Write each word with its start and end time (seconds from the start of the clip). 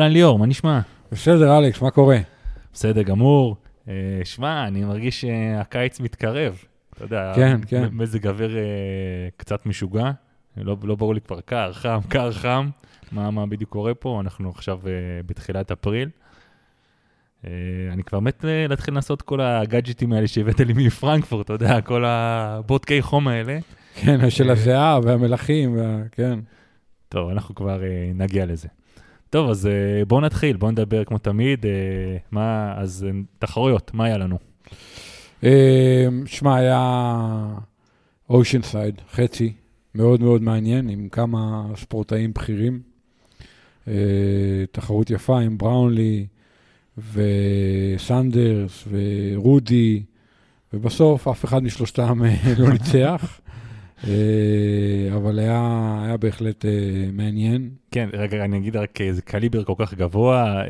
אהלן 0.00 0.12
ליאור, 0.12 0.38
מה 0.38 0.46
נשמע? 0.46 0.80
בסדר, 1.12 1.58
אלכס, 1.58 1.82
מה 1.82 1.90
קורה? 1.90 2.18
בסדר 2.72 3.02
גמור. 3.02 3.56
אה, 3.88 3.94
שמע, 4.24 4.66
אני 4.66 4.84
מרגיש 4.84 5.20
שהקיץ 5.20 6.00
מתקרב. 6.00 6.58
אתה 6.94 7.04
יודע, 7.04 7.32
כן, 7.36 7.60
כן. 7.66 7.88
מזג 7.92 8.26
אוויר 8.26 8.56
אה, 8.56 8.62
קצת 9.36 9.66
משוגע. 9.66 10.10
לא, 10.56 10.76
לא 10.82 10.94
ברור 10.94 11.14
לי 11.14 11.20
כבר 11.20 11.40
קר, 11.40 11.72
חם, 11.72 11.98
קר, 12.08 12.32
חם. 12.32 12.68
מה, 13.12 13.30
מה 13.30 13.46
בדיוק 13.46 13.70
קורה 13.70 13.94
פה? 13.94 14.20
אנחנו 14.20 14.50
עכשיו 14.50 14.80
אה, 14.86 14.92
בתחילת 15.26 15.70
אפריל. 15.70 16.08
אה, 17.44 17.50
אני 17.92 18.02
כבר 18.02 18.20
מת 18.20 18.44
אה, 18.44 18.66
להתחיל 18.68 18.94
לעשות 18.94 19.22
כל 19.22 19.40
הגאדג'טים 19.40 20.12
האלה 20.12 20.28
שהבאת 20.28 20.60
לי 20.60 20.72
מפרנקפורט, 20.76 21.44
אתה 21.44 21.52
יודע, 21.52 21.80
כל 21.80 22.04
הבודקי 22.06 23.02
חום 23.02 23.28
האלה. 23.28 23.58
כן, 23.94 24.30
של 24.30 24.50
הזיעה 24.50 25.00
והמלחים, 25.02 25.76
וה... 25.76 26.02
כן. 26.12 26.38
טוב, 27.08 27.28
אנחנו 27.28 27.54
כבר 27.54 27.82
אה, 27.82 28.10
נגיע 28.14 28.46
לזה. 28.46 28.68
טוב, 29.30 29.50
אז 29.50 29.66
אה, 29.66 30.04
בואו 30.04 30.20
נתחיל, 30.20 30.56
בואו 30.56 30.70
נדבר 30.70 31.04
כמו 31.04 31.18
תמיד. 31.18 31.66
אה, 31.66 31.70
מה, 32.30 32.74
אז 32.76 33.06
אה, 33.08 33.20
תחרויות, 33.38 33.90
מה 33.94 34.04
היה 34.04 34.18
לנו? 34.18 34.38
שמע, 36.26 36.56
היה 36.56 37.56
אושן 38.30 38.62
סייד, 38.62 39.00
חצי, 39.12 39.52
מאוד 39.94 40.20
מאוד 40.20 40.42
מעניין, 40.42 40.88
עם 40.88 41.08
כמה 41.08 41.66
ספורטאים 41.76 42.32
בכירים. 42.32 42.80
תחרות 44.72 45.10
יפה 45.10 45.40
עם 45.40 45.58
בראונלי 45.58 46.26
וסנדרס 47.12 48.84
ורודי, 48.90 50.02
ובסוף 50.72 51.28
אף 51.28 51.44
אחד 51.44 51.62
משלושתם 51.62 52.22
לא 52.58 52.72
ניצח. 52.72 53.39
אה, 54.08 54.12
אבל 55.16 55.38
היה, 55.38 55.60
היה 56.04 56.16
בהחלט 56.16 56.64
אה, 56.64 56.70
מעניין. 57.12 57.70
כן, 57.90 58.08
רגע, 58.12 58.44
אני 58.44 58.56
אגיד 58.58 58.76
רק, 58.76 59.00
אה, 59.00 59.12
זה 59.12 59.22
קליבר 59.22 59.64
כל 59.64 59.74
כך 59.78 59.94
גבוה, 59.94 60.62
אה, 60.64 60.66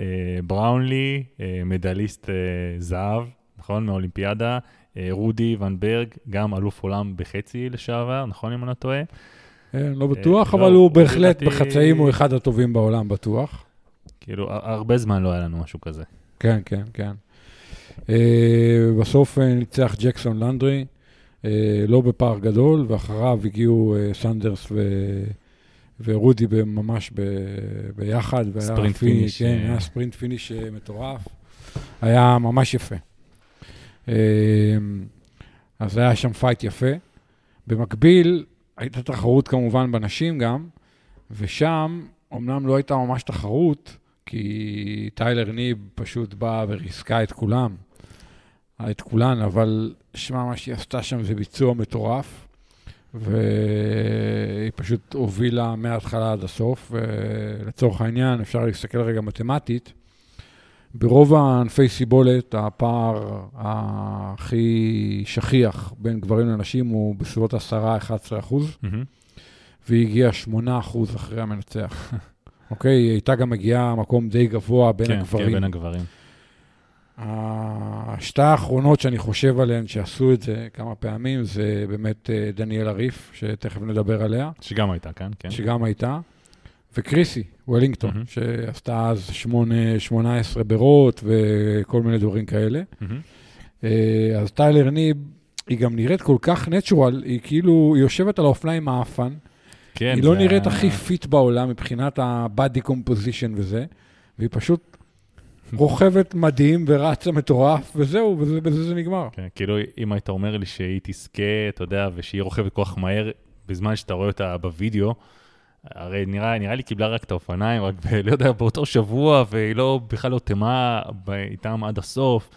בראונלי, 0.46 1.22
אה, 1.40 1.62
מדליסט 1.64 2.30
אה, 2.30 2.34
זהב, 2.78 3.22
נכון? 3.58 3.86
מהאולימפיאדה, 3.86 4.58
אה, 4.96 5.08
רודי 5.10 5.56
ונברג, 5.60 6.06
גם 6.30 6.54
אלוף 6.54 6.82
עולם 6.82 7.12
בחצי 7.16 7.68
לשעבר, 7.70 8.26
נכון 8.26 8.52
אם 8.52 8.62
אני 8.62 8.68
לא 8.68 8.74
טועה? 8.74 9.00
אה, 9.74 9.92
לא 9.94 10.06
בטוח, 10.06 10.54
לא, 10.54 10.58
אבל 10.60 10.72
הוא 10.72 10.80
הוא 10.82 10.90
בהחלט 10.90 11.42
בחצאים 11.42 11.98
הוא 11.98 12.10
אחד 12.10 12.32
הטובים 12.32 12.72
בעולם, 12.72 13.08
בטוח. 13.08 13.64
כאילו, 14.20 14.50
הר- 14.52 14.70
הרבה 14.70 14.98
זמן 14.98 15.22
לא 15.22 15.32
היה 15.32 15.40
לנו 15.44 15.58
משהו 15.58 15.80
כזה. 15.80 16.02
כן, 16.40 16.60
כן, 16.64 16.82
כן. 16.94 17.10
אה, 18.08 18.16
בסוף 19.00 19.38
אה, 19.38 19.54
ניצח 19.54 19.96
ג'קסון 20.00 20.38
לנדרי, 20.38 20.78
אה, 20.78 20.84
לא 21.88 22.00
בפער 22.00 22.38
גדול, 22.38 22.84
ואחריו 22.88 23.40
הגיעו 23.44 23.96
אה, 23.96 24.14
סנדרס 24.14 24.66
ו... 24.70 24.80
ורודי 26.04 26.46
ממש 26.66 27.10
ב... 27.14 27.20
ביחד. 27.96 28.44
ספרינט 28.60 28.96
fi- 28.96 29.06
finish, 29.06 29.42
כן, 29.42 29.58
אה. 29.64 29.68
היה 29.70 29.80
ספרינט 29.80 30.14
finish 30.14 30.52
אה, 30.52 30.70
מטורף. 30.70 31.28
היה 32.02 32.38
ממש 32.38 32.74
יפה. 32.74 32.94
אה, 34.08 34.14
אז 35.78 35.96
היה 35.96 36.16
שם 36.16 36.32
fight 36.32 36.64
יפה. 36.64 36.90
במקביל, 37.66 38.44
הייתה 38.76 39.02
תחרות 39.02 39.48
כמובן 39.48 39.92
בנשים 39.92 40.38
גם, 40.38 40.66
ושם 41.30 42.02
אמנם 42.36 42.66
לא 42.66 42.76
הייתה 42.76 42.96
ממש 42.96 43.22
תחרות, 43.22 43.96
כי 44.26 45.10
טיילר 45.14 45.52
ניב 45.52 45.78
פשוט 45.94 46.34
באה 46.34 46.64
וריסקה 46.68 47.22
את 47.22 47.32
כולם, 47.32 47.74
את 48.90 49.00
כולן, 49.00 49.42
אבל 49.42 49.94
שמע, 50.14 50.44
מה 50.44 50.56
שהיא 50.56 50.74
עשתה 50.74 51.02
שם 51.02 51.22
זה 51.22 51.34
ביצוע 51.34 51.74
מטורף, 51.74 52.46
והיא 53.14 54.72
פשוט 54.74 55.14
הובילה 55.14 55.76
מההתחלה 55.76 56.32
עד 56.32 56.44
הסוף, 56.44 56.92
ולצורך 56.94 58.00
העניין, 58.00 58.40
אפשר 58.40 58.64
להסתכל 58.64 59.00
רגע 59.00 59.20
מתמטית, 59.20 59.92
ברוב 60.94 61.34
הענפי 61.34 61.88
סיבולת, 61.88 62.54
הפער 62.54 63.42
הכי 63.54 65.22
שכיח 65.26 65.92
בין 65.98 66.20
גברים 66.20 66.48
לנשים 66.48 66.86
הוא 66.86 67.14
בסביבות 67.14 67.54
10-11 67.54 67.56
אחוז. 68.38 68.76
מהמם. 68.82 69.04
והיא 69.88 70.06
הגיעה 70.08 70.30
8% 70.66 71.16
אחרי 71.16 71.40
המנצח. 71.40 72.12
אוקיי? 72.70 72.92
היא 72.92 73.10
הייתה 73.10 73.34
גם 73.34 73.50
מגיעה 73.50 73.94
מקום 73.94 74.28
די 74.28 74.46
גבוה 74.46 74.92
בין 74.92 75.06
כן, 75.06 75.12
כן, 75.12 75.20
הגברים. 75.20 75.52
בין 75.52 75.64
הגברים. 75.64 76.00
השתי 77.22 78.42
האחרונות 78.42 79.00
שאני 79.00 79.18
חושב 79.18 79.60
עליהן, 79.60 79.86
שעשו 79.86 80.32
את 80.32 80.42
זה 80.42 80.68
כמה 80.72 80.94
פעמים, 80.94 81.42
זה 81.44 81.84
באמת 81.88 82.30
אה, 82.30 82.50
דניאל 82.54 82.88
הריף, 82.88 83.30
שתכף 83.34 83.82
נדבר 83.82 84.22
עליה, 84.22 84.50
שגם 84.60 84.90
הייתה 84.90 85.12
כאן, 85.12 85.30
כן. 85.38 85.50
שגם 85.50 85.84
הייתה, 85.84 86.18
וקריסי 86.96 87.42
וולינגטון, 87.68 88.10
מהמם. 88.14 88.24
שעשתה 88.26 89.08
אז 89.08 89.26
8, 89.32 89.74
18 90.00 90.64
ברות 90.64 91.24
וכל 91.24 92.02
מיני 92.02 92.18
דברים 92.18 92.46
כאלה. 92.46 92.82
אה, 93.84 93.88
אז 94.40 94.50
טיילר 94.52 94.90
ניב, 94.90 95.16
היא 95.68 95.78
גם 95.78 95.96
נראית 95.96 96.22
כל 96.22 96.36
כך 96.42 96.68
natural, 96.68 97.22
היא 97.26 97.40
כאילו, 97.42 97.92
היא 97.94 98.02
יושבת 98.02 98.38
על 98.38 98.44
האופניים 98.44 98.88
האפן, 98.88 99.32
כן, 99.94 100.12
היא 100.16 100.24
לא 100.24 100.32
זה 100.32 100.38
נראית 100.38 100.66
היה- 100.66 100.76
הכי 100.76 100.90
fit 100.90 101.26
בעולם 101.26 101.68
מבחינת 101.68 102.18
ה-body 102.18 102.80
composition 102.88 103.50
וזה, 103.54 103.84
והיא 104.38 104.48
פשוט 104.52 104.89
רוכבת 105.76 106.34
מדהים 106.34 106.84
ורצה 106.88 107.32
מטורף, 107.32 107.92
וזהו, 107.96 108.36
וזה- 108.40 108.60
בזה 108.60 108.84
זה 108.84 108.94
נגמר. 108.94 109.28
כן, 109.32 109.46
כאילו, 109.54 109.76
אם 109.98 110.12
היית 110.12 110.28
אומר 110.28 110.56
לי 110.56 110.66
שהיא 110.66 111.00
תזכה, 111.02 111.42
אתה 111.68 111.84
יודע, 111.84 112.08
ושהיא 112.14 112.42
רוכבת 112.42 112.72
כל 112.72 112.84
כך 112.84 112.98
מהר, 112.98 113.30
בזמן 113.66 113.96
שאתה 113.96 114.14
רואה 114.14 114.26
אותה 114.26 114.56
בווידאו, 114.58 115.14
הרי 115.84 116.26
נראה, 116.26 116.58
נראה 116.58 116.74
לי 116.74 116.82
קיבלה 116.82 117.08
רק 117.08 117.24
את 117.24 117.30
האופניים, 117.30 117.82
רק, 117.82 117.94
ב, 118.06 118.14
לא 118.14 118.32
יודע, 118.32 118.52
באותו 118.52 118.86
שבוע, 118.86 119.44
והיא 119.50 119.76
לא, 119.76 120.00
בכלל 120.12 120.30
לא 120.30 120.38
תמה 120.38 121.02
איתם 121.50 121.84
עד 121.84 121.98
הסוף. 121.98 122.50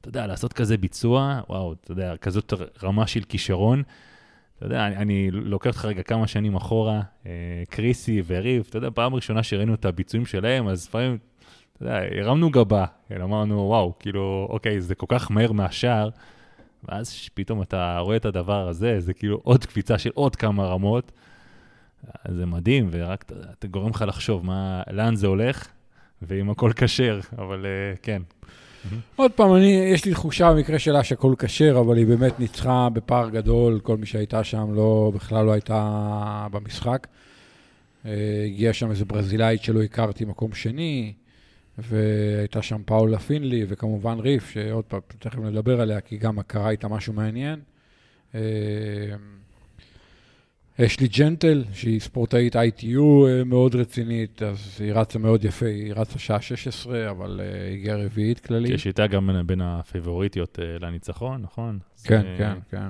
אתה 0.00 0.08
יודע, 0.08 0.26
לעשות 0.26 0.52
כזה 0.52 0.76
ביצוע, 0.76 1.40
וואו, 1.48 1.72
אתה 1.72 1.92
יודע, 1.92 2.16
כזאת 2.16 2.52
רמה 2.82 3.06
של 3.06 3.20
כישרון. 3.28 3.82
אתה 4.56 4.66
יודע, 4.66 4.86
אני, 4.86 4.96
אני 4.96 5.30
לוקח 5.30 5.66
אותך 5.70 5.84
רגע 5.84 6.02
כמה 6.02 6.26
שנים 6.26 6.54
אחורה, 6.56 7.00
אה, 7.26 7.32
קריסי 7.70 8.22
וריב, 8.26 8.66
אתה 8.68 8.76
יודע, 8.78 8.88
פעם 8.94 9.14
ראשונה 9.14 9.42
שראינו 9.42 9.74
את 9.74 9.84
הביצועים 9.84 10.26
שלהם, 10.26 10.68
אז 10.68 10.86
לפעמים, 10.88 11.18
אתה 11.78 11.86
יודע, 11.86 12.00
הרמנו 12.20 12.50
גבה, 12.50 12.84
כן, 13.08 13.22
אמרנו, 13.22 13.60
וואו, 13.68 13.92
כאילו, 13.98 14.46
אוקיי, 14.50 14.80
זה 14.80 14.94
כל 14.94 15.06
כך 15.08 15.30
מהר 15.30 15.52
מהשער, 15.52 16.08
ואז 16.84 17.28
פתאום 17.34 17.62
אתה 17.62 17.98
רואה 17.98 18.16
את 18.16 18.24
הדבר 18.24 18.68
הזה, 18.68 19.00
זה 19.00 19.14
כאילו 19.14 19.40
עוד 19.42 19.64
קפיצה 19.64 19.98
של 19.98 20.10
עוד 20.14 20.36
כמה 20.36 20.66
רמות, 20.66 21.12
זה 22.28 22.46
מדהים, 22.46 22.88
ורק 22.90 23.24
אתה, 23.58 23.66
גורם 23.66 23.90
לך 23.90 24.04
לחשוב 24.08 24.46
מה, 24.46 24.82
לאן 24.90 25.16
זה 25.16 25.26
הולך, 25.26 25.68
ואם 26.22 26.50
הכל 26.50 26.72
כשר, 26.76 27.20
אבל 27.38 27.66
אה, 27.66 27.96
כן. 28.02 28.22
עוד 29.16 29.32
פעם, 29.32 29.54
אני, 29.54 29.90
יש 29.92 30.04
לי 30.04 30.12
תחושה 30.12 30.52
במקרה 30.52 30.78
שלה 30.78 31.04
שהכל 31.04 31.34
כשר, 31.38 31.78
אבל 31.80 31.96
היא 31.96 32.06
באמת 32.06 32.40
ניצחה 32.40 32.88
בפער 32.92 33.30
גדול, 33.30 33.80
כל 33.80 33.96
מי 33.96 34.06
שהייתה 34.06 34.44
שם 34.44 34.74
לא, 34.74 35.12
בכלל 35.14 35.46
לא 35.46 35.52
הייתה 35.52 36.46
במשחק. 36.50 37.06
אה, 38.06 38.44
הגיעה 38.46 38.72
שם 38.72 38.90
איזה 38.90 39.04
ברזילאית 39.04 39.62
שלא 39.62 39.82
הכרתי, 39.82 40.24
מקום 40.24 40.52
שני, 40.52 41.12
והייתה 41.78 42.62
שם 42.62 42.82
פאולה 42.86 43.18
פינלי, 43.18 43.64
וכמובן 43.68 44.18
ריף, 44.18 44.50
שעוד 44.50 44.84
פעם, 44.84 45.00
תכף 45.18 45.38
נדבר 45.38 45.80
עליה, 45.80 46.00
כי 46.00 46.16
גם 46.16 46.42
קרה 46.42 46.70
איתה 46.70 46.88
משהו 46.88 47.12
מעניין. 47.12 47.60
אה, 48.34 48.40
אשלי 50.86 51.08
ג'נטל, 51.08 51.64
שהיא 51.72 52.00
ספורטאית 52.00 52.56
ITU 52.56 52.98
אה, 53.28 53.44
מאוד 53.44 53.74
רצינית, 53.74 54.42
אז 54.42 54.76
היא 54.80 54.92
רצה 54.92 55.18
מאוד 55.18 55.44
יפה, 55.44 55.66
היא 55.66 55.92
רצה 55.96 56.18
שעה 56.18 56.40
16, 56.40 57.10
אבל 57.10 57.40
אה, 57.44 57.72
הגיעה 57.72 57.96
רביעית 57.96 58.40
כללית. 58.40 58.70
יש 58.72 58.86
איתה 58.86 59.06
גם 59.06 59.30
בין- 59.46 59.60
הפייבוריטיות 59.60 60.58
אה, 60.58 60.76
לניצחון, 60.80 61.42
נכון? 61.42 61.78
כן, 62.04 62.22
כן, 62.38 62.52
כן. 62.70 62.88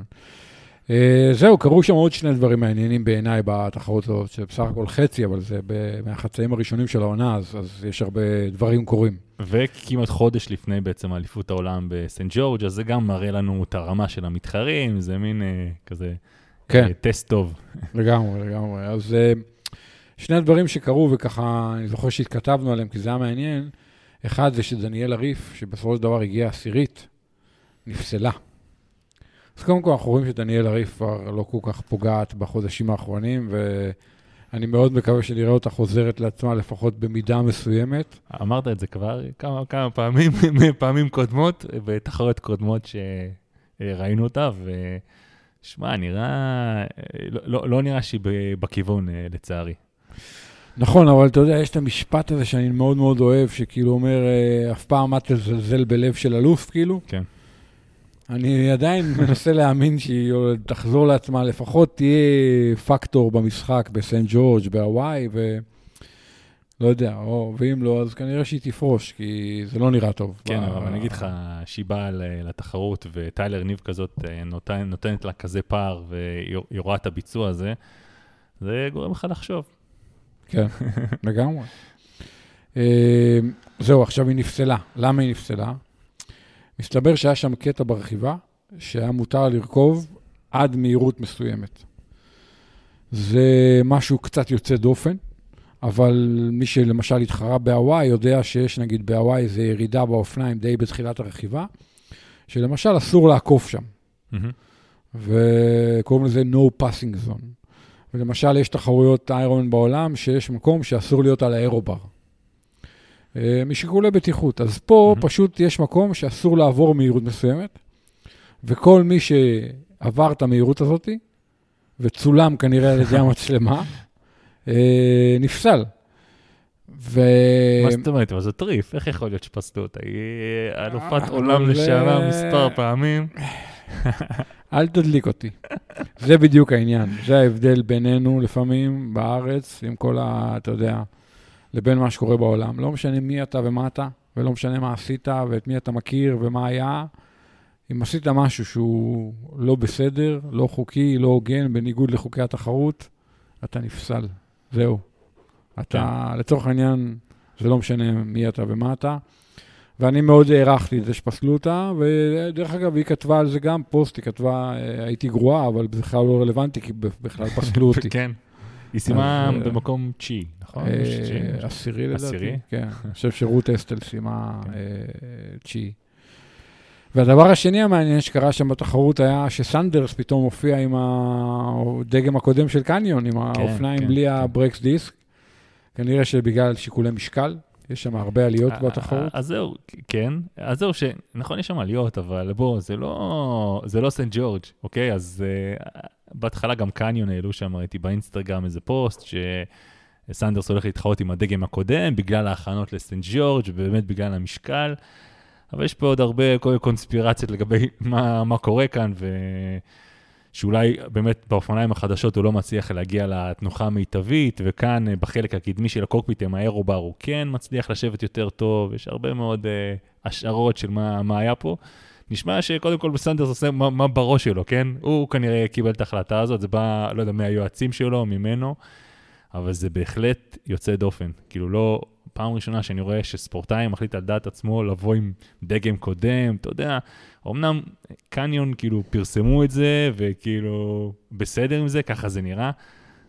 אה, 0.91 1.31
זהו, 1.33 1.59
קרו 1.59 1.83
שם 1.83 1.95
עוד 1.95 2.13
שני 2.13 2.35
דברים 2.35 2.61
מעניינים 2.61 3.05
בעיניי 3.05 3.43
בתחרות 3.45 4.05
הזאת, 4.05 4.31
שבסך 4.31 4.63
הכל 4.71 4.87
חצי, 4.87 5.25
אבל 5.25 5.41
זה 5.41 5.61
מהחצאים 6.05 6.53
הראשונים 6.53 6.87
של 6.87 7.03
העונה, 7.03 7.37
אז, 7.37 7.57
אז 7.59 7.85
יש 7.85 8.03
הרבה 8.03 8.51
דברים 8.51 8.85
קורים. 8.85 9.17
וכמעט 9.41 10.09
חודש 10.09 10.51
לפני 10.51 10.81
בעצם 10.81 11.15
אליפות 11.15 11.51
העולם 11.51 11.87
בסנט 11.91 12.33
ג'ורג', 12.35 12.65
אז 12.65 12.73
זה 12.73 12.83
גם 12.83 13.07
מראה 13.07 13.31
לנו 13.31 13.63
את 13.63 13.75
הרמה 13.75 14.09
של 14.09 14.25
המתחרים, 14.25 15.01
זה 15.01 15.19
מין 15.19 15.43
אה, 15.43 15.69
כזה 15.87 16.15
כן. 16.69 16.85
אה, 16.85 16.93
טסט 17.01 17.29
טוב. 17.29 17.55
לגמרי, 17.95 18.41
לגמרי. 18.41 18.87
אז 18.87 19.15
אה, 19.15 19.33
שני 20.17 20.37
הדברים 20.37 20.69
שקרו, 20.69 21.11
וככה, 21.13 21.75
אני 21.77 21.89
זוכר 21.89 22.09
שהתכתבנו 22.09 22.73
עליהם, 22.73 22.89
כי 22.89 22.99
זה 22.99 23.09
היה 23.09 23.19
מעניין. 23.19 23.71
אחד 24.27 24.55
זה 24.55 24.63
שדניאל 24.63 25.13
הריף, 25.13 25.55
שבסופו 25.55 25.97
של 25.97 26.03
דבר 26.03 26.21
הגיעה 26.21 26.49
עשירית, 26.49 27.07
נפסלה. 27.87 28.31
אז 29.59 29.65
קודם 29.65 29.83
כל, 29.83 29.91
אנחנו 29.91 30.11
רואים 30.11 30.27
שדניאל 30.27 30.67
הריף 30.67 30.97
כבר 30.97 31.31
לא 31.31 31.43
כל 31.43 31.59
כך 31.63 31.81
פוגעת 31.81 32.35
בחודשים 32.35 32.91
האחרונים, 32.91 33.49
ואני 34.53 34.67
מאוד 34.67 34.93
מקווה 34.93 35.23
שנראה 35.23 35.51
אותה 35.51 35.71
חוזרת 35.71 36.21
לעצמה 36.21 36.55
לפחות 36.55 36.99
במידה 36.99 37.43
מסוימת. 37.43 38.19
אמרת 38.43 38.69
את 38.69 38.79
זה 38.79 38.87
כבר 38.87 39.21
כמה, 39.39 39.63
כמה 39.69 39.91
פעמים, 39.91 40.33
פעמים 40.79 41.09
קודמות, 41.09 41.65
בתחרויות 41.85 42.39
קודמות 42.41 42.89
שראינו 43.81 44.25
אותה, 44.25 44.51
ושמע, 45.63 45.97
נראה, 45.97 46.85
לא, 47.31 47.41
לא, 47.45 47.69
לא 47.69 47.83
נראה 47.83 48.03
שהיא 48.03 48.21
בכיוון, 48.61 49.09
אה, 49.09 49.27
לצערי. 49.33 49.75
נכון, 50.77 51.09
אבל 51.09 51.27
אתה 51.27 51.41
יודע, 51.41 51.59
יש 51.59 51.71
את 51.71 51.77
המשפט 51.77 52.31
הזה 52.33 52.45
שאני 52.45 52.69
מאוד 52.69 52.97
מאוד 52.97 53.21
אוהב, 53.21 53.49
שכאילו 53.49 53.91
אומר, 53.91 54.19
אה, 54.27 54.73
אף 54.73 54.85
פעם 54.85 55.15
אל 55.15 55.21
תזלזל 55.21 55.85
בלב 55.85 56.15
של 56.15 56.35
אלוף, 56.35 56.71
כאילו. 56.71 57.01
כן. 57.07 57.23
אני 58.31 58.71
עדיין 58.71 59.05
מנסה 59.19 59.53
להאמין 59.53 59.99
שהיא 59.99 60.33
תחזור 60.67 61.07
לעצמה, 61.07 61.45
לפחות 61.45 61.97
תהיה 61.97 62.77
פקטור 62.87 63.31
במשחק 63.31 63.89
בסנט 63.93 64.27
ג'ורג', 64.29 64.69
בהוואי, 64.69 65.29
ו... 65.33 65.59
לא 66.81 66.89
יודע, 66.89 67.17
או, 67.17 67.55
ואם 67.59 67.83
לא, 67.83 68.03
אז 68.03 68.15
כנראה 68.15 68.45
שהיא 68.45 68.61
תפרוש, 68.61 69.13
כי 69.13 69.63
זה 69.67 69.79
לא 69.79 69.91
נראה 69.91 70.13
טוב. 70.13 70.41
כן, 70.45 70.63
אבל 70.63 70.87
אני 70.87 70.99
אגיד 70.99 71.13
לך, 71.13 71.27
שהיא 71.65 71.85
באה 71.85 72.11
לתחרות, 72.45 73.07
וטיילר 73.13 73.65
ניב 73.65 73.81
כזאת 73.85 74.19
אה, 74.29 74.45
נותן, 74.45 74.83
נותנת 74.91 75.25
לה 75.25 75.33
כזה 75.33 75.63
פער, 75.63 76.03
והיא 76.09 76.81
רואה 76.81 76.97
את 76.97 77.07
הביצוע 77.07 77.49
הזה, 77.49 77.73
זה 78.61 78.89
גורם 78.93 79.11
לך 79.11 79.27
לחשוב. 79.31 79.65
כן, 80.47 80.67
לגמרי. 81.27 81.65
אה, 82.77 83.39
זהו, 83.79 84.03
עכשיו 84.03 84.29
היא 84.29 84.37
נפסלה. 84.37 84.77
למה 84.97 85.23
היא 85.23 85.31
נפסלה? 85.31 85.73
מסתבר 86.81 87.15
שהיה 87.15 87.35
שם 87.35 87.55
קטע 87.55 87.85
ברכיבה, 87.87 88.37
שהיה 88.79 89.13
מותר 89.13 89.49
לרכוב 89.49 90.07
עד 90.51 90.77
מהירות 90.77 91.21
מסוימת. 91.21 91.83
זה 93.11 93.81
משהו 93.85 94.19
קצת 94.19 94.51
יוצא 94.51 94.77
דופן, 94.77 95.17
אבל 95.83 96.49
מי 96.53 96.67
שלמשל 96.67 97.17
התחרה 97.17 97.59
בהוואי 97.59 98.07
יודע 98.07 98.43
שיש 98.43 98.79
נגיד 98.79 99.07
בהוואי 99.07 99.43
איזו 99.43 99.61
ירידה 99.61 100.05
באופניים 100.05 100.59
די 100.59 100.77
בתחילת 100.77 101.21
הרכיבה, 101.21 101.67
שלמשל 102.49 102.97
אסור 102.97 103.29
לעקוף 103.29 103.69
שם. 103.69 103.83
מהמם. 104.33 104.51
וקוראים 105.15 106.27
לזה 106.27 106.43
no 106.53 106.83
passing 106.83 107.29
zone. 107.29 107.59
ולמשל, 108.15 108.57
יש 108.57 108.69
תחרויות 108.69 109.31
איירון 109.31 109.71
בעולם 109.71 110.17
שיש 110.17 110.51
מקום 110.51 110.83
שאסור 110.83 111.23
להיות 111.23 111.43
על 111.43 111.55
האירובר. 111.55 111.97
אה, 113.39 113.63
משיקולי 113.67 114.11
בטיחות. 114.11 114.61
אז 114.61 114.79
פה 114.79 115.15
מהמם. 115.17 115.29
פשוט 115.29 115.61
יש 115.61 115.81
מקום 115.81 116.15
שאסור 116.15 116.59
לעבור 116.59 116.95
מהירות 116.95 117.23
מסוימת, 117.23 117.79
וכל 118.65 119.03
מי 119.03 119.19
שעבר 119.21 120.33
את 120.33 120.43
המהירות 120.43 120.81
הזאת, 120.81 121.09
וצולם 122.01 122.57
כנראה 122.57 122.93
על 122.93 123.01
ידי 123.01 123.19
המצלמה, 123.23 123.83
אה, 124.69 125.37
נפסל. 125.41 125.85
ו... 127.01 127.21
מה 127.85 127.91
זאת 127.91 128.09
אומרת? 128.09 128.33
אבל 128.33 128.41
זה 128.41 128.53
טריף, 128.53 128.95
איך 128.95 129.07
יכול 129.07 129.29
להיות 129.29 129.43
שפסלו 129.43 129.83
אותה? 129.83 130.01
היא 130.03 130.13
אלופת 130.87 131.23
אה, 131.23 131.29
עולם 131.29 131.71
לשעבר 131.71 132.29
מספר 132.29 132.69
פעמים. 132.75 133.27
אל 134.73 134.89
תדליק 134.89 135.27
אותי. 135.27 135.51
זה 136.19 136.39
בדיוק 136.39 136.73
העניין. 136.73 137.09
זה 137.27 137.39
ההבדל 137.39 137.83
בינינו 137.83 138.41
לפעמים 138.41 139.15
בארץ, 139.15 139.81
עם 139.87 139.97
כל 139.97 140.19
ה... 140.19 140.55
אתה 140.57 140.71
יודע, 140.71 141.03
לבין 141.75 141.99
מה 141.99 142.11
שקורה 142.11 142.37
בעולם. 142.37 142.81
לא 142.81 142.93
משנה 142.93 143.21
מי 143.21 143.43
אתה 143.43 143.61
ומה 143.65 143.87
אתה, 143.87 144.09
ולא 144.37 144.53
משנה 144.53 144.79
מה 144.79 144.93
עשית 144.93 145.29
ואת 145.51 145.69
מי 145.69 145.77
אתה 145.77 145.93
מכיר 145.93 146.37
ומה 146.41 146.67
היה. 146.67 147.05
אם 147.93 148.03
עשית 148.03 148.29
משהו 148.29 148.65
שהוא 148.65 149.35
לא 149.59 149.75
בסדר, 149.75 150.41
לא 150.51 150.67
חוקי, 150.67 151.19
לא 151.19 151.29
הוגן, 151.29 151.73
בניגוד 151.73 152.11
לחוקי 152.11 152.43
התחרות, 152.43 153.09
אתה 153.65 153.81
נפסל. 153.81 154.29
זהו. 154.73 154.99
אתה, 155.81 156.35
לצורך 156.39 156.67
העניין, 156.67 157.17
זה 157.59 157.69
לא 157.69 157.79
משנה 157.79 158.13
מי 158.13 158.49
אתה 158.49 158.63
ומה 158.69 158.93
אתה. 158.93 159.17
ואני 160.01 160.21
מאוד 160.21 160.51
הערכתי 160.51 160.99
את 160.99 161.05
זה 161.05 161.15
שפסלו 161.15 161.53
אותה, 161.53 161.93
ודרך 161.99 162.75
אגב, 162.75 162.97
היא 162.97 163.05
כתבה 163.05 163.39
על 163.39 163.49
זה 163.49 163.59
גם 163.59 163.83
פוסט, 163.91 164.17
היא 164.17 164.23
כתבה, 164.25 164.73
אה, 164.77 165.05
הייתי 165.05 165.29
גרועה, 165.29 165.69
אבל 165.69 165.87
בכלל 165.87 166.25
לא 166.27 166.41
רלוונטי, 166.41 166.81
כי 166.81 166.93
בכלל 167.23 167.49
פסלו 167.49 167.87
אותי. 167.97 168.11
כן. 168.11 168.31
היא 168.93 169.01
סיימה 169.01 169.51
אה, 169.55 169.59
במקום 169.59 170.13
תשיעי, 170.17 170.45
נכון? 170.63 170.87
אה, 170.87 171.03
תשיעי. 171.23 171.41
עשירי 171.63 172.07
לדעתי. 172.07 172.57
כן, 172.69 172.83
אני 173.05 173.15
חושב 173.15 173.31
שרות 173.31 173.71
אסטל 173.71 173.99
סיימה 174.05 174.61
כן. 174.65 174.71
אה, 174.73 175.59
תשיעי. 175.63 175.93
והדבר 177.15 177.51
השני 177.51 177.83
המעניין 177.83 178.21
שקרה 178.21 178.53
שם 178.53 178.69
בתחרות 178.69 179.21
היה 179.21 179.51
שסנדרס 179.51 180.13
פתאום 180.13 180.45
הופיע 180.45 180.79
עם 180.79 180.95
הדגם 180.95 182.37
הקודם 182.37 182.69
של 182.69 182.83
קניון, 182.83 183.27
עם 183.27 183.39
האופניים 183.39 183.99
כן, 184.01 184.07
בלי 184.07 184.25
כן. 184.25 184.33
הברקס 184.33 184.81
דיסק. 184.81 185.13
כנראה 185.95 186.25
שבגלל 186.25 186.75
שיקולי 186.75 187.11
משקל, 187.11 187.57
יש 187.91 188.03
שם 188.03 188.17
הרבה 188.17 188.47
עליות 188.47 188.73
בתחרות. 188.83 189.35
אז 189.35 189.47
זהו, 189.47 189.75
כן. 190.09 190.33
אז 190.57 190.79
זהו, 190.79 190.91
שנכון, 190.95 191.59
יש 191.59 191.67
שם 191.67 191.79
עליות, 191.79 192.19
אבל 192.19 192.53
בוא, 192.53 192.81
זה 192.81 192.97
לא, 192.97 193.83
זה 193.87 194.01
לא 194.01 194.11
סנט 194.11 194.29
ג'ורג', 194.31 194.63
אוקיי? 194.85 195.13
אז 195.13 195.45
בהתחלה 196.35 196.75
גם 196.75 196.91
קניון 196.91 197.29
העלו 197.29 197.53
שם, 197.53 197.77
ראיתי 197.77 197.99
באינסטגרם 197.99 198.65
איזה 198.65 198.81
פוסט, 198.81 199.27
שסנדרס 200.31 200.71
הולך 200.71 200.85
להתחרות 200.85 201.21
עם 201.21 201.31
הדגם 201.31 201.65
הקודם, 201.65 202.17
בגלל 202.17 202.47
ההכנות 202.47 202.93
לסנט 202.93 203.25
ג'ורג', 203.33 203.65
ובאמת 203.75 204.07
בגלל 204.07 204.35
המשקל. 204.35 204.95
אבל 205.73 205.85
יש 205.85 205.95
פה 205.95 206.07
עוד 206.07 206.21
הרבה 206.21 206.59
קונספירציות 206.81 207.51
לגבי 207.51 207.89
מה, 208.01 208.45
מה 208.45 208.59
קורה 208.59 208.87
כאן, 208.87 209.13
ושאולי 210.53 210.97
באמת 211.13 211.45
באופניים 211.49 211.93
החדשות 211.93 212.37
הוא 212.37 212.45
לא 212.45 212.53
מצליח 212.53 212.91
להגיע 212.91 213.27
לתנוחה 213.27 213.87
המיטבית, 213.87 214.61
וכאן 214.65 215.09
אה, 215.09 215.17
בחלק 215.17 215.55
הקדמי 215.55 215.89
של 215.89 216.03
ה 216.03 216.08
cockpit 216.08 216.43
עם 216.43 216.55
ה 216.55 216.60
aerobar 216.60 216.95
הוא 216.95 217.15
כן 217.19 217.49
מצליח 217.51 217.91
לשבת 217.91 218.23
יותר 218.23 218.51
טוב, 218.51 218.95
יש 218.95 219.09
הרבה 219.09 219.35
מאוד 219.35 219.67
uh, 219.67 219.69
השערות 220.25 220.77
של 220.77 220.91
מה, 220.91 221.23
מה 221.23 221.39
היה 221.39 221.55
פה. 221.55 221.77
נשמע 222.31 222.63
שקודם 222.63 222.99
כל 222.99 223.11
בסנדרס 223.11 223.49
עושה 223.49 223.71
מה, 223.71 223.91
מה 223.91 224.09
בראש 224.09 224.45
שלו, 224.45 224.67
כן? 224.67 224.89
הוא 225.01 225.29
כנראה 225.29 225.69
קיבל 225.69 225.91
את 225.91 226.01
ההחלטה 226.01 226.41
הזאת, 226.41 226.61
זה 226.61 226.69
בא, 226.69 227.13
לא 227.15 227.21
יודע, 227.21 227.33
מהיועצים 227.33 227.93
שלו, 227.93 228.27
ממנו, 228.27 228.75
אבל 229.55 229.73
זה 229.73 229.91
בהחלט 229.91 230.59
יוצא 230.67 230.97
דופן. 230.97 231.31
כאילו 231.49 231.69
לא, 231.69 232.01
פעם 232.33 232.53
ראשונה 232.53 232.83
שאני 232.83 233.01
רואה 233.01 233.25
שספורטאי 233.25 233.89
מחליט 233.89 234.15
על 234.15 234.21
דעת 234.21 234.47
עצמו 234.47 234.83
לבוא 234.83 235.15
עם 235.15 235.33
דגם 235.63 235.97
קודם, 235.97 236.57
אתה 236.61 236.69
יודע, 236.69 236.99
אמנם 237.47 237.81
קניון 238.29 238.75
כאילו 238.75 239.03
פרסמו 239.11 239.65
את 239.65 239.71
זה, 239.71 240.11
וכאילו 240.17 241.13
בסדר 241.33 241.81
עם 241.81 241.89
זה, 241.89 242.03
ככה 242.03 242.29
זה 242.29 242.43
נראה, 242.43 242.71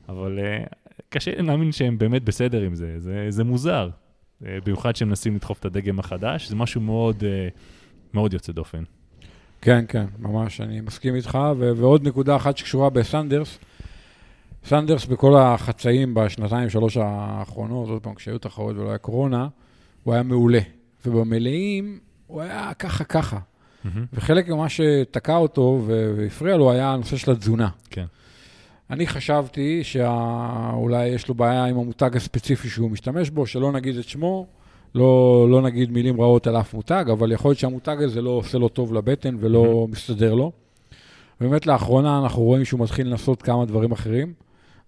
אבל 0.09 0.39
uh, 0.39 0.73
קשה 1.09 1.41
להאמין 1.41 1.71
שהם 1.71 1.97
באמת 1.97 2.23
בסדר 2.23 2.61
עם 2.61 2.75
זה, 2.75 2.99
זה, 2.99 3.25
זה 3.29 3.43
מוזר. 3.43 3.89
Uh, 3.89 4.45
במיוחד 4.65 4.95
שהם 4.95 5.07
מנסים 5.07 5.35
לדחוף 5.35 5.59
את 5.59 5.65
הדגם 5.65 5.99
החדש, 5.99 6.49
זה 6.49 6.55
משהו 6.55 6.81
מאוד, 6.81 7.23
uh, 7.23 7.59
מאוד 8.13 8.33
יוצא 8.33 8.51
דופן. 8.51 8.83
כן, 9.61 9.85
כן, 9.87 10.05
ממש, 10.19 10.61
אני 10.61 10.81
מסכים 10.81 11.15
איתך. 11.15 11.37
ו- 11.57 11.71
ועוד 11.77 12.07
נקודה 12.07 12.35
אחת 12.35 12.57
שקשורה 12.57 12.89
בסנדרס, 12.89 13.57
סנדרס 14.65 15.05
בכל 15.05 15.37
החצאים 15.37 16.13
בשנתיים, 16.13 16.69
שלוש 16.69 16.97
האחרונות, 16.97 17.89
עוד 17.89 18.01
פעם, 18.03 18.15
כשהיו 18.15 18.37
תחרות 18.37 18.75
ולא 18.77 18.89
היה 18.89 18.97
קורונה, 18.97 19.47
הוא 20.03 20.13
היה 20.13 20.23
מעולה. 20.23 20.59
ובמלאים 21.05 21.99
הוא 22.27 22.41
היה 22.41 22.71
ככה 22.79 23.03
ככה. 23.03 23.39
וחלק 24.13 24.49
ממה 24.49 24.69
שתקע 24.69 25.35
אותו 25.35 25.83
והפריע 25.87 26.57
לו 26.57 26.71
היה 26.71 26.93
הנושא 26.93 27.17
של 27.17 27.31
התזונה. 27.31 27.69
כן. 27.89 28.05
אני 28.89 29.07
חשבתי 29.07 29.83
שאולי 29.83 31.07
יש 31.07 31.27
לו 31.27 31.35
בעיה 31.35 31.65
עם 31.65 31.77
המותג 31.77 32.15
הספציפי 32.15 32.69
שהוא 32.69 32.91
משתמש 32.91 33.29
בו, 33.29 33.47
שלא 33.47 33.71
נגיד 33.71 33.97
את 33.97 34.03
שמו, 34.09 34.47
לא, 34.95 35.47
לא 35.49 35.61
נגיד 35.61 35.91
מילים 35.91 36.21
רעות 36.21 36.47
על 36.47 36.59
אף 36.59 36.73
מותג, 36.73 37.05
אבל 37.11 37.31
יכול 37.31 37.49
להיות 37.49 37.59
שהמותג 37.59 37.97
הזה 37.99 38.21
לא 38.21 38.29
עושה 38.29 38.57
לו 38.57 38.69
טוב 38.69 38.93
לבטן 38.93 39.35
ולא 39.39 39.87
מסתדר 39.89 40.33
לו. 40.33 40.51
באמת 41.41 41.67
לאחרונה 41.67 42.19
אנחנו 42.19 42.41
רואים 42.41 42.65
שהוא 42.65 42.79
מתחיל 42.79 43.07
לנסות 43.07 43.41
כמה 43.41 43.65
דברים 43.65 43.91
אחרים, 43.91 44.33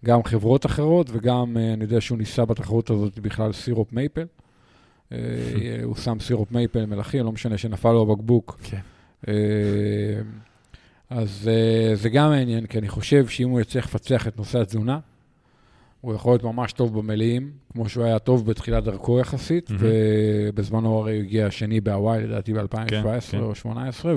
גם 0.05 0.24
חברות 0.24 0.65
אחרות 0.65 1.10
וגם 1.12 1.58
אה, 1.58 1.74
אני 1.74 1.84
יודע 1.84 2.01
שהוא 2.01 2.17
ניסה 2.17 2.46
בתחרות 2.46 2.89
הזאת 2.89 3.20
בכלל 3.20 3.51
סירופ 3.51 3.93
מייפל. 3.93 4.25
אה, 5.12 5.17
הוא 5.84 5.96
שם 5.96 6.20
סירופ 6.20 6.51
מייפל 6.51 6.86
מלאכי, 6.86 7.20
לא 7.20 7.31
משנה 7.31 7.58
שנפל 7.58 7.91
לו 7.91 8.01
הבקבוק. 8.01 8.60
כן. 8.63 8.79
אה, 9.27 9.34
אז 11.10 11.50
זה 11.93 12.10
גם 12.10 12.29
מעניין, 12.29 12.65
כי 12.65 12.77
אני 12.79 12.89
חושב 12.89 13.27
שאם 13.27 13.50
הוא 13.50 13.62
יצליח 13.62 13.86
לפצח 13.86 14.27
את 14.27 14.38
נושא 14.38 14.60
התזונה, 14.60 15.00
הוא 16.01 16.13
יכול 16.13 16.31
להיות 16.34 16.43
ממש 16.43 16.74
טוב 16.74 17.00
במלאים, 17.00 17.51
כמו 17.74 17.89
שהוא 17.89 18.03
היה 18.03 18.20
טוב 18.20 18.46
בתחילת 18.46 18.84
דרכו 18.84 19.20
יחסית, 19.20 19.70
מהמם. 19.70 19.84
ובזמנו 20.50 20.98
הרי 21.00 21.15
הוא 21.15 21.24
הגיע 21.24 21.46
השני 21.46 21.81
בהוואי, 21.81 22.24
לדעתי 22.24 22.53
ב-2017 22.53 22.88
כן, 22.88 23.03
או 23.03 23.03
כן. 23.03 23.38
2018, 23.38 24.13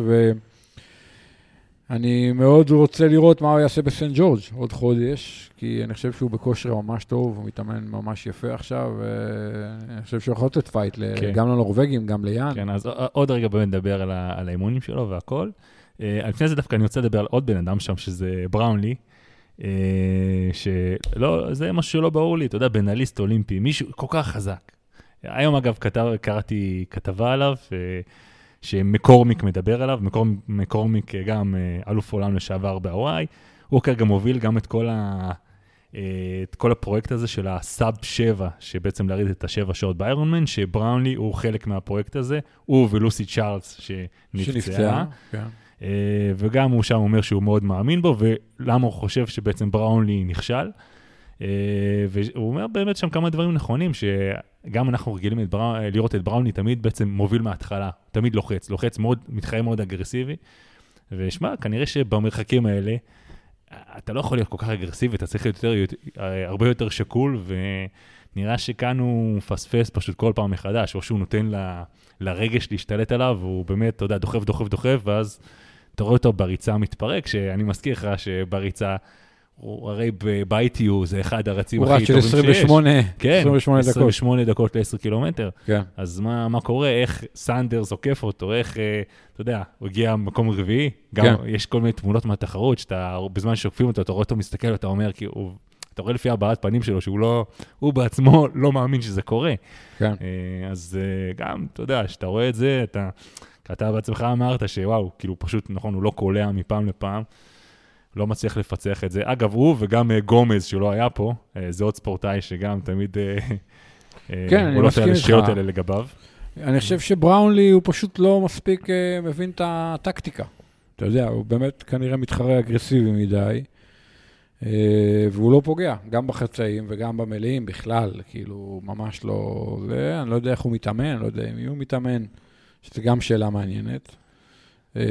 ואני 1.90 2.32
מאוד 2.32 2.70
רוצה 2.70 3.08
לראות 3.08 3.40
מה 3.42 3.52
הוא 3.52 3.60
יעשה 3.60 3.82
בסנט 3.82 4.12
ג'ורג' 4.14 4.40
עוד 4.54 4.72
חודש, 4.72 5.50
כי 5.56 5.84
אני 5.84 5.94
חושב 5.94 6.12
שהוא 6.12 6.30
בכושר 6.30 6.74
ממש 6.74 7.04
טוב, 7.04 7.36
הוא 7.36 7.44
מתאמן 7.44 7.84
ממש 7.90 8.26
יפה 8.26 8.54
עכשיו, 8.54 8.92
ואני 8.98 10.02
חושב 10.02 10.20
שהוא 10.20 10.32
יכול 10.32 10.46
לתת 10.46 10.68
fight, 10.68 10.94
כן. 11.16 11.32
גם 11.32 11.48
לנורבגים, 11.48 12.06
גם 12.06 12.24
ליאן. 12.24 12.54
כן, 12.54 12.68
אז 12.70 12.86
עוד 13.12 13.30
רגע 13.30 13.48
באמת 13.48 13.68
נדבר 13.68 14.02
על, 14.02 14.10
ה- 14.10 14.34
על 14.36 14.48
האימונים 14.48 14.80
שלו 14.80 15.08
והכל. 15.08 15.50
אה, 15.98 16.02
לפני 16.28 16.48
זה 16.48 16.54
דווקא 16.54 16.76
אני 16.76 16.82
רוצה 16.82 17.00
לדבר 17.00 17.18
על 17.20 17.26
עוד 17.30 17.46
בן 17.46 17.56
אדם 17.56 17.80
שם, 17.80 17.96
שזה 17.96 18.44
בראונלי, 18.50 18.94
שלא, 20.52 21.54
זה 21.54 21.72
משהו 21.72 21.92
שלא 21.92 22.10
ברור 22.10 22.38
לי, 22.38 22.46
אתה 22.46 22.56
יודע, 22.56 22.68
מדליסט 22.68 23.20
אולימפי, 23.20 23.58
מישהו 23.58 23.86
כל 23.96 24.06
כך 24.10 24.26
חזק. 24.26 24.72
היום 25.22 25.54
אגב 25.54 25.76
כתב, 25.80 26.06
קראתי 26.20 26.84
כתבה 26.90 27.32
עליו, 27.32 27.54
אה, 27.68 27.72
שמקורמיק 28.64 29.42
מדבר 29.42 29.82
עליו, 29.82 29.98
מקור, 30.02 30.26
מקורמיק 30.48 31.14
אה, 31.14 31.22
גם 31.22 31.54
אלוף 31.88 32.12
עולם 32.12 32.36
לשעבר 32.36 32.78
בהוואי, 32.78 33.26
הוא 33.68 33.82
כרגע 33.82 34.04
מוביל 34.04 34.38
גם 34.38 34.58
את 34.58 34.66
כל 34.66 34.88
אה, 34.88 35.32
את 36.42 36.54
כל 36.54 36.72
הפרויקט 36.72 37.12
הזה 37.12 37.26
של 37.26 37.48
הסאב 37.48 37.94
7, 38.02 38.48
שבעצם 38.60 39.08
להריד 39.08 39.26
את 39.30 39.44
השבע 39.44 39.74
שעות 39.74 39.96
באיירון 39.96 40.30
מן, 40.30 40.46
שבראונלי 40.46 41.14
הוא 41.14 41.34
חלק 41.34 41.66
מהפרויקט 41.66 42.16
הזה, 42.16 42.38
הוא 42.64 42.88
ולוסי 42.90 43.24
צ'ארלס 43.24 43.80
שנפצעה. 43.80 44.52
שנפצעה, 44.52 45.04
כן. 45.30 45.44
אה, 45.84 45.88
וגם 46.36 46.70
הוא 46.70 46.82
שם 46.82 46.94
אומר 46.94 47.20
שהוא 47.20 47.42
מאוד 47.42 47.64
מאמין 47.64 48.02
בו, 48.02 48.16
ולמה 48.18 48.86
הוא 48.86 48.92
חושב 48.92 49.26
שבעצם 49.26 49.70
בראונלי 49.70 50.24
נכשל. 50.24 50.70
אה, 51.42 51.46
והוא 52.08 52.48
אומר 52.48 52.66
באמת 52.66 52.96
שם 52.96 53.08
כמה 53.08 53.30
דברים 53.30 53.54
נכונים, 53.54 53.90
שגם 53.94 54.88
אנחנו 54.88 55.14
רגילים 55.14 55.40
את 55.40 55.50
בראו, 55.50 55.74
לראות 55.92 56.14
את 56.14 56.22
בראונלי 56.22 56.52
תמיד 56.52 56.82
בעצם 56.82 57.08
מוביל 57.08 57.42
מההתחלה, 57.42 57.90
תמיד 58.12 58.34
לוחץ, 58.34 58.70
לוחץ 58.70 58.98
מאוד, 58.98 59.18
מתחרה 59.28 59.62
מאוד 59.62 59.80
אגרסיבי. 59.80 60.36
ושמע, 61.12 61.56
כנראה 61.56 61.86
שבמרחקים 61.86 62.66
האלה, 62.66 62.96
אתה 63.98 64.12
לא 64.12 64.20
יכול 64.20 64.38
להיות 64.38 64.48
כל 64.48 64.56
כך 64.58 64.68
אגרסיבי, 64.68 65.16
אתה 65.16 65.26
צריך 65.26 65.46
להיות 65.46 65.64
יותר, 65.64 65.92
הרבה 66.46 66.68
יותר 66.68 66.88
שקול, 66.88 67.40
ונראה 68.36 68.58
שכאן 68.58 68.98
הוא 68.98 69.36
מפספס 69.36 69.90
פשוט 69.90 70.16
כל 70.16 70.32
פעם 70.34 70.50
מחדש, 70.50 70.94
או 70.94 71.02
שהוא 71.02 71.18
נותן 71.18 71.46
ל, 71.46 71.82
לרגש 72.20 72.68
להשתלט 72.70 73.12
עליו, 73.12 73.36
והוא 73.40 73.64
באמת, 73.64 73.96
אתה 73.96 74.04
יודע, 74.04 74.18
דוחף, 74.18 74.44
דוחף, 74.44 74.68
דוחף, 74.68 75.00
ואז 75.04 75.40
אתה 75.94 76.04
רואה 76.04 76.12
אותו 76.12 76.32
בריצה 76.32 76.78
מתפרק, 76.78 77.26
שאני 77.26 77.62
מזכיר 77.62 77.92
לך 77.92 78.08
שבריצה... 78.16 78.96
הוא 79.56 79.90
הרי 79.90 80.10
ב-ITU 80.48 81.04
זה 81.04 81.20
אחד 81.20 81.48
הרצים 81.48 81.82
הכי 81.82 82.06
טובים 82.06 82.06
שיש. 82.06 82.10
הוא 82.10 82.18
רץ 82.18 82.30
של 82.30 82.50
28, 82.50 82.90
כן, 83.18 83.38
28 83.38 83.80
דקות. 83.80 83.96
28 83.96 84.44
דקות 84.44 84.76
ל-10 84.76 84.98
קילומטר. 84.98 85.50
כן. 85.66 85.80
אז 85.96 86.20
מה, 86.20 86.48
מה 86.48 86.60
קורה, 86.60 86.88
איך 86.88 87.24
סנדרס 87.34 87.92
עוקף 87.92 88.22
אותו, 88.22 88.52
איך, 88.52 88.78
אה, 88.78 89.02
אתה 89.32 89.40
יודע, 89.40 89.62
הוא 89.78 89.88
הגיע 89.88 90.16
מקום 90.16 90.50
רביעי, 90.50 90.90
גם 91.14 91.24
כן. 91.24 91.34
יש 91.46 91.66
כל 91.66 91.80
מיני 91.80 91.92
תמונות 91.92 92.24
מהתחרות, 92.24 92.78
שאתה, 92.78 93.18
בזמן 93.32 93.56
שעוקפים 93.56 93.86
אותו, 93.86 94.02
אתה 94.02 94.12
רואה 94.12 94.22
אותו 94.22 94.36
מסתכל 94.36 94.70
ואתה 94.72 94.86
אומר, 94.86 95.12
כי 95.12 95.24
הוא, 95.24 95.52
אתה 95.94 96.02
רואה 96.02 96.14
לפי 96.14 96.30
הבעת 96.30 96.62
פנים 96.62 96.82
שלו, 96.82 97.00
שהוא 97.00 97.18
לא, 97.18 97.46
הוא 97.78 97.92
בעצמו 97.92 98.48
לא 98.54 98.72
מאמין 98.72 99.02
שזה 99.02 99.22
קורה. 99.22 99.54
כן. 99.98 100.14
אה, 100.20 100.70
אז 100.70 100.98
אה, 101.00 101.32
גם, 101.44 101.66
אתה 101.72 101.82
יודע, 101.82 102.02
כשאתה 102.06 102.26
רואה 102.26 102.48
את 102.48 102.54
זה, 102.54 102.80
אתה, 102.84 103.08
אתה 103.72 103.92
בעצמך 103.92 104.26
אמרת 104.32 104.68
שוואו, 104.68 105.10
כאילו 105.18 105.38
פשוט, 105.38 105.66
נכון, 105.70 105.94
הוא 105.94 106.02
לא 106.02 106.10
קולע 106.10 106.52
מפעם 106.52 106.86
לפעם. 106.86 107.22
לא 108.16 108.26
מצליח 108.26 108.56
לפצח 108.56 109.04
את 109.04 109.10
זה. 109.10 109.20
אגב, 109.24 109.54
הוא 109.54 109.76
וגם 109.78 110.10
אה, 110.10 110.20
גומז, 110.20 110.64
שלא 110.64 110.90
היה 110.90 111.10
פה, 111.10 111.34
אה, 111.56 111.66
זה 111.70 111.84
עוד 111.84 111.96
ספורטאי 111.96 112.40
שגם 112.40 112.80
תמיד 112.80 113.16
אה, 113.18 113.38
כן, 114.48 114.66
אני 114.66 114.76
עולות 114.76 114.88
מסכים 114.88 115.08
איתך. 115.08 115.18
השאלות 115.18 115.48
האלה 115.48 115.62
לגביו. 115.62 116.06
אני 116.62 116.80
חושב 116.80 117.00
שבראונלי 117.00 117.70
הוא 117.70 117.82
פשוט 117.84 118.18
לא 118.18 118.40
מספיק 118.40 118.86
מבין 119.22 119.50
את 119.50 119.60
הטקטיקה. 119.64 120.44
אתה 120.96 121.06
יודע, 121.06 121.28
הוא 121.28 121.44
באמת 121.44 121.82
כנראה 121.82 122.16
מתחרה 122.16 122.58
אגרסיבי 122.58 123.10
מדי, 123.10 123.62
והוא 125.32 125.52
לא 125.52 125.60
פוגע, 125.64 125.96
גם 126.10 126.26
בחצאים 126.26 126.86
וגם 126.88 127.16
במלאים 127.16 127.66
בכלל, 127.66 128.12
כאילו, 128.30 128.80
ממש 128.84 129.24
לא... 129.24 129.78
זה, 129.88 130.20
אני 130.22 130.30
לא 130.30 130.34
יודע 130.34 130.50
איך 130.50 130.60
הוא 130.60 130.72
מתאמן, 130.72 131.18
לא 131.18 131.26
יודע 131.26 131.50
אם 131.50 131.68
הוא 131.68 131.76
מתאמן, 131.76 132.24
שזו 132.84 133.02
גם 133.02 133.20
שאלה 133.20 133.50
מעניינת. 133.50 134.16
אה, 134.96 135.02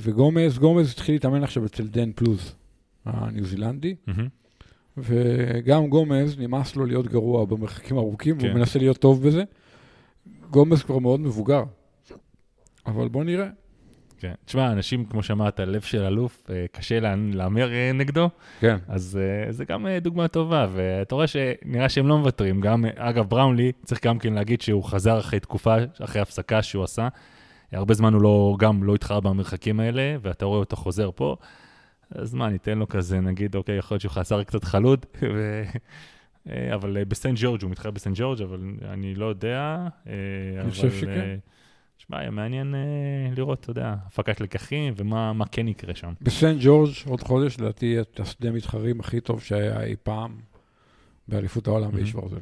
וגומז, 0.00 0.58
גומז 0.58 0.90
התחיל 0.90 1.14
להתאמן 1.14 1.42
עכשיו 1.42 1.66
אצל 1.66 1.86
דן 1.86 2.12
פלוז, 2.12 2.54
הניו 3.04 3.44
זילנדי. 3.44 3.94
וגם 4.96 5.88
גומז, 5.88 6.38
נמאס 6.38 6.76
לו 6.76 6.86
להיות 6.86 7.06
גרוע 7.06 7.44
במרחקים 7.44 7.98
ארוכים, 7.98 8.38
כן. 8.38 8.46
והוא 8.46 8.58
מנסה 8.58 8.78
להיות 8.78 8.98
טוב 8.98 9.26
בזה. 9.26 9.44
גומז 10.50 10.82
כבר 10.82 10.98
מאוד 10.98 11.20
מבוגר, 11.20 11.64
אבל 12.86 13.08
בוא 13.08 13.24
נראה. 13.24 13.48
כן. 14.18 14.32
תשמע, 14.44 14.72
אנשים, 14.72 15.04
כמו 15.04 15.22
שאמרת, 15.22 15.60
לב 15.60 15.80
של 15.80 16.02
אלוף, 16.02 16.50
אה, 16.50 16.66
קשה 16.72 17.00
לה- 17.00 17.14
להמר 17.32 17.72
אה, 17.72 17.90
נגדו, 17.94 18.28
כן. 18.60 18.76
אז 18.88 19.18
אה, 19.46 19.52
זה 19.52 19.64
גם 19.64 19.86
דוגמה 20.02 20.28
טובה, 20.28 20.66
ואתה 20.72 21.14
רואה 21.14 21.26
שנראה 21.26 21.88
שהם 21.88 22.06
לא 22.08 22.18
מוותרים. 22.18 22.60
גם, 22.60 22.84
אגב, 22.96 23.28
בראונלי, 23.28 23.72
צריך 23.84 24.04
גם 24.06 24.18
כן 24.18 24.32
להגיד 24.32 24.60
שהוא 24.60 24.84
חזר 24.84 25.18
אחרי 25.18 25.40
תקופה, 25.40 25.74
אחרי 26.04 26.20
הפסקה 26.22 26.62
שהוא 26.62 26.84
עשה. 26.84 27.08
הרבה 27.72 27.94
זמן 27.94 28.14
הוא 28.14 28.22
לא, 28.22 28.56
גם 28.58 28.82
לא 28.84 28.94
התחרה 28.94 29.20
במרחקים 29.20 29.80
האלה, 29.80 30.16
ואתה 30.22 30.44
רואה 30.44 30.58
אותו 30.58 30.76
חוזר 30.76 31.10
פה. 31.14 31.36
אז 32.10 32.34
מה, 32.34 32.48
ניתן 32.48 32.78
לו 32.78 32.88
כזה, 32.88 33.20
נגיד, 33.20 33.56
אוקיי, 33.56 33.76
יכול 33.76 33.94
להיות 33.94 34.02
שהוא 34.02 34.12
חזר 34.12 34.42
קצת 34.42 34.64
חלוד, 34.64 35.06
ו... 35.34 35.62
אבל 36.74 37.04
בסנט 37.08 37.38
ג'ורג', 37.42 37.62
הוא 37.62 37.70
מתחרה 37.70 37.92
בסנט 37.92 38.16
ג'ורג', 38.18 38.42
אבל 38.42 38.60
אני 38.84 39.14
לא 39.14 39.26
יודע. 39.26 39.86
אני 40.60 40.70
חושב 40.70 40.84
אבל, 40.84 40.96
שכן. 40.96 41.36
אה, 42.12 42.16
שמע, 42.16 42.20
היה 42.20 42.30
מעניין 42.30 42.74
אה, 42.74 42.80
לראות, 43.36 43.60
אתה 43.60 43.70
יודע, 43.70 43.94
הפקת 44.06 44.40
לקחים 44.40 44.94
ומה 44.96 45.32
מה 45.32 45.46
כן 45.46 45.68
יקרה 45.68 45.94
שם. 45.94 46.12
בסנט 46.22 46.58
ג'ורג' 46.60 46.90
עוד 47.06 47.20
חודש, 47.20 47.60
לדעתי, 47.60 48.00
את 48.00 48.20
השדה 48.20 48.50
מתחרים 48.50 49.00
הכי 49.00 49.20
טוב 49.20 49.42
שהיה 49.42 49.82
אי 49.82 49.96
פעם 50.02 50.36
באליפות 51.28 51.66
העולם. 51.66 51.90
באיש 51.90 52.12
ברזל. 52.12 52.36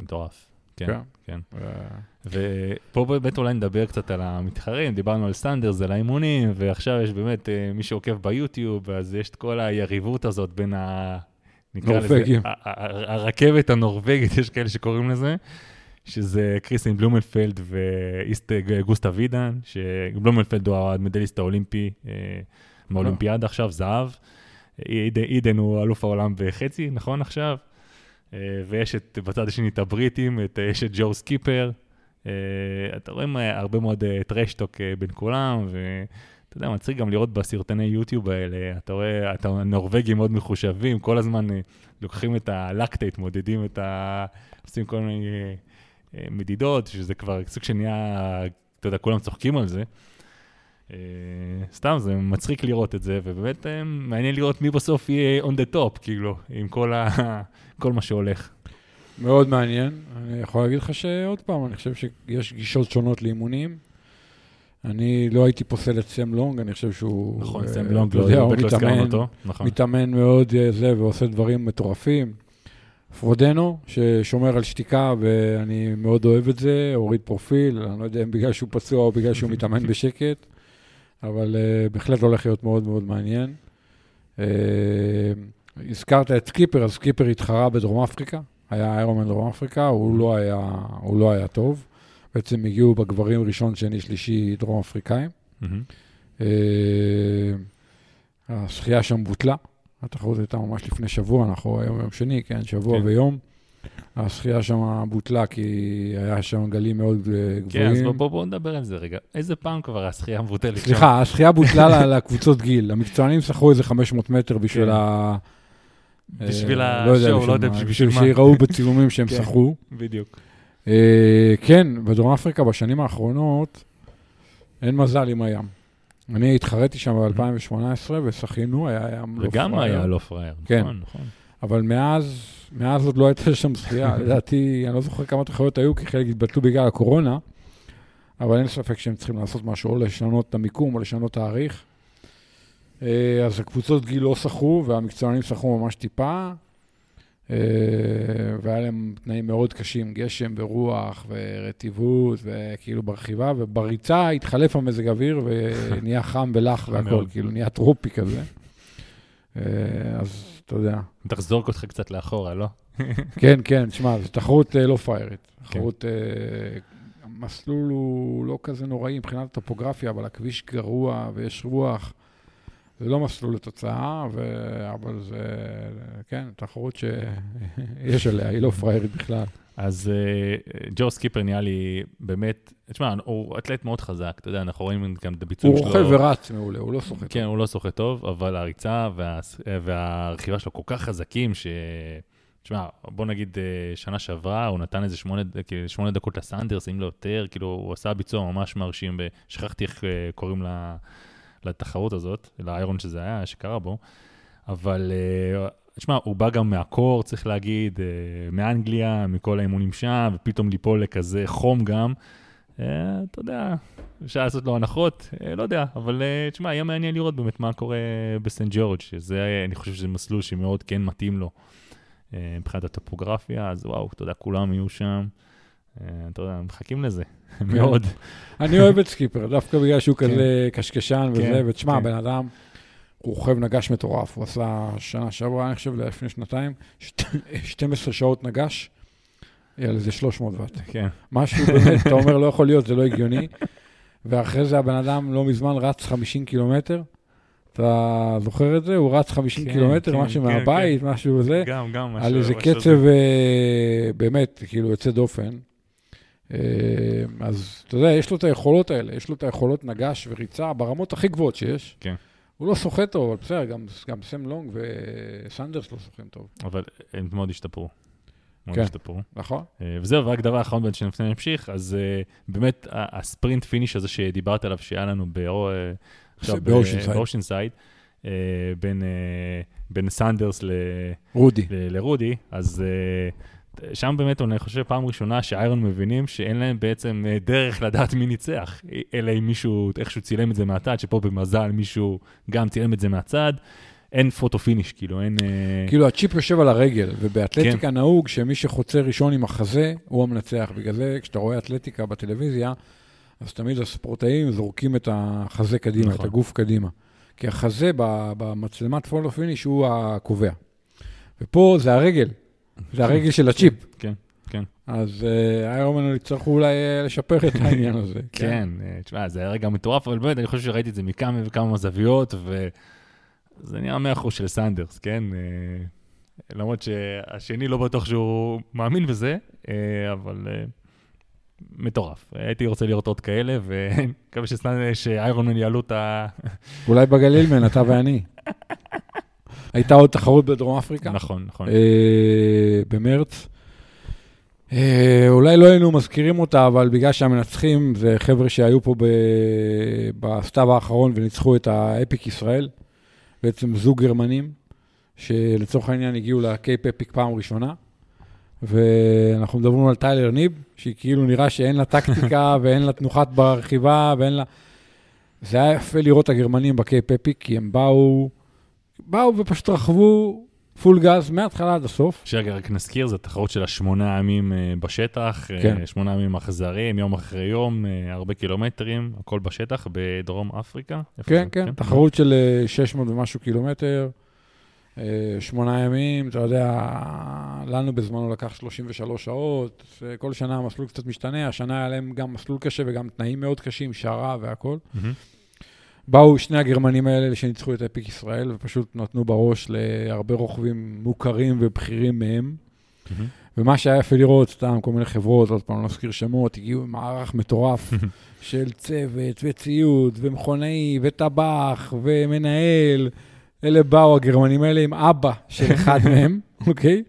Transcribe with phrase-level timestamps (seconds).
[0.00, 0.46] מטורף.
[0.76, 1.00] כן, כן.
[1.26, 1.40] כן.
[1.56, 7.12] ו- ופה באמת אולי נדבר קצת על המתחרים, דיברנו על סנדרס, על האימונים, ועכשיו יש
[7.12, 11.18] באמת, אה, מי שעוקב ביוטיוב, אז יש את כל היריבות הזאת בין ה...
[11.74, 12.22] נקרא לזה,
[12.84, 15.36] הרכבת הנורבגית, יש כאלה שקוראים לזה,
[16.04, 22.12] שזה קריסטיאן בלומנפלט וגוסטב אידן, שבלומנפלט הוא המדליסט האולימפי אה,
[22.90, 24.08] מהאולימפיאדה עכשיו, זהב.
[25.16, 27.56] אידן הוא אלוף העולם בחצי, נכון עכשיו?
[28.34, 31.70] אה, ויש את, בצד השני את הבריטים, את, יש את ג'ו סקיפר.
[32.26, 32.32] אה,
[32.96, 37.10] אתה רואה אה, הרבה מאוד אה, trash talk אה, בין כולם, ואתה יודע, מצחיק גם
[37.10, 41.60] לראות בסרטוני יוטיוב האלה, אתה רואה, את הנורבגים מאוד מחושבים, כל הזמן אה,
[42.02, 44.26] לוקחים את הלקטייט, מודדים את ה...
[44.62, 45.54] עושים כל מיני אה, אה,
[46.30, 48.40] מדידות, שזה כבר סוג שנהיה,
[48.80, 49.82] אתה יודע, כולם צוחקים על זה.
[50.92, 50.98] אה,
[51.72, 55.74] סתם, זה מצחיק לראות את זה, ובאמת אה, מעניין לראות מי בסוף יהיה on the
[55.74, 57.08] top, כאילו, עם כל, ה...
[57.82, 58.50] כל מה שהולך.
[59.18, 59.90] מאוד מעניין.
[60.16, 63.76] אני יכול להגיד לך שעוד פעם, אני חושב שיש גישות שונות לאימונים.
[64.84, 67.40] אני לא הייתי פוסל את סם לונג, אני חושב שהוא...
[67.40, 69.26] נכון, אה, סם לונג, לא יודע, הוא באמת לא הזכרנו מתאמן, אותו.
[69.44, 69.66] נכון.
[69.66, 72.32] מתאמן מאוד אה, זה, ועושה דברים מטורפים.
[73.20, 78.30] פרודנו, ששומר על שתיקה, ואני מאוד אוהב את זה, הוריד פרופיל, אני לא יודע אם
[78.30, 80.46] בגלל שהוא פצוע או בגלל שהוא מתאמן בשקט,
[81.22, 83.54] אבל אה, בהחלט הולך להיות מאוד מאוד מעניין.
[84.36, 84.40] אה,
[85.90, 88.40] הזכרת את סקיפר, אז סקיפר התחרה בדרום אפריקה,
[88.70, 91.84] היה איירומן דרום אפריקה, הוא לא היה, הוא לא היה טוב.
[92.34, 95.30] בעצם הגיעו בגברים ראשון, שני, שלישי דרום אפריקאים.
[95.60, 95.82] מהמם.
[96.40, 96.46] אה,
[98.48, 99.54] השחייה שם בוטלה,
[100.04, 103.06] התחרות הייתה ממש לפני שבוע, אנחנו היום יום שני, כן, שבוע כן.
[103.06, 103.38] ויום.
[104.16, 105.62] השחייה שם בוטלה כי
[106.16, 108.16] היה שם גלים מאוד אה, כן, אז גבוהים.
[108.18, 109.18] בוא- בוא נדבר על זה רגע.
[109.34, 110.84] איזה פעם כבר השחייה מבוטלת שם?
[110.84, 112.90] סליחה, השחייה בוטלה לקבוצות גיל.
[112.90, 114.90] המקצוענים שחו איזה 500 מטר בשביל כן.
[114.94, 115.36] ה...
[116.38, 118.14] בשביל אה, לא יודע השואו, לא יודע מה, בשביל מה.
[118.20, 119.36] שיראו בצילומים שהם כן.
[119.36, 119.74] שחו.
[119.92, 120.38] בדיוק.
[120.88, 123.84] אה, כן, בדרום אפריקה בשנים האחרונות
[124.82, 125.64] אין מזל עם הים.
[126.28, 129.96] אני התחרתי שם ב-2018 ושחינו, היה ים לא וגם פראייר.
[129.96, 130.54] היה לא פראייר.
[130.64, 130.80] כן.
[130.80, 131.20] נכון, נכון.
[131.62, 134.16] אבל מאז, מאז עוד לא הייתה שם שחייה.
[134.20, 137.38] לדעתי, אני לא זוכר כמה תחרויות היו, כי חלק התבטלו בגלל הקורונה,
[138.40, 141.82] אבל אין ספק שהם צריכים לעשות משהו, או לשנות את המיקום, או לשנות תאריך.
[143.02, 146.52] אה, אז הקבוצות גיל לא שחו, והמקצוענים שחו ממש טיפה.
[147.50, 147.56] אה,
[148.62, 156.22] והיה להם תנאים מאוד קשים, גשם ורוח ורטיבות, וכאילו ברכיבה, ובריצה התחלף המזג אוויר ונהיה
[156.32, 157.30] חם ולח מאוד.
[157.30, 158.42] כאילו נהיה טרופי כזה.
[159.56, 159.62] אה,
[160.20, 162.66] אז אתה יודע, בטח זורק אותך קצת לאחורה, לא?
[163.40, 165.46] כן, כן, תשמע, זו תחרות אה, לא פיירית.
[165.58, 165.64] כן.
[165.64, 166.04] תחרות,
[167.22, 172.12] המסלול הוא לא כזה נוראי מבחינת הטופוגרפיה, אבל הכביש גרוע ויש רוח.
[173.00, 174.42] זה לא מסלול לתוצאה, ו...
[174.94, 175.38] אבל זה,
[176.28, 179.44] כן, תחרות שיש עליה, היא לא פריירית בכלל.
[179.76, 180.56] אז אה,
[180.96, 185.34] ג'ו סקיפר נהיה לי באמת, תשמע, הוא אתלט מאוד חזק, אתה יודע, אנחנו רואים גם
[185.34, 186.02] את הביצועים הוא שלו.
[186.02, 187.26] רוכב ורץ מעולה, הוא לא סוחט.
[187.30, 189.40] כן, הוא לא שוחה טוב, אבל הריצה וה...
[189.82, 191.66] והרכיבה שלו כל כך חזקים, ש...
[192.62, 197.00] תשמע, בוא נגיד אה, שנה שעברה, הוא נתן איזה שמונה, כאילו, שמונה דקות לסנדרס, אם
[197.00, 200.96] לא יותר, כאילו, הוא עשה ביצוע ממש מרשים, ושכחתי איך אה, קוראים לה,
[201.66, 203.98] לתחרות הזאת, לאיירון שזה היה, שקרה בו,
[204.68, 205.68] אבל אה,
[205.98, 208.06] תשמע, הוא בא גם מהקור, צריך להגיד, אה,
[208.52, 212.12] מאנגליה, מכל האימונים שם, ופתאום ליפול לכזה חום גם.
[212.80, 212.86] אה,
[213.30, 213.74] אתה יודע,
[214.24, 217.72] אפשר לעשות לו הנחות, אה, לא יודע, אבל אה, תשמע, יהיה מעניין לראות באמת מה
[217.72, 217.96] קורה
[218.42, 221.50] בסנט ג'ורג', שזה, אה, אני חושב שזה מסלול שמאוד כן מתאים לו
[222.34, 225.26] אה, מבחינת הטופוגרפיה, אז וואו, אתה יודע, כולם יהיו שם.
[226.00, 227.22] אה, אתה יודע, מחכים לזה,
[227.74, 228.06] מאוד.
[228.60, 230.30] אני אוהב את סקיפר, דווקא בגלל שהוא כן.
[230.30, 231.98] כזה קשקשן וזה, כן, ותשמע, כן.
[231.98, 232.46] הבן אדם,
[233.18, 237.22] הוא רוכב נגש מטורף, הוא עשה שנה שעברה, אני חושב, לפני שנתיים, שת-
[237.64, 238.90] 12 שעות נגש,
[239.78, 240.78] על איזה 300 ואט.
[240.86, 243.48] כן, משהו באמת, אתה אומר, לא יכול להיות, זה לא הגיוני.
[244.26, 247.02] ואחרי זה הבן אדם לא מזמן רץ 50 קילומטר.
[247.72, 248.96] אתה זוכר את זה?
[248.96, 251.62] הוא רץ 50 כן, קילומטר, כן, משהו כן, מהבית, משהו זה.
[251.66, 252.16] גם, גם.
[252.16, 255.50] על איזה קצב אה, באמת, כאילו, יוצא דופן.
[256.52, 256.58] אה,
[257.40, 261.12] אז אתה יודע, יש לו את היכולות האלה, יש לו את היכולות נגש וריצה ברמות
[261.12, 261.96] הכי גבוהות שיש.
[262.00, 262.14] כן.
[262.56, 266.82] הוא לא שוחה טוב, אבל בסדר, גם, גם סם לונג וסנדרס לא שוחים טוב, אבל
[267.14, 267.88] הם מאוד השתפרו.
[268.66, 268.82] מאוד כן.
[268.82, 269.20] השתפרו.
[269.36, 269.64] נכון?
[269.82, 274.08] אה, וזהו, ורק דבר אחרון בין שלפני נמשיך, אז אה, באמת ה sprint finish הזה
[274.08, 275.26] שדיברת עליו, שהיה לנו
[277.14, 277.72] באושנסייד.
[278.80, 279.02] בין,
[279.90, 280.70] בין סנדרס ל-
[281.34, 281.66] רודי.
[281.70, 283.28] ל- לרודי, אז אה,
[283.94, 288.26] שם באמת, אני חושב, פעם ראשונה שאיירונמן מבינים שאין להם בעצם אה, דרך לדעת מי
[288.26, 288.80] ניצח,
[289.14, 292.18] אלא אם מישהו איכשהו צילם את זה מהצד, שפה במזל מישהו
[292.50, 293.52] גם צילם את זה מהצד.
[294.12, 295.36] אין photo finish, כאילו, אין...
[295.42, 300.72] אה, כאילו הצ'יפ יושב על הרגל, ובאתלטיקה נהוג שמי שחוצה ראשון עם החזה, הוא המנצח.
[300.76, 302.72] בגלל זה, כשאתה רואה אתלטיקה בטלוויזיה,
[303.40, 306.20] אז תמיד הספורטאים זורקים את החזה קדימה, נכון.
[306.20, 306.88] את הגוף קדימה.
[307.36, 307.90] כי החזה
[308.38, 310.50] במצלמת photo finish הוא הקובע.
[311.40, 312.28] ופה זה הרגל,
[312.92, 313.74] זה הרגל של הצ'יפ.
[313.98, 314.12] כן,
[314.50, 314.62] כן.
[314.86, 318.20] אז אה, איירומן יצטרכו אולי אה, לשפר את העניין הזה.
[318.32, 321.40] כן, אה, תשמע, זה היה רגע מטורף, אבל באמת, אני חושב שראיתי את זה מכמה
[321.44, 325.24] וכמה זוויות, וזה נראה מאה אחוז של סנדרס, כן?
[325.34, 325.84] אה,
[326.54, 329.36] למרות שהשני לא בטוח שהוא מאמין בזה,
[329.68, 330.64] אה, אבל אה,
[331.78, 332.30] מטורף.
[332.34, 336.26] הייתי רוצה לראות עוד כאלה, ומקווה שאיירון מן יעלו את ה...
[336.88, 338.22] אולי בגליל מן, אתה ואני.
[339.72, 341.10] הייתה עוד תחרות בדרום אפריקה?
[341.10, 341.68] נכון, נכון.
[341.68, 343.48] אה, במרץ.
[344.72, 350.72] אה, אולי לא היינו מזכירים אותה, אבל בגלל שהמנצחים זה חבר'ה שהיו פה ב- בסתיו
[350.72, 352.68] האחרון וניצחו את האפיק ישראל,
[353.42, 354.50] בעצם זוג גרמנים,
[355.16, 357.72] שלצורך העניין הגיעו לקייפ אפיק פעם ראשונה,
[358.62, 364.14] ואנחנו מדברים על טיילר ניב, שהיא כאילו נראה שאין לה טקטיקה ואין לה תנוחת ברכיבה
[364.18, 364.42] ואין לה...
[365.42, 368.30] זה היה יפה לראות את הגרמנים בקייפ אפיק, כי הם באו,
[369.06, 370.40] באו ופשוט רכבו
[370.82, 372.22] פול גז מההתחלה עד הסוף.
[372.24, 375.86] שרגע, רק נזכיר, זו תחרות של השמונה ימים אה, בשטח, אה, כן.
[375.86, 381.02] שמונה ימים אכזריים, יום אחרי יום, אה, הרבה קילומטרים, הכל בשטח, בדרום אפריקה.
[381.26, 381.50] כן, זה?
[381.50, 384.08] כן, תחרות של אה, 600 ומשהו קילומטר,
[385.40, 386.80] שמונה ימים, אתה יודע,
[387.66, 392.58] לנו בזמנו לקח 33 שעות, כל שנה המסלול קצת משתנה, השנה היה להם גם מסלול
[392.58, 394.78] קשה וגם תנאים מאוד קשים, שרה והכול.
[394.94, 395.12] מהמם.
[396.08, 402.18] באו שני הגרמנים האלה שניצחו את אפיק ישראל, ופשוט נתנו בראש להרבה רוכבים מוכרים ובכירים
[402.18, 402.54] מהם.
[403.10, 403.26] מהמם.
[403.58, 406.90] ומה שהיה יפה לראות, סתם כל מיני חברות, עוד פעם, לא נזכיר שמות, הגיעו עם
[406.92, 407.90] מערך מטורף
[408.40, 413.10] של צוות וציוד ומכונאי וטבח ומנהל.
[413.64, 417.02] אלה באו הגרמנים האלה עם אבא של אחד מהם, אוקיי?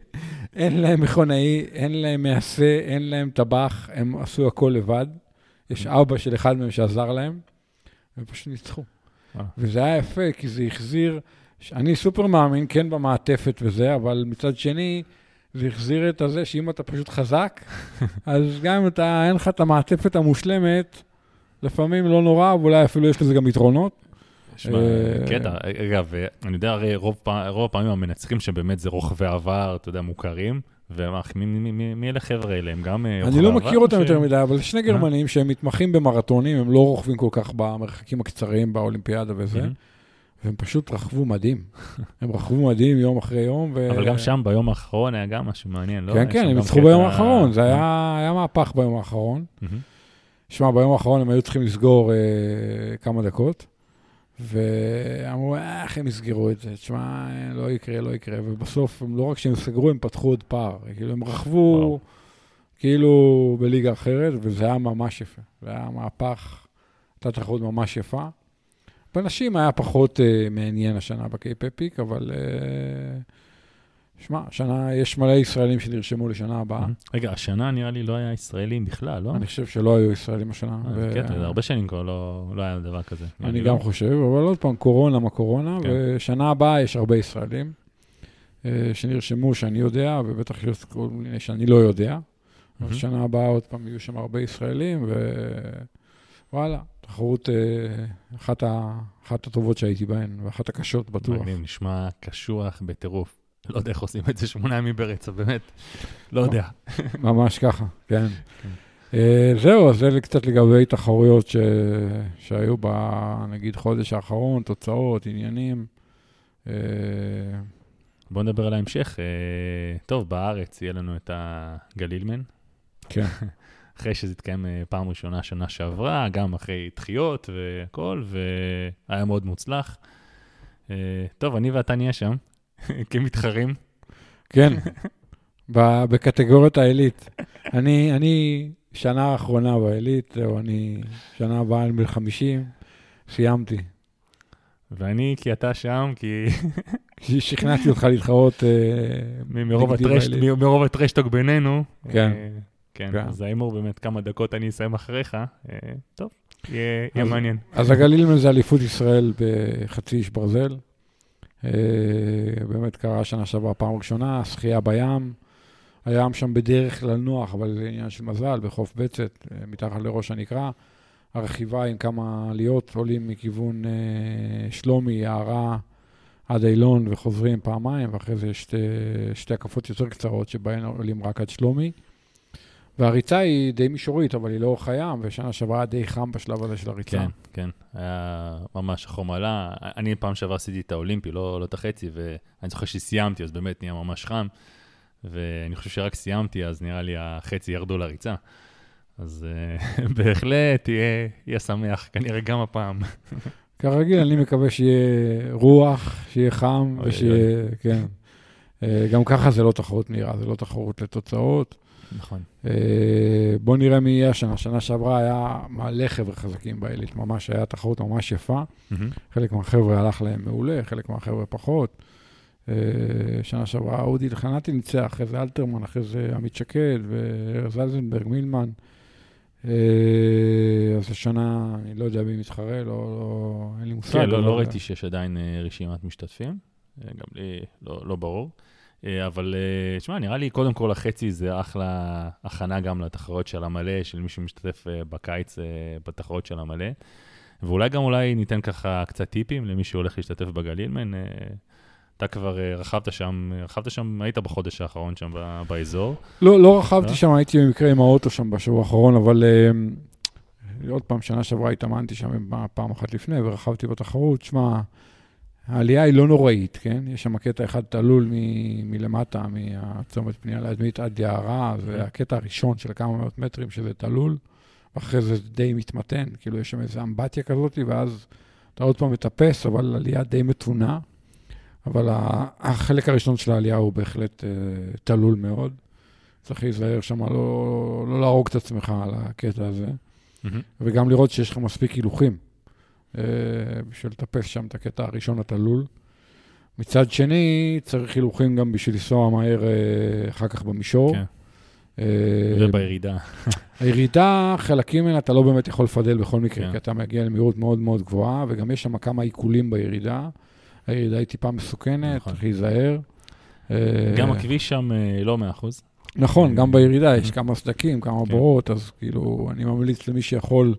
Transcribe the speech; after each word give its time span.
אין 0.55 0.81
להם 0.81 1.01
מכונאי, 1.01 1.65
אין 1.73 1.91
להם 2.01 2.23
מעשה, 2.23 2.79
אין 2.79 3.09
להם 3.09 3.29
טבח, 3.33 3.89
הם 3.93 4.17
עשו 4.17 4.47
הכל 4.47 4.73
לבד. 4.75 5.07
יש 5.69 5.87
אבא 5.87 6.17
של 6.17 6.35
אחד 6.35 6.57
מהם 6.57 6.71
שעזר 6.71 7.11
להם, 7.11 7.39
והם 8.17 8.25
פשוט 8.25 8.47
ניצחו. 8.47 8.83
וזה 9.57 9.83
היה 9.83 9.97
יפה, 9.97 10.31
כי 10.37 10.47
זה 10.47 10.63
החזיר, 10.63 11.19
אני 11.73 11.95
סופר 11.95 12.27
מאמין, 12.27 12.65
כן 12.69 12.89
במעטפת 12.89 13.59
וזה, 13.61 13.95
אבל 13.95 14.23
מצד 14.27 14.57
שני, 14.57 15.03
זה 15.53 15.67
החזיר 15.67 16.09
את 16.09 16.21
הזה 16.21 16.45
שאם 16.45 16.69
אתה 16.69 16.83
פשוט 16.83 17.09
חזק, 17.09 17.61
אז 18.25 18.59
גם 18.61 18.81
אם 18.81 18.87
אתה, 18.87 19.27
אין 19.27 19.35
לך 19.35 19.47
את 19.47 19.59
המעטפת 19.59 20.15
המושלמת, 20.15 21.01
לפעמים 21.63 22.05
לא 22.05 22.21
נורא, 22.21 22.53
ואולי 22.53 22.85
אפילו 22.85 23.07
יש 23.07 23.21
לזה 23.21 23.33
גם 23.33 23.47
יתרונות. 23.47 23.91
שמע, 24.57 24.79
אה, 24.79 25.27
קטע. 25.27 25.57
אגב, 25.87 26.13
אני 26.45 26.53
יודע, 26.53 26.71
הרי 26.71 26.95
רוב 26.95 27.17
הפעמים 27.65 27.91
המנצחים 27.91 28.39
שבאמת 28.39 28.79
זה 28.79 28.89
רוכבי 28.89 29.25
עבר, 29.25 29.77
אתה 29.81 29.89
יודע, 29.89 30.01
מוכרים, 30.01 30.61
ומה, 30.91 31.21
מי- 31.35 31.45
מי- 31.45 31.71
מי 31.71 31.93
מי 31.93 32.09
אלה 32.09 32.17
החבר'ה 32.17 32.53
האלה? 32.53 32.71
הם 32.71 32.81
גם 32.81 33.05
אה, 33.05 33.27
אני? 33.27 33.41
לא 33.41 33.51
מכיר 33.51 33.79
אותם 33.79 33.97
ש- 33.97 33.99
יותר 33.99 34.19
מדי, 34.19 34.41
אבל 34.41 34.59
שני 34.59 34.81
גרמנים 34.81 35.27
שהם 35.27 35.47
מתמחים 35.47 35.91
במרתונים, 35.91 36.57
הם 36.57 36.71
לא 36.71 36.79
רוכבים 36.79 37.15
כל 37.17 37.29
כך 37.31 37.53
במרחקים 37.55 38.21
הקצרים 38.21 38.73
באולימפיאדה 38.73 39.33
וזה. 39.37 39.61
והם 40.45 40.55
פשוט 40.57 40.91
רכבו 40.91 41.25
מדהים. 41.25 41.57
הם 42.21 42.31
רכבו 42.31 42.67
מדהים 42.67 42.97
יום 42.97 43.17
אחרי 43.17 43.39
יום. 43.41 43.71
ו- 43.75 43.91
אבל 43.91 44.05
גם 44.05 44.17
שם 44.17 44.41
ביום 44.43 44.69
האחרון 44.69 45.15
היה 45.15 45.25
גם 45.25 45.45
משהו 45.45 45.69
מעניין, 45.69 46.03
לא? 46.05 46.13
כן, 46.13 46.25
כן, 46.31 46.47
הם 46.47 46.55
ניצחו 46.57 46.81
ביום 46.81 47.01
האחרון, 47.01 47.51
זה 47.51 47.63
היה 47.63 48.15
היה 48.19 48.33
מהפך 48.33 48.71
ביום 48.75 48.95
האחרון. 48.97 49.45
שמע, 50.49 50.71
ביום 50.71 50.91
האחרון 50.91 51.21
הם 51.21 51.29
היו 51.29 51.41
צריכים 51.41 51.61
לסגור 51.61 52.11
אה, 52.13 52.17
כמה 53.01 53.21
דקות, 53.21 53.65
ואמרו, 54.39 55.55
"אה, 55.55 55.83
איך 55.83 55.97
הם 55.97 56.07
יסגרו 56.07 56.49
את 56.49 56.59
זה? 56.59 56.73
תשמע, 56.73 57.27
לא 57.53 57.71
יקרה, 57.71 58.01
לא 58.01 58.15
יקרה. 58.15 58.37
ובסוף, 58.43 59.01
הם 59.01 59.17
לא 59.17 59.23
רק 59.23 59.37
שהם 59.37 59.55
סגרו, 59.55 59.89
הם 59.89 59.97
פתחו 60.01 60.27
עוד 60.27 60.43
פער. 60.43 60.77
כאילו, 60.95 61.11
הם 61.11 61.23
רכבו 61.23 61.77
וואו. 61.79 61.99
כאילו 62.79 63.57
בליגה 63.59 63.91
אחרת, 63.91 64.33
וזה 64.41 64.65
היה 64.65 64.77
ממש 64.77 65.21
יפה. 65.21 65.41
זה 65.61 65.69
היה 65.69 65.89
מהפך, 65.93 66.65
הייתה 67.15 67.31
תחרות 67.41 67.61
ממש 67.61 67.97
יפה. 67.97 68.27
בנשים 69.15 69.55
היה 69.55 69.71
פחות 69.71 70.19
אה, 70.19 70.47
מעניין 70.51 70.95
השנה 70.95 71.27
בקייפ 71.27 71.63
אפיק, 71.63 71.99
אבל... 71.99 72.31
אה, 72.31 73.19
שמע, 74.19 74.41
השנה 74.47 74.93
יש 74.93 75.17
מלא 75.17 75.31
ישראלים 75.31 75.79
שנרשמו 75.79 76.29
לשנה 76.29 76.59
הבאה. 76.59 76.85
רגע, 77.13 77.31
השנה 77.31 77.71
נראה 77.71 77.91
לי 77.91 78.03
לא 78.03 78.15
היה 78.15 78.33
ישראלים 78.33 78.85
בכלל, 78.85 79.23
לא? 79.23 79.35
אני 79.35 79.45
חושב 79.45 79.65
שלא 79.65 79.97
היו 79.97 80.11
ישראלים 80.11 80.51
השנה. 80.51 80.81
אה, 80.85 80.91
ו- 80.95 81.11
זה 81.27 81.45
הרבה 81.45 81.61
שנים 81.61 81.87
כבר 81.87 82.01
לא 82.03 82.51
לא 82.55 82.61
היה 82.61 82.79
דבר 82.79 83.03
כזה. 83.03 83.25
אני 83.43 83.61
לא- 83.61 83.71
גם 83.71 83.79
חושב, 83.79 84.11
אבל 84.11 84.43
עוד 84.43 84.57
פעם, 84.57 84.75
קורונה 84.75 85.19
מה 85.19 85.29
קורונה, 85.29 85.77
כן. 85.83 85.89
ושנה 86.15 86.49
הבאה 86.49 86.81
יש 86.81 86.95
הרבה 86.95 87.17
ישראלים 87.17 87.71
אה, 88.65 88.91
שנרשמו, 88.93 89.55
שאני 89.55 89.79
יודע, 89.79 90.21
ובטח 90.25 90.63
יש 90.63 90.85
כל 90.85 91.07
מיני 91.11 91.39
שאני 91.39 91.65
לא 91.65 91.75
יודע. 91.75 92.19
אבל. 92.81 92.93
שנה 92.93 93.23
הבאה 93.23 93.47
עוד 93.47 93.63
פעם 93.63 93.87
יהיו 93.87 93.99
שם 93.99 94.17
הרבה 94.17 94.41
ישראלים, 94.41 95.05
ווואלה, 96.53 96.79
תחרות 97.01 97.49
אה, 97.49 98.05
אחת, 98.35 98.63
ה... 98.63 98.99
אחת 99.25 99.47
הטובות 99.47 99.77
שהייתי 99.77 100.05
בהן, 100.05 100.37
ואחת 100.43 100.69
הקשות 100.69 101.09
בטוח. 101.09 101.41
מגניב, 101.41 101.59
נשמע 101.61 102.09
קשוח 102.19 102.81
בטירוף. 102.85 103.44
לא 103.69 103.77
יודע 103.77 103.89
איך 103.89 103.99
עושים 103.99 104.23
את 104.29 104.37
זה 104.37 104.47
שמונה 104.47 104.77
ימים 104.77 104.95
ברצף, 104.95 105.31
באמת. 105.31 105.71
לא 106.31 106.41
יודע. 106.41 106.67
ממש 107.19 107.59
ככה, 107.59 107.85
כן. 108.07 108.27
כן. 108.61 108.69
אה, 109.13 109.53
זהו, 109.61 109.89
אז 109.89 109.97
זה 109.97 110.21
קצת 110.21 110.45
לגבי 110.45 110.85
תחרויות 110.85 111.47
ש... 111.47 111.55
שהיו 112.37 112.77
ב... 112.79 112.87
נגיד 113.49 113.75
חודש 113.75 114.13
האחרון, 114.13 114.63
תוצאות, 114.63 115.25
עניינים. 115.25 115.85
אה, 116.67 116.73
בואו 118.31 118.43
נדבר 118.43 118.67
על 118.67 118.73
ההמשך. 118.73 119.19
אה, 119.19 119.97
טוב, 120.05 120.29
בארץ 120.29 120.81
יהיה 120.81 120.93
לנו 120.93 121.15
את 121.15 121.29
הגלילמן, 121.33 122.41
כן. 123.09 123.25
אחרי 123.99 124.15
שזה 124.15 124.31
התקיים 124.31 124.65
פעם 124.89 125.09
ראשונה 125.09 125.43
שנה 125.43 125.69
שעברה, 125.69 126.29
גם 126.29 126.53
אחרי 126.53 126.89
דחיות 126.95 127.49
והכל, 127.53 128.23
והיה 128.25 129.25
מאוד 129.25 129.45
מוצלח. 129.45 129.97
טוב, 131.37 131.55
אני 131.55 131.71
ואתה 131.71 131.95
נהיה 131.95 132.13
שם, 132.13 132.35
כמתחרים. 133.09 133.73
כן, 134.49 134.73
בקטגוריית 136.09 136.77
העילית. 136.77 137.29
אני, 137.73 138.15
אני 138.15 138.69
שנה 138.93 139.25
האחרונה 139.25 139.79
בעילית, 139.79 140.31
זהו, 140.35 140.59
אני 140.59 141.01
שנה 141.37 141.59
הבאה 141.59 141.83
אני 141.83 141.91
בן 141.91 142.07
50, 142.07 142.63
סיימתי. 143.29 143.77
ואני, 144.91 145.35
כי 145.37 145.51
אתה 145.51 145.73
שם, 145.73 146.13
כי 146.15 146.45
שכנעתי 147.41 147.89
אותך 147.89 148.03
להתחרות 148.03 148.63
אה, 148.63 148.69
מרוב 149.49 149.93
נגדי 149.93 150.85
הטרשטוק 150.85 151.27
בינינו. 151.27 151.83
כן. 152.09 152.31
אה, 152.35 152.49
כן, 152.93 153.11
כן. 153.11 153.27
אז 153.27 153.41
ההימור 153.41 153.71
באמת 153.71 153.99
כמה 153.99 154.21
דקות 154.21 154.53
אני 154.53 154.69
אסיים 154.69 154.93
אחריך. 154.93 155.35
אה, 155.35 155.77
טוב, 156.15 156.29
יהיה 156.69 157.23
מעניין. 157.25 157.57
אז 157.73 157.91
הגלילמן 157.91 158.37
זה 158.37 158.49
אליפות 158.49 158.81
ישראל 158.81 159.33
בחצי 159.39 160.15
איש 160.15 160.29
ברזל. 160.29 160.75
אה, 161.63 161.69
באמת 162.67 162.95
קרה 162.95 163.23
שנה 163.23 163.45
שעברה 163.45 163.73
פעם 163.73 163.95
ראשונה, 163.95 164.45
שחייה 164.45 164.81
בים. 164.81 165.33
הים 166.05 166.33
שם 166.33 166.53
בדרך 166.53 166.99
כלל 166.99 167.15
נוח, 167.15 167.53
אבל 167.53 167.73
זה 167.73 167.87
עניין 167.87 168.09
של 168.09 168.23
מזל, 168.23 168.59
בחוף 168.59 168.93
בצת, 168.95 169.47
אה, 169.51 169.57
מתחת 169.67 170.01
לראש 170.01 170.31
הנקרה. 170.31 170.71
הרכיבה 171.33 171.83
עם 171.85 171.97
כמה 171.97 172.47
עליות, 172.51 172.91
עולים 172.95 173.27
מכיוון 173.27 173.85
אה, 173.85 173.91
שלומי, 174.71 175.13
יערה, 175.13 175.77
עד 176.47 176.65
אילון 176.65 177.07
וחוזרים 177.07 177.59
פעמיים, 177.63 178.09
ואחרי 178.13 178.35
זה 178.35 178.53
שתי, 178.53 178.77
שתי 179.33 179.53
הקפות 179.53 179.89
יותר 179.89 180.09
קצרות 180.09 180.49
שבהן 180.49 180.85
עולים 180.85 181.23
רק 181.23 181.41
עד 181.41 181.49
שלומי. 181.49 181.91
והריצה 182.99 183.37
היא 183.37 183.73
די 183.73 183.87
מישורית, 183.87 184.35
אבל 184.35 184.51
היא 184.51 184.59
לאורך 184.59 184.87
הים, 184.87 185.19
ושנה 185.21 185.53
שעברה 185.53 185.77
היה 185.77 185.85
די 185.85 186.07
חם 186.07 186.31
בשלב 186.31 186.63
הזה 186.63 186.77
של 186.77 186.89
הריצה. 186.89 187.17
כן, 187.17 187.29
כן, 187.53 187.69
היה 187.93 188.57
ממש 188.75 189.05
החום 189.05 189.31
עלה. 189.31 189.73
אני 189.81 190.15
פעם 190.15 190.35
שעברה 190.35 190.55
עשיתי 190.55 190.79
את 190.79 190.91
האולימפי, 190.91 191.31
לא, 191.31 191.59
לא 191.59 191.65
את 191.65 191.73
החצי, 191.73 192.09
ואני 192.13 192.69
זוכר 192.69 192.85
שסיימתי, 192.85 193.43
אז 193.43 193.51
באמת 193.51 193.81
נהיה 193.81 193.93
ממש 193.93 194.25
חם. 194.25 194.47
ואני 195.23 195.75
חושב 195.75 195.89
שרק 195.89 196.15
סיימתי, 196.15 196.65
אז 196.65 196.81
נראה 196.81 197.01
לי 197.01 197.13
החצי 197.17 197.71
ירדו 197.71 197.97
לריצה. 197.97 198.35
אז 199.17 199.47
אה, 199.49 200.05
בהחלט 200.17 200.87
יהיה, 200.87 201.27
יהיה 201.47 201.59
שמח, 201.59 202.09
כנראה 202.13 202.39
גם 202.39 202.59
הפעם. 202.59 202.99
כרגיל, 203.79 204.19
אני 204.19 204.35
מקווה 204.35 204.69
שיהיה 204.69 205.53
רוח, 205.53 206.25
שיהיה 206.29 206.51
חם, 206.51 206.97
ושיהיה, 207.03 207.65
כן. 207.79 208.05
אה, 208.83 209.07
גם 209.11 209.23
ככה 209.23 209.51
זה 209.51 209.63
לא 209.63 209.71
תחרות 209.71 210.09
מהירה, 210.09 210.37
זה 210.37 210.45
לא 210.45 210.55
תחרות 210.55 211.01
לתוצאות. 211.01 211.75
נכון. 212.17 212.43
אה, 212.65 212.71
בוא 213.61 213.77
נראה 213.77 213.99
מי 213.99 214.09
יהיה 214.09 214.29
השנה. 214.29 214.57
שנה 214.57 214.81
שעברה 214.81 215.17
היה 215.17 215.59
מלא 215.69 216.07
חבר'ה 216.07 216.35
חזקים 216.35 216.79
בעילית, 216.79 217.15
ממש 217.15 217.49
היה 217.49 217.65
תחרות 217.65 218.01
ממש 218.01 218.31
יפה. 218.31 218.63
מהמם. 218.91 219.09
חלק 219.33 219.51
מהחבר'ה 219.51 219.99
הלך 219.99 220.21
להם 220.21 220.45
מעולה, 220.45 220.79
חלק 220.83 221.09
מהחבר'ה 221.09 221.45
פחות. 221.45 222.01
אה, 222.69 222.73
שנה 223.43 223.65
שעברה 223.65 224.01
אודי 224.01 224.27
אלחנתי 224.27 224.71
ניצח, 224.71 225.05
אחרי 225.05 225.25
זה 225.25 225.41
אלתרמן, 225.41 225.83
אחרי 225.83 226.03
זה 226.03 226.31
עמית 226.35 226.55
שקד 226.55 226.99
וארז 227.07 227.79
אלזנברג, 227.79 228.27
מילמן. 228.27 228.69
אה, 229.65 229.71
אז 230.97 231.11
השנה, 231.11 231.75
אני 231.85 231.93
לא 231.93 232.05
יודע 232.05 232.23
מי 232.23 232.37
מתחרה, 232.37 232.83
לא, 232.83 232.85
לא, 232.85 233.71
אין 233.79 233.87
לי 233.87 233.93
מושג. 233.93 234.11
כן, 234.13 234.29
לא, 234.29 234.43
לא 234.43 234.57
ראיתי 234.57 234.79
שיש 234.79 235.03
עדיין 235.03 235.37
רשימת 235.63 236.03
משתתפים, 236.03 236.57
גם 236.97 237.27
לי 237.35 237.59
לא, 237.81 238.01
לא 238.05 238.15
ברור. 238.15 238.49
אה, 239.05 239.25
אבל 239.25 239.55
אה, 239.55 239.99
שמע, 239.99 240.19
נראה 240.19 240.37
לי 240.37 240.49
קודם 240.49 240.73
כל 240.73 240.91
החצי 240.91 241.31
זה 241.31 241.59
אחלה 241.59 242.29
הכנה 242.43 242.79
גם 242.79 243.01
לתחרות 243.01 243.47
של 243.47 243.63
המלא, 243.63 244.03
של 244.03 244.19
מי 244.19 244.29
שמשתתף 244.29 244.87
אה, 244.87 245.01
בקיץ 245.09 245.59
אה, 245.59 245.63
בתחרות 246.07 246.45
של 246.45 246.59
המלא. 246.59 246.85
ואולי 247.63 247.89
גם 247.89 248.01
אולי 248.03 248.35
ניתן 248.35 248.61
ככה 248.61 249.03
קצת 249.07 249.29
טיפים 249.29 249.65
למי 249.65 249.83
שהולך 249.83 250.17
להשתתף 250.17 250.45
בגלילמן. 250.45 251.13
אה, 251.13 251.19
אתה 252.17 252.27
כבר 252.27 252.59
אה, 252.59 252.75
רכבת 252.75 253.13
שם, 253.13 253.51
רכבת 253.63 253.91
שם, 253.91 254.21
היית 254.21 254.37
בחודש 254.37 254.81
האחרון 254.81 255.15
שם 255.15 255.33
באזור. 255.67 256.15
לא, 256.41 256.59
לא 256.59 256.79
רכבתי? 256.79 257.15
שם, 257.15 257.33
הייתי 257.33 257.57
במקרה 257.57 257.91
עם 257.91 257.99
האוטו 257.99 258.29
שם 258.29 258.49
בשבוע 258.49 258.79
האחרון, 258.79 259.15
אבל 259.15 259.43
אה, 259.43 259.69
עוד 260.89 261.01
פעם, 261.01 261.21
שנה 261.21 261.43
שעברה 261.43 261.71
התאמנתי 261.71 262.15
שם 262.15 262.29
פעם 262.73 262.91
אחת 262.91 263.13
לפני 263.13 263.41
ורכבתי 263.41 263.87
בתחרות. 263.87 264.41
שמע, 264.41 264.81
העלייה 265.67 266.03
היא 266.03 266.13
לא 266.13 266.27
נוראית, 266.27 266.77
כן? 266.81 267.03
יש 267.07 267.23
שם 267.23 267.37
קטע 267.37 267.63
אחד 267.65 267.81
תלול 267.81 268.27
מ- 268.31 268.91
מלמטה, 268.91 269.45
מהצומת 269.47 270.35
פנייה 270.41 270.61
לאדמית 270.61 270.99
עד 270.99 271.19
יערה, 271.19 271.75
זה 271.85 272.03
הקטע 272.03 272.35
הראשון 272.35 272.77
של 272.77 272.93
כמה 272.95 273.17
מאות 273.17 273.39
מטרים 273.39 273.69
שזה 273.69 273.93
תלול, 273.93 274.37
ואחרי 274.95 275.21
זה 275.21 275.35
די 275.55 275.73
מתמתן, 275.73 276.25
כאילו 276.39 276.59
יש 276.59 276.69
שם 276.69 276.81
איזו 276.81 277.01
אמבטיה 277.01 277.43
כזאת, 277.43 277.79
ואז 277.87 278.25
אתה 278.73 278.83
עוד 278.83 278.97
פעם 278.97 279.11
מטפס, 279.11 279.65
אבל 279.65 279.95
עלייה 279.95 280.23
די 280.23 280.43
מתונה. 280.43 280.99
אבל 281.87 282.07
החלק 282.59 283.09
הראשון 283.09 283.37
של 283.37 283.51
העלייה 283.51 283.75
הוא 283.75 283.93
בהחלט 283.93 284.43
אה, 284.43 284.49
תלול 285.03 285.35
מאוד. 285.35 285.73
צריך 286.43 286.63
להיזהר 286.63 287.01
שם, 287.01 287.23
לא, 287.23 288.05
לא 288.09 288.21
להרוג 288.21 288.47
את 288.49 288.55
עצמך 288.55 288.93
על 289.03 289.09
הקטע 289.13 289.67
הזה, 289.67 289.87
מהמם. 290.43 290.61
וגם 290.81 291.09
לראות 291.09 291.31
שיש 291.31 291.49
לך 291.49 291.57
מספיק 291.57 291.91
הילוכים 291.91 292.37
בשביל 293.89 294.11
לטפס 294.11 294.45
שם 294.45 294.65
את 294.65 294.75
הקטע 294.75 295.03
הראשון 295.03 295.39
התלול. 295.39 295.85
מצד 296.79 297.11
שני, 297.11 297.79
צריך 297.83 298.15
הילוכים 298.15 298.55
גם 298.55 298.71
בשביל 298.71 298.95
לנסוע 298.95 299.29
מהר 299.29 299.63
אה, 299.63 300.29
אחר 300.29 300.47
כך 300.47 300.63
במישור. 300.63 301.13
כן. 301.13 301.23
אה, 301.99 302.05
ובירידה. 302.59 303.17
הירידה, 303.79 304.55
חלקים 304.57 305.03
ממנה 305.03 305.17
אתה 305.17 305.33
לא 305.33 305.41
באמת 305.41 305.67
יכול 305.67 305.85
לפדל 305.85 306.17
בכל 306.17 306.39
מקרה, 306.39 306.65
כן. 306.65 306.71
כי 306.71 306.77
אתה 306.77 306.93
מגיע 306.93 307.23
למהירות 307.23 307.57
מאוד 307.57 307.79
מאוד 307.79 308.01
גבוהה, 308.01 308.45
וגם 308.49 308.71
יש 308.71 308.83
שם 308.83 308.97
כמה 308.97 309.23
עיקולים 309.23 309.69
בירידה. 309.69 310.29
הירידה 310.87 311.17
היא 311.17 311.27
טיפה 311.27 311.51
מסוכנת, 311.51 312.15
נכון. 312.15 312.33
צריך 312.33 312.43
להיזהר. 312.43 312.97
אה, 313.71 313.77
גם 314.17 314.31
הכביש 314.31 314.69
שם 314.69 314.91
אה, 314.91 315.23
לא 315.23 315.37
100%. 315.61 315.65
נכון, 316.15 316.55
גם 316.55 316.71
בירידה 316.71 317.17
יש. 317.17 317.31
כמה 317.31 317.55
סדקים, 317.55 318.01
כמה 318.01 318.25
כן. 318.25 318.31
בורות, 318.31 318.71
אז 318.71 318.91
כאילו, 318.99 319.49
אני 319.51 319.65
ממליץ 319.65 320.07
למי 320.07 320.21
שיכול 320.21 320.75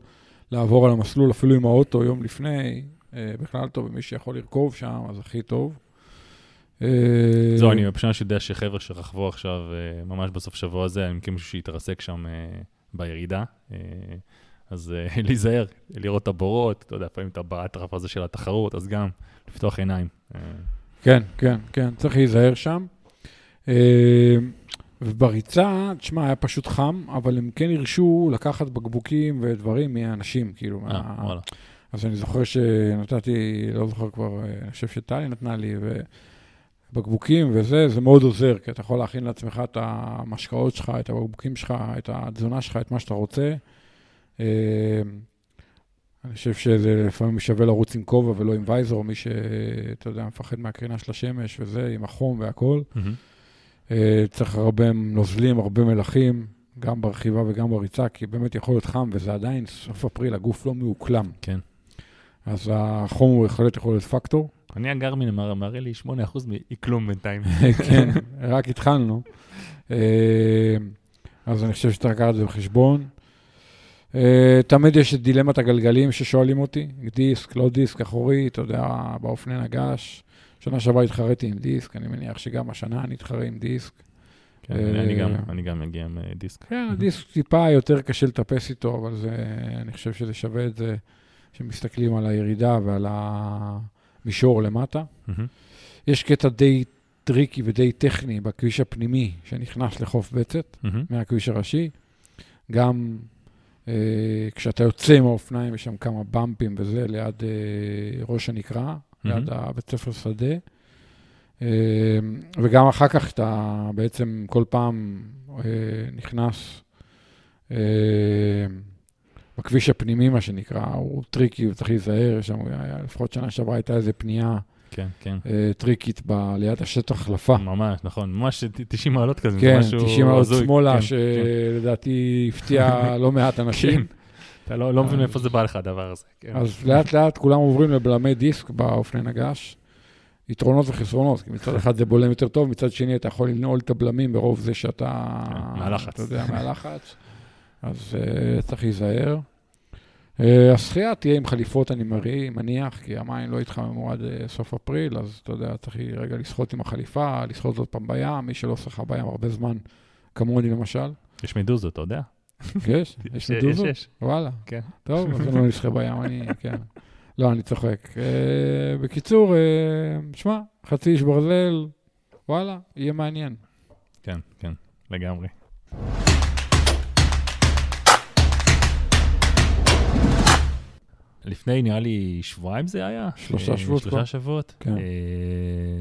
לעבור 0.52 0.86
על 0.86 0.92
המסלול, 0.92 1.30
אפילו 1.30 1.54
עם 1.54 1.64
האוטו 1.64 2.04
יום 2.04 2.22
לפני, 2.22 2.82
אה, 3.14 3.34
בכלל 3.40 3.68
טוב, 3.68 3.86
ומי 3.86 4.02
שיכול 4.02 4.36
לרכוב 4.36 4.74
שם, 4.74 5.00
אז 5.10 5.18
הכי 5.18 5.42
טוב. 5.42 5.78
אה, 6.82 6.88
זהו, 7.56 7.72
אני 7.72 7.92
פשוט 7.92 8.20
יודע 8.20 8.40
שחבר'ה 8.40 8.80
שרכבו 8.80 9.28
עכשיו, 9.28 9.60
אה, 9.72 10.04
ממש 10.04 10.30
בסוף 10.30 10.54
שבוע 10.54 10.84
הזה, 10.84 11.06
אני 11.06 11.14
מכיר 11.14 11.32
מישהו 11.32 11.48
שהתרסק 11.48 12.00
שם 12.00 12.24
בירידה. 12.94 13.44
אז 14.70 14.94
להיזהר, 15.26 15.64
לראות 15.90 16.22
את 16.22 16.28
הבורות, 16.28 16.84
אתה 16.86 16.94
יודע, 16.94 17.06
לפעמים 17.06 17.30
אתה 17.30 17.42
באטרף 17.42 17.94
הזה 17.94 18.08
של 18.08 18.22
התחרות, 18.22 18.74
אז 18.74 18.88
גם 18.88 19.08
לפתוח 19.48 19.78
עיניים. 19.78 20.08
כן, 21.02 21.22
כן, 21.38 21.56
כן, 21.72 21.94
צריך 21.94 22.16
להיזהר 22.16 22.54
שם. 22.54 22.86
ובריצה, 25.02 25.92
תשמע, 25.98 26.24
היה 26.24 26.36
פשוט 26.36 26.66
חם, 26.66 27.04
אבל 27.08 27.38
הם 27.38 27.50
כן 27.54 27.70
הרשו 27.70 28.30
לקחת 28.32 28.68
בקבוקים 28.68 29.38
ודברים 29.42 29.94
מהאנשים, 29.94 30.52
כאילו. 30.56 30.80
אה, 30.80 31.02
מה... 31.02 31.24
וואלה. 31.24 31.40
אז 31.92 32.06
אני 32.06 32.16
זוכר 32.16 32.44
שנתתי, 32.44 33.66
לא 33.74 33.86
זוכר 33.86 34.10
כבר, 34.10 34.38
אה, 34.38 34.54
אני 34.62 34.70
חושב 34.70 34.88
שטלי 34.88 35.28
נתנה 35.28 35.56
לי, 35.56 35.74
ובקבוקים 36.92 37.50
וזה, 37.52 37.88
זה 37.88 38.00
מאוד 38.00 38.22
עוזר, 38.22 38.58
כי 38.58 38.70
אתה 38.70 38.80
יכול 38.80 38.98
להכין 38.98 39.24
לעצמך 39.24 39.62
את 39.64 39.76
המשקאות 39.80 40.74
שלך, 40.74 40.92
את 41.00 41.10
הבקבוקים 41.10 41.56
שלך, 41.56 41.74
את 41.98 42.10
התזונה 42.12 42.60
שלך, 42.60 42.76
את 42.76 42.90
מה 42.90 43.00
שאתה 43.00 43.14
רוצה. 43.14 43.54
אה, 44.40 44.46
אני 46.24 46.34
חושב 46.34 46.54
שזה 46.54 47.04
לפעמים 47.06 47.38
שווה 47.38 47.66
לרוץ 47.66 47.96
עם 47.96 48.04
כובע 48.04 48.32
ולא 48.36 48.54
עם 48.54 48.62
וייזר, 48.66 49.00
מי 49.00 49.14
שאתה 49.14 50.08
יודע, 50.08 50.26
מפחד 50.26 50.60
מהקרינה 50.60 50.98
של 50.98 51.10
השמש 51.10 51.60
וזה, 51.60 51.92
עם 51.94 52.04
החום 52.04 52.40
והכול. 52.40 52.82
מהמם. 52.94 53.14
אה, 53.90 54.24
צריך 54.30 54.54
הרבה 54.54 54.92
נוזלים, 54.92 55.58
הרבה 55.58 55.84
מלחים, 55.84 56.46
גם 56.78 57.00
ברכיבה 57.00 57.42
וגם 57.46 57.70
בריצה, 57.70 58.08
כי 58.08 58.26
באמת 58.26 58.54
יכול 58.54 58.74
להיות 58.74 58.84
חם, 58.84 59.10
וזה 59.12 59.34
עדיין 59.34 59.66
סוף 59.66 60.04
אפריל, 60.04 60.34
הגוף 60.34 60.66
לא 60.66 60.74
מאוקלם. 60.74 61.30
כן. 61.42 61.58
אז 62.46 62.70
החום 62.74 63.30
הוא 63.30 63.42
בהחלט 63.42 63.76
יכול 63.76 63.92
להיות 63.92 64.04
פקטור. 64.04 64.48
אני 64.76 64.90
הגרמין 64.90 65.30
מראה 65.30 65.80
לי 65.80 65.92
8% 66.06 66.08
מכלום 66.70 67.06
בינתיים. 67.06 67.42
כן, 67.88 68.10
רק 68.40 68.68
התחלנו. 68.68 69.22
אה, 69.90 70.76
אז 71.46 71.64
אני 71.64 71.72
חושב 71.72 71.92
שצריך 71.92 72.14
לקחת 72.14 72.28
את 72.30 72.34
זה 72.34 72.44
בחשבון. 72.44 73.04
אה, 74.14 74.60
תמיד 74.66 74.96
יש 74.96 75.14
את 75.14 75.22
דילמת 75.22 75.58
הגלגלים 75.58 76.12
ששואלים 76.12 76.58
אותי, 76.58 76.88
דיסק, 77.14 77.56
לא 77.56 77.68
דיסק, 77.68 78.00
אחורי, 78.00 78.46
אתה 78.46 78.60
יודע, 78.60 78.86
באופני 79.20 79.60
נגש. 79.60 80.22
שנה 80.70 80.80
שעברה 80.80 81.02
התחרתי 81.02 81.46
עם 81.46 81.54
דיסק, 81.58 81.96
אני 81.96 82.08
מניח 82.08 82.38
שגם 82.38 82.70
השנה 82.70 83.04
אני 83.04 83.14
אתחרה 83.14 83.44
עם 83.44 83.58
דיסק. 83.58 83.92
כן, 84.62 84.74
אני- 84.74 85.14
גם- 85.14 85.30
אה, 85.32 85.38
אני 85.48 85.62
גם 85.62 85.80
מגיע 85.80 86.04
עם 86.04 86.18
אה, 86.18 86.22
דיסק. 86.36 86.64
כן, 86.64 86.88
הדיסק 86.92 87.26
טיפה 87.32 87.70
יותר 87.70 88.02
קשה 88.02 88.26
לטפס 88.26 88.70
איתו, 88.70 88.96
אבל 88.98 89.16
זה, 89.16 89.36
אני 89.80 89.92
חושב 89.92 90.12
שזה 90.12 90.34
שווה 90.34 90.66
את 90.66 90.76
זה, 90.76 90.96
שמסתכלים 91.52 92.14
על 92.16 92.26
הירידה 92.26 92.78
ועל 92.84 93.06
המישור 93.08 94.62
למטה. 94.62 95.02
יש 96.06 96.22
קטע 96.22 96.48
די 96.48 96.84
טריקי 97.24 97.62
ודי 97.64 97.92
טכני 97.92 98.40
בכביש 98.40 98.80
הפנימי 98.80 99.32
שנכנס 99.44 100.00
לחוף 100.00 100.32
בצת. 100.32 100.76
מהכביש 101.10 101.48
הראשי. 101.48 101.90
גם 102.72 103.16
אה, 103.88 103.94
כשאתה 104.54 104.82
יוצא 104.84 105.12
עם 105.14 105.24
האופניים, 105.24 105.74
יש 105.74 105.84
שם 105.84 105.96
כמה 105.96 106.20
באמפים 106.30 106.74
וזה, 106.78 107.06
ליד 107.08 107.34
אה, 107.42 107.48
ראש 108.28 108.48
הנקרה, 108.48 108.96
ליד 109.34 109.48
הבית 109.52 109.90
ספר 109.90 110.12
שדה. 110.12 110.54
אה, 111.62 111.68
וגם 112.62 112.86
אחר 112.88 113.08
כך 113.08 113.30
אתה 113.32 113.60
בעצם 113.94 114.44
כל 114.48 114.64
פעם 114.68 115.22
אה, 115.58 115.62
נכנס 116.16 116.80
אה, 117.70 117.76
בכביש 119.58 119.90
הפנימי, 119.90 120.28
מה 120.28 120.40
שנקרא, 120.40 120.80
הוא 120.86 121.22
טריקי 121.30 121.66
וצריך 121.66 121.90
להיזהר, 121.90 122.38
יש 122.38 122.46
שם, 122.46 122.56
היה- 122.66 122.98
לפחות 123.04 123.32
שנה 123.32 123.50
שעברה 123.50 123.74
הייתה 123.76 123.96
איזו 123.96 124.10
פנייה 124.18 124.58
כן, 124.90 125.06
כן. 125.20 125.36
אה, 125.46 125.70
טריקית 125.78 126.22
ב- 126.26 126.54
ליד 126.58 126.82
השטח 126.82 127.20
החלפה. 127.20 127.56
ממש, 127.56 127.98
נכון. 128.04 128.32
ממש 128.32 128.64
90 128.88 129.12
מעלות 129.14 129.40
כזה. 129.40 129.58
זה 129.58 129.66
כן, 129.66 129.78
משהו 129.78 130.00
90 130.04 130.26
מעלות. 130.26 130.46
שמאלה, 130.46 130.92
כן, 130.92 131.00
כן. 131.00 131.02
שלדעתי 131.06 132.50
הפתיע 132.54 133.16
לא 133.18 133.32
מעט 133.32 133.60
אנשים. 133.60 134.06
אתה 134.66 134.76
לא 134.76 134.94
לא 134.94 135.04
מבין 135.04 135.18
מאיפה 135.18 135.38
זה 135.38 135.48
בא 135.48 135.62
לך, 135.62 135.76
הדבר 135.76 136.10
הזה. 136.10 136.24
כן. 136.40 136.56
אז 136.56 136.84
לאט 136.84 137.12
לאט 137.12 137.38
כולם 137.38 137.58
עוברים 137.58 137.90
לבלמי 137.90 138.34
דיסק 138.34 138.70
באופני 138.70 139.22
נגש. 139.22 139.76
יתרונות 140.48 140.88
וחסרונות, 140.88 141.42
כי 141.42 141.50
מצד 141.50 141.74
אחד 141.74 141.96
זה 141.96 142.04
בולם 142.04 142.28
יותר 142.28 142.48
טוב, 142.48 142.68
מצד 142.68 142.92
שני 142.92 143.16
אתה 143.16 143.28
יכול 143.28 143.50
לנעול 143.50 143.78
את 143.78 143.90
הבלמים 143.90 144.32
ברוב 144.32 144.60
זה 144.60 144.74
שאתה... 144.74 145.42
כן, 145.46 145.78
מהלחץ. 145.78 146.08
אתה 146.08 146.22
יודע, 146.22 146.46
מהלחץ. 146.48 147.16
אז 147.82 148.14
uh, 148.14 148.62
צריך 148.62 148.82
להיזהר. 148.82 149.38
Uh, 150.38 150.42
השחייה 150.74 151.14
תהיה 151.14 151.36
עם 151.36 151.46
חליפות, 151.46 151.90
אני 151.90 152.04
מניח, 152.50 153.00
כי 153.00 153.16
המים 153.16 153.50
לא 153.50 153.60
יתחממו 153.60 154.12
עד 154.12 154.20
uh, 154.20 154.48
סוף 154.48 154.74
אפריל, 154.74 155.18
אז 155.18 155.40
אתה 155.42 155.52
יודע, 155.52 155.76
צריך 155.76 155.96
רגע 156.16 156.36
לשחות 156.36 156.72
עם 156.72 156.80
החליפה, 156.80 157.44
לשחות 157.44 157.78
עוד 157.78 157.88
פעם 157.88 158.06
בים, 158.06 158.46
מי 158.46 158.54
שלא 158.54 158.76
שחה 158.76 159.04
בים 159.04 159.24
הרבה 159.24 159.48
זמן, 159.48 159.76
כמוני 160.34 160.70
למשל. 160.70 161.10
יש 161.44 161.56
מדוזות, 161.56 161.92
אתה 161.92 162.00
יודע? 162.00 162.20
יש? 162.88 163.16
יש 163.34 163.50
מדוזות? 163.50 163.86
יש. 163.86 164.08
וואלה. 164.22 164.50
כן. 164.66 164.80
טוב, 165.02 165.34
אז 165.34 165.40
אני 165.40 165.56
לא 165.56 165.66
נשחה 165.66 165.90
בים, 165.90 166.22
אני, 166.22 166.46
כן. 166.60 166.76
לא, 167.38 167.52
אני 167.52 167.62
צוחק. 167.62 168.08
Uh, 168.12 169.02
בקיצור, 169.02 169.54
uh, 169.54 170.36
שמע, 170.36 170.60
חצי 170.86 171.10
איש 171.10 171.22
ברזל, 171.22 171.86
וואלה, 172.48 172.78
יהיה 172.96 173.12
מעניין. 173.12 173.54
כן, 174.22 174.38
כן, 174.58 174.72
לגמרי. 175.10 175.48
לפני, 181.44 181.82
נראה 181.82 182.00
לי, 182.00 182.38
שבועיים 182.42 182.86
זה 182.86 183.06
היה? 183.06 183.28
שלושה 183.36 183.72
אה, 183.72 183.78
שבועות. 183.78 184.02
שלושה 184.02 184.26
שבועות. 184.26 184.74
כן. 184.80 184.98
אה, 184.98 185.02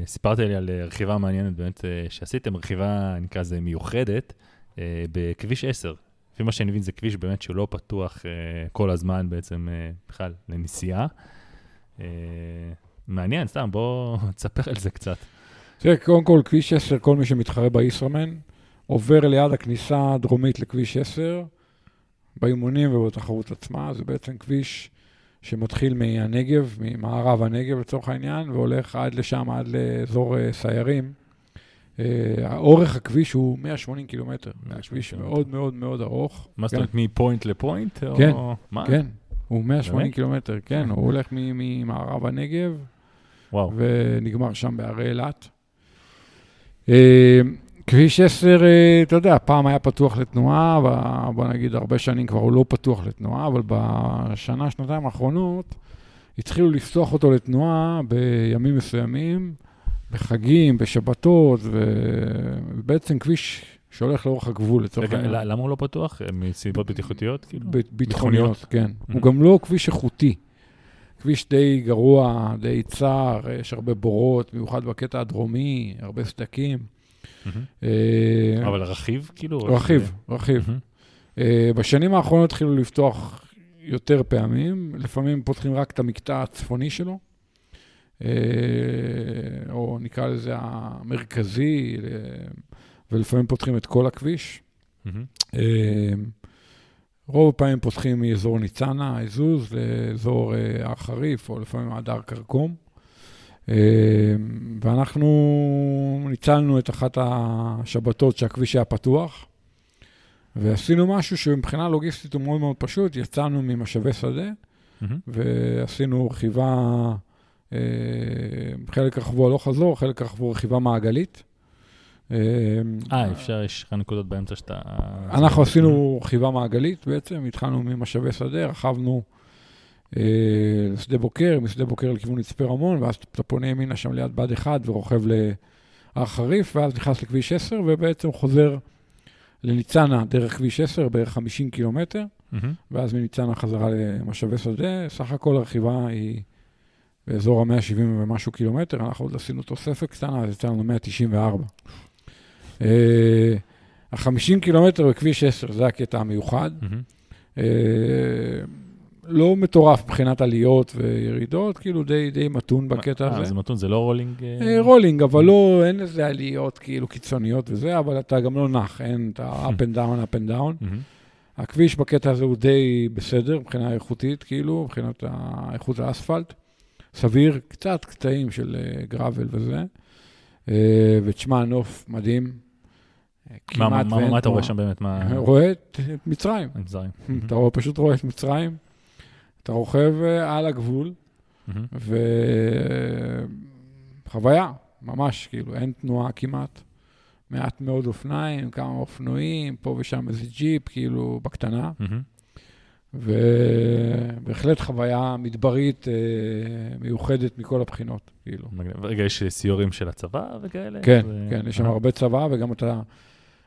סיפרת 0.06 0.38
לי 0.38 0.54
על 0.54 0.70
אה, 0.70 0.84
רכיבה 0.84 1.18
מעניינת 1.18 1.56
באמת 1.56 1.84
אה, 1.84 2.06
שעשיתם, 2.08 2.56
רכיבה, 2.56 3.16
נקרא 3.20 3.40
לזה 3.40 3.60
מיוחדת, 3.60 4.32
אה, 4.78 5.04
בכביש 5.12 5.64
10. 5.64 5.94
לפי 6.36 6.42
מה 6.42 6.52
שאני 6.52 6.70
מבין, 6.70 6.82
זה 6.82 6.92
כביש 6.92 7.16
באמת 7.16 7.42
שהוא 7.42 7.56
לא 7.56 7.66
פתוח 7.70 8.26
אה, 8.26 8.68
כל 8.72 8.90
הזמן 8.90 9.30
בעצם 9.30 9.68
אה, 9.70 9.90
בכלל 10.08 10.32
לנסיעה. 10.48 11.06
אה, 12.00 12.06
מעניין, 13.08 13.46
סתם, 13.46 13.70
בוא 13.70 14.16
תספר 14.36 14.62
על 14.70 14.76
זה 14.76 14.90
קצת. 14.90 15.16
תראה, 15.78 15.96
קודם 15.96 16.24
כל, 16.24 16.40
כביש 16.44 16.72
10, 16.72 16.98
כל 16.98 17.16
מי 17.16 17.26
שמתחרה 17.26 17.68
בישראמן, 17.68 18.34
עובר 18.86 19.20
ליד 19.20 19.52
הכניסה 19.52 20.14
הדרומית 20.14 20.60
לכביש 20.60 20.96
10, 20.96 21.44
באימונים 22.40 22.94
ובתחרות 22.94 23.50
עצמה. 23.50 23.94
זה 23.94 24.04
בעצם 24.04 24.38
כביש 24.38 24.90
שמתחיל 25.42 25.94
מהנגב, 25.94 26.76
ממערב 26.80 27.42
הנגב 27.42 27.78
לצורך 27.78 28.08
העניין, 28.08 28.50
והולך 28.50 28.96
עד 28.96 29.14
לשם, 29.14 29.50
עד 29.50 29.68
לאזור 29.68 30.52
סיירים. 30.52 31.12
אה, 32.00 32.56
אורך 32.56 32.96
הכביש 32.96 33.32
הוא 33.32 33.58
180 33.58 34.06
קילומטר. 34.06 34.50
זה 34.62 34.68
180 34.68 34.82
כביש 34.82 35.10
קילומטר. 35.10 35.30
מאוד 35.30 35.48
מאוד 35.48 35.74
מאוד 35.74 36.00
ארוך. 36.00 36.48
מה 36.56 36.66
זאת 36.66 36.70
כן. 36.70 36.76
אומרת, 36.76 36.94
מפוינט 36.94 37.44
לפוינט? 37.44 37.98
כן? 37.98 38.32
כן, 38.86 39.06
הוא 39.48 39.64
180 39.64 40.02
באמת? 40.02 40.14
קילומטר, 40.14 40.58
כן, 40.66 40.90
הוא 40.90 41.04
הולך 41.04 41.26
ממערב 41.32 42.26
הנגב. 42.26 42.72
ונגמר 43.76 44.52
שם 44.52 44.76
בהרי 44.76 45.08
אילת. 45.08 45.48
אה, 46.88 47.40
כביש 47.86 48.20
10, 48.20 48.64
אה, 48.64 49.02
אתה 49.02 49.16
יודע, 49.16 49.36
פעם 49.44 49.66
היה 49.66 49.78
פתוח 49.78 50.18
לתנועה, 50.18 50.80
בוא 51.34 51.46
נגיד 51.46 51.74
הרבה 51.74 51.98
שנים 51.98 52.26
כבר 52.26 52.40
הוא 52.40 52.52
לא 52.52 52.64
פתוח 52.68 53.06
לתנועה, 53.06 53.46
אבל 53.46 53.62
בשנה, 53.66 54.70
שנתיים 54.70 55.06
האחרונות 55.06 55.74
התחילו 56.38 56.70
לפתוח 56.70 57.12
אותו 57.12 57.30
לתנועה 57.30 58.00
בימים 58.08 58.76
מסוימים, 58.76 59.54
בחגים, 60.10 60.78
בשבתות, 60.78 61.60
ובעצם 61.62 63.18
כביש 63.18 63.64
שהולך 63.90 64.26
לאורך 64.26 64.48
הגבול 64.48 64.84
לצורך 64.84 65.12
העניין. 65.12 65.48
למה 65.48 65.62
הוא 65.62 65.70
לא 65.70 65.76
פתוח? 65.78 66.22
אה, 66.22 66.32
מסיבות 66.32 66.90
בטיחותיות? 66.90 67.44
כאילו? 67.44 67.66
ביטחוניות, 67.90 68.64
כן. 68.70 68.86
Mhm. 68.86 69.12
הוא 69.12 69.22
גם 69.22 69.42
לא 69.42 69.58
כביש 69.62 69.88
איכותי. 69.88 70.34
כביש 71.20 71.48
די 71.48 71.82
גרוע, 71.86 72.54
די 72.60 72.82
צר, 72.82 73.40
יש 73.60 73.72
הרבה 73.72 73.94
בורות, 73.94 74.54
במיוחד 74.54 74.84
בקטע 74.84 75.20
הדרומי, 75.20 75.94
הרבה 76.00 76.24
סדקים. 76.24 76.78
מהמם. 77.46 77.64
אה, 77.82 78.68
אבל 78.68 78.82
רכיב, 78.82 79.30
כאילו? 79.36 79.58
רכיב, 79.58 80.12
רכיב. 80.28 80.68
אה, 81.38 81.70
בשנים 81.76 82.14
האחרונות 82.14 82.52
התחילו 82.52 82.76
לפתוח 82.76 83.44
יותר 83.80 84.22
פעמים, 84.28 84.92
לפעמים 84.94 85.42
פותחים 85.42 85.74
רק 85.74 85.90
את 85.90 85.98
המקטע 85.98 86.42
הצפוני 86.42 86.90
שלו, 86.90 87.12
אה, 87.12 87.18
או 89.70 89.98
נקרא 90.00 90.26
לזה 90.26 90.54
המרכזי, 90.58 91.96
אה, 92.04 92.10
ולפעמים 93.12 93.46
פותחים 93.46 93.76
את 93.76 93.86
כל 93.86 94.06
הכביש. 94.06 94.62
אה, 95.54 96.12
רוב 97.28 97.54
הפעמים 97.54 97.80
פותחים 97.80 98.20
מאזור 98.20 98.58
ניצנה, 98.58 99.18
עזוז, 99.18 99.72
לאזור 99.72 100.54
אה, 100.54 100.88
הר 100.88 100.94
חריף, 100.94 101.48
או 101.50 101.60
לפעמים 101.60 101.92
עד 101.92 102.08
הר 102.10 102.22
כרכום. 102.22 102.74
אה, 103.68 104.34
ואנחנו 104.80 106.26
ניצלנו 106.30 106.78
את 106.78 106.90
אחת 106.90 107.18
השבתות 107.20 108.36
שהכביש 108.36 108.76
היה 108.76 108.84
פתוח, 108.84 109.46
ועשינו 110.56 111.06
משהו 111.06 111.36
שמבחינה 111.36 111.88
לוגיסטית 111.88 112.34
הוא 112.34 112.42
מאוד 112.42 112.60
מאוד 112.60 112.76
פשוט, 112.76 113.16
יצאנו 113.16 113.62
ממשאבי 113.62 114.12
שדה. 114.12 114.50
ועשינו 115.26 116.26
רכיבה, 116.26 116.64
אה, 116.64 117.14
חלק 118.90 119.18
רכבו 119.18 119.46
הלוך 119.46 119.64
חזור, 119.68 119.98
חלק 119.98 120.22
רכבו 120.22 120.50
רכיבה 120.50 120.78
מעגלית. 120.78 121.42
אה, 122.30 122.36
אה, 123.12 123.32
אפשר, 123.32 123.62
יש 123.62 123.82
לך 123.82 123.92
נקודות 123.92 124.28
באמצע 124.28 124.56
שאתה... 124.56 124.78
אנחנו 125.30 125.62
עשינו 125.62 126.20
רכיבה 126.24 126.50
מעגלית 126.50 127.06
בעצם, 127.06 127.44
התחלנו 127.44 127.82
ממשאבי 127.82 128.32
שדה, 128.32 128.66
רכבנו 128.66 129.22
אה, 130.16 130.22
לשדה 130.92 131.18
בוקר, 131.18 131.58
משדה 131.62 131.84
בוקר 131.84 132.12
לכיוון 132.12 132.38
מצפה 132.38 132.64
רמון, 132.64 133.02
ואז 133.02 133.14
אתה 133.14 133.42
פונה 133.42 133.68
ימינה 133.68 133.96
שם 133.96 134.12
ליד 134.12 134.36
בד 134.36 134.52
אחד 134.52 134.80
ורוכב 134.84 135.22
להר 135.26 136.26
חריף, 136.26 136.76
ואז 136.76 136.94
נכנס 136.94 137.22
לכביש 137.22 137.52
10, 137.52 137.80
ובעצם 137.86 138.32
חוזר 138.32 138.76
לניצנה 139.62 140.24
דרך 140.24 140.56
כביש 140.56 140.80
10, 140.80 141.08
בערך 141.08 141.28
50 141.28 141.70
קילומטר. 141.70 142.24
ואז 142.90 143.12
מניצנה 143.12 143.54
חזרה 143.54 143.90
למשאבי 143.90 144.58
שדה. 144.58 145.08
סך 145.08 145.32
הכל 145.32 145.56
הרכיבה 145.56 146.06
היא 146.06 146.42
באזור 147.26 147.60
ה-170 147.60 147.98
ומשהו 147.98 148.52
קילומטר, 148.52 148.96
אנחנו 148.96 149.24
עוד 149.24 149.34
עשינו 149.34 149.62
תוספת 149.62 150.10
קטנה, 150.10 150.44
אז 150.44 150.50
יצא 150.50 150.68
לנו 150.68 150.84
194. 150.84 151.64
ה-50 154.12 154.60
קילומטר 154.60 155.08
בכביש 155.08 155.44
10, 155.44 155.72
זה 155.72 155.86
הקטע 155.86 156.20
המיוחד. 156.20 156.70
אה, 157.58 157.64
לא 159.28 159.56
מטורף 159.56 160.04
מבחינת 160.04 160.40
עליות 160.40 160.92
וירידות, 160.96 161.78
כאילו 161.78 162.02
די, 162.02 162.30
די 162.30 162.48
מתון 162.48 162.88
בקטע 162.88 163.24
אה, 163.24 163.36
הזה. 163.36 163.44
זה 163.44 163.54
מתון, 163.54 163.76
זה 163.76 163.88
לא 163.88 163.98
rolling? 163.98 164.44
אה? 164.44 164.66
אה, 164.66 164.80
rolling, 164.80 165.22
אבל 165.22 165.44
לא, 165.44 165.82
אין 165.86 165.96
לזה 165.96 166.26
עליות 166.26 166.78
כאילו 166.78 167.08
קיצוניות 167.08 167.70
וזה, 167.70 167.98
אבל 167.98 168.18
אתה 168.20 168.40
גם 168.40 168.54
לא 168.54 168.68
נח, 168.68 169.00
אין 169.00 169.30
את 169.34 169.40
ה-up 169.40 169.80
and 169.80 169.96
down, 169.96 169.98
up 169.98 170.36
and 170.36 170.50
down. 170.50 170.84
הכביש 171.56 171.96
בקטע 171.96 172.30
הזה 172.30 172.44
הוא 172.44 172.56
די 172.56 173.08
בסדר 173.14 173.58
מבחינה 173.58 173.92
איכותית, 173.92 174.42
כאילו, 174.42 174.84
מבחינת 174.84 175.24
איכות 175.72 175.98
האספלט. 175.98 176.54
סביר, 177.16 177.60
קצת 177.68 178.04
קטעים 178.04 178.50
של 178.50 178.76
אה, 178.78 179.06
gravel 179.06 179.46
וזה. 179.50 179.84
אה, 180.68 181.18
ותשמע, 181.24 181.64
נוף 181.64 182.04
מדהים. 182.08 182.52
אה, 183.50 183.56
מה- 183.78 183.88
מה- 183.88 184.04
מה 184.04 184.28
מה 184.30 184.38
אתה 184.38 184.48
רואה. 184.48 184.62
שם 184.62 184.76
באמת? 184.76 185.00
מה... 185.00 185.36
רואה 185.36 185.70
את 185.72 186.00
מצרים. 186.26 186.68
המגזרים. 186.74 187.10
אתה 187.46 187.54
רואה, 187.54 187.70
פשוט 187.70 187.98
רואה 187.98 188.14
את 188.14 188.24
מצרים, 188.24 188.76
אתה 189.62 189.72
רוכב 189.72 190.14
על 190.46 190.66
הגבול. 190.66 191.12
וחוויה, 194.26 194.72
ממש, 195.02 195.46
כאילו, 195.46 195.74
אין 195.74 195.92
תנועה 196.00 196.32
כמעט. 196.32 196.80
מעט 197.50 197.80
מאוד 197.80 198.06
אופניים, 198.06 198.70
כמה 198.70 198.88
אופנועים, 198.90 199.76
פה 199.76 199.96
ושם 199.98 200.28
איזה 200.28 200.44
ג'יפ, 200.56 200.88
כאילו, 200.88 201.40
בקטנה. 201.42 201.92
ובהחלט 203.20 204.80
חוויה 204.80 205.36
מדברית 205.38 206.08
אה, 206.08 206.12
מיוחדת 207.00 207.58
מכל 207.58 207.80
הבחינות, 207.80 208.30
כאילו. 208.42 208.68
מגניב. 208.72 209.04
רגע, 209.04 209.22
יש 209.24 209.42
סיורים 209.48 209.92
של 209.92 210.08
הצבא 210.08 210.44
וכאלה? 210.62 211.00
כן, 211.02 211.20
זה- 211.26 211.46
כן, 211.50 211.68
יש 211.68 211.76
שם 211.76 211.84
אה. 211.84 211.90
הרבה 211.90 212.10
צבא, 212.10 212.48
וגם 212.50 212.72
אתה, 212.72 213.00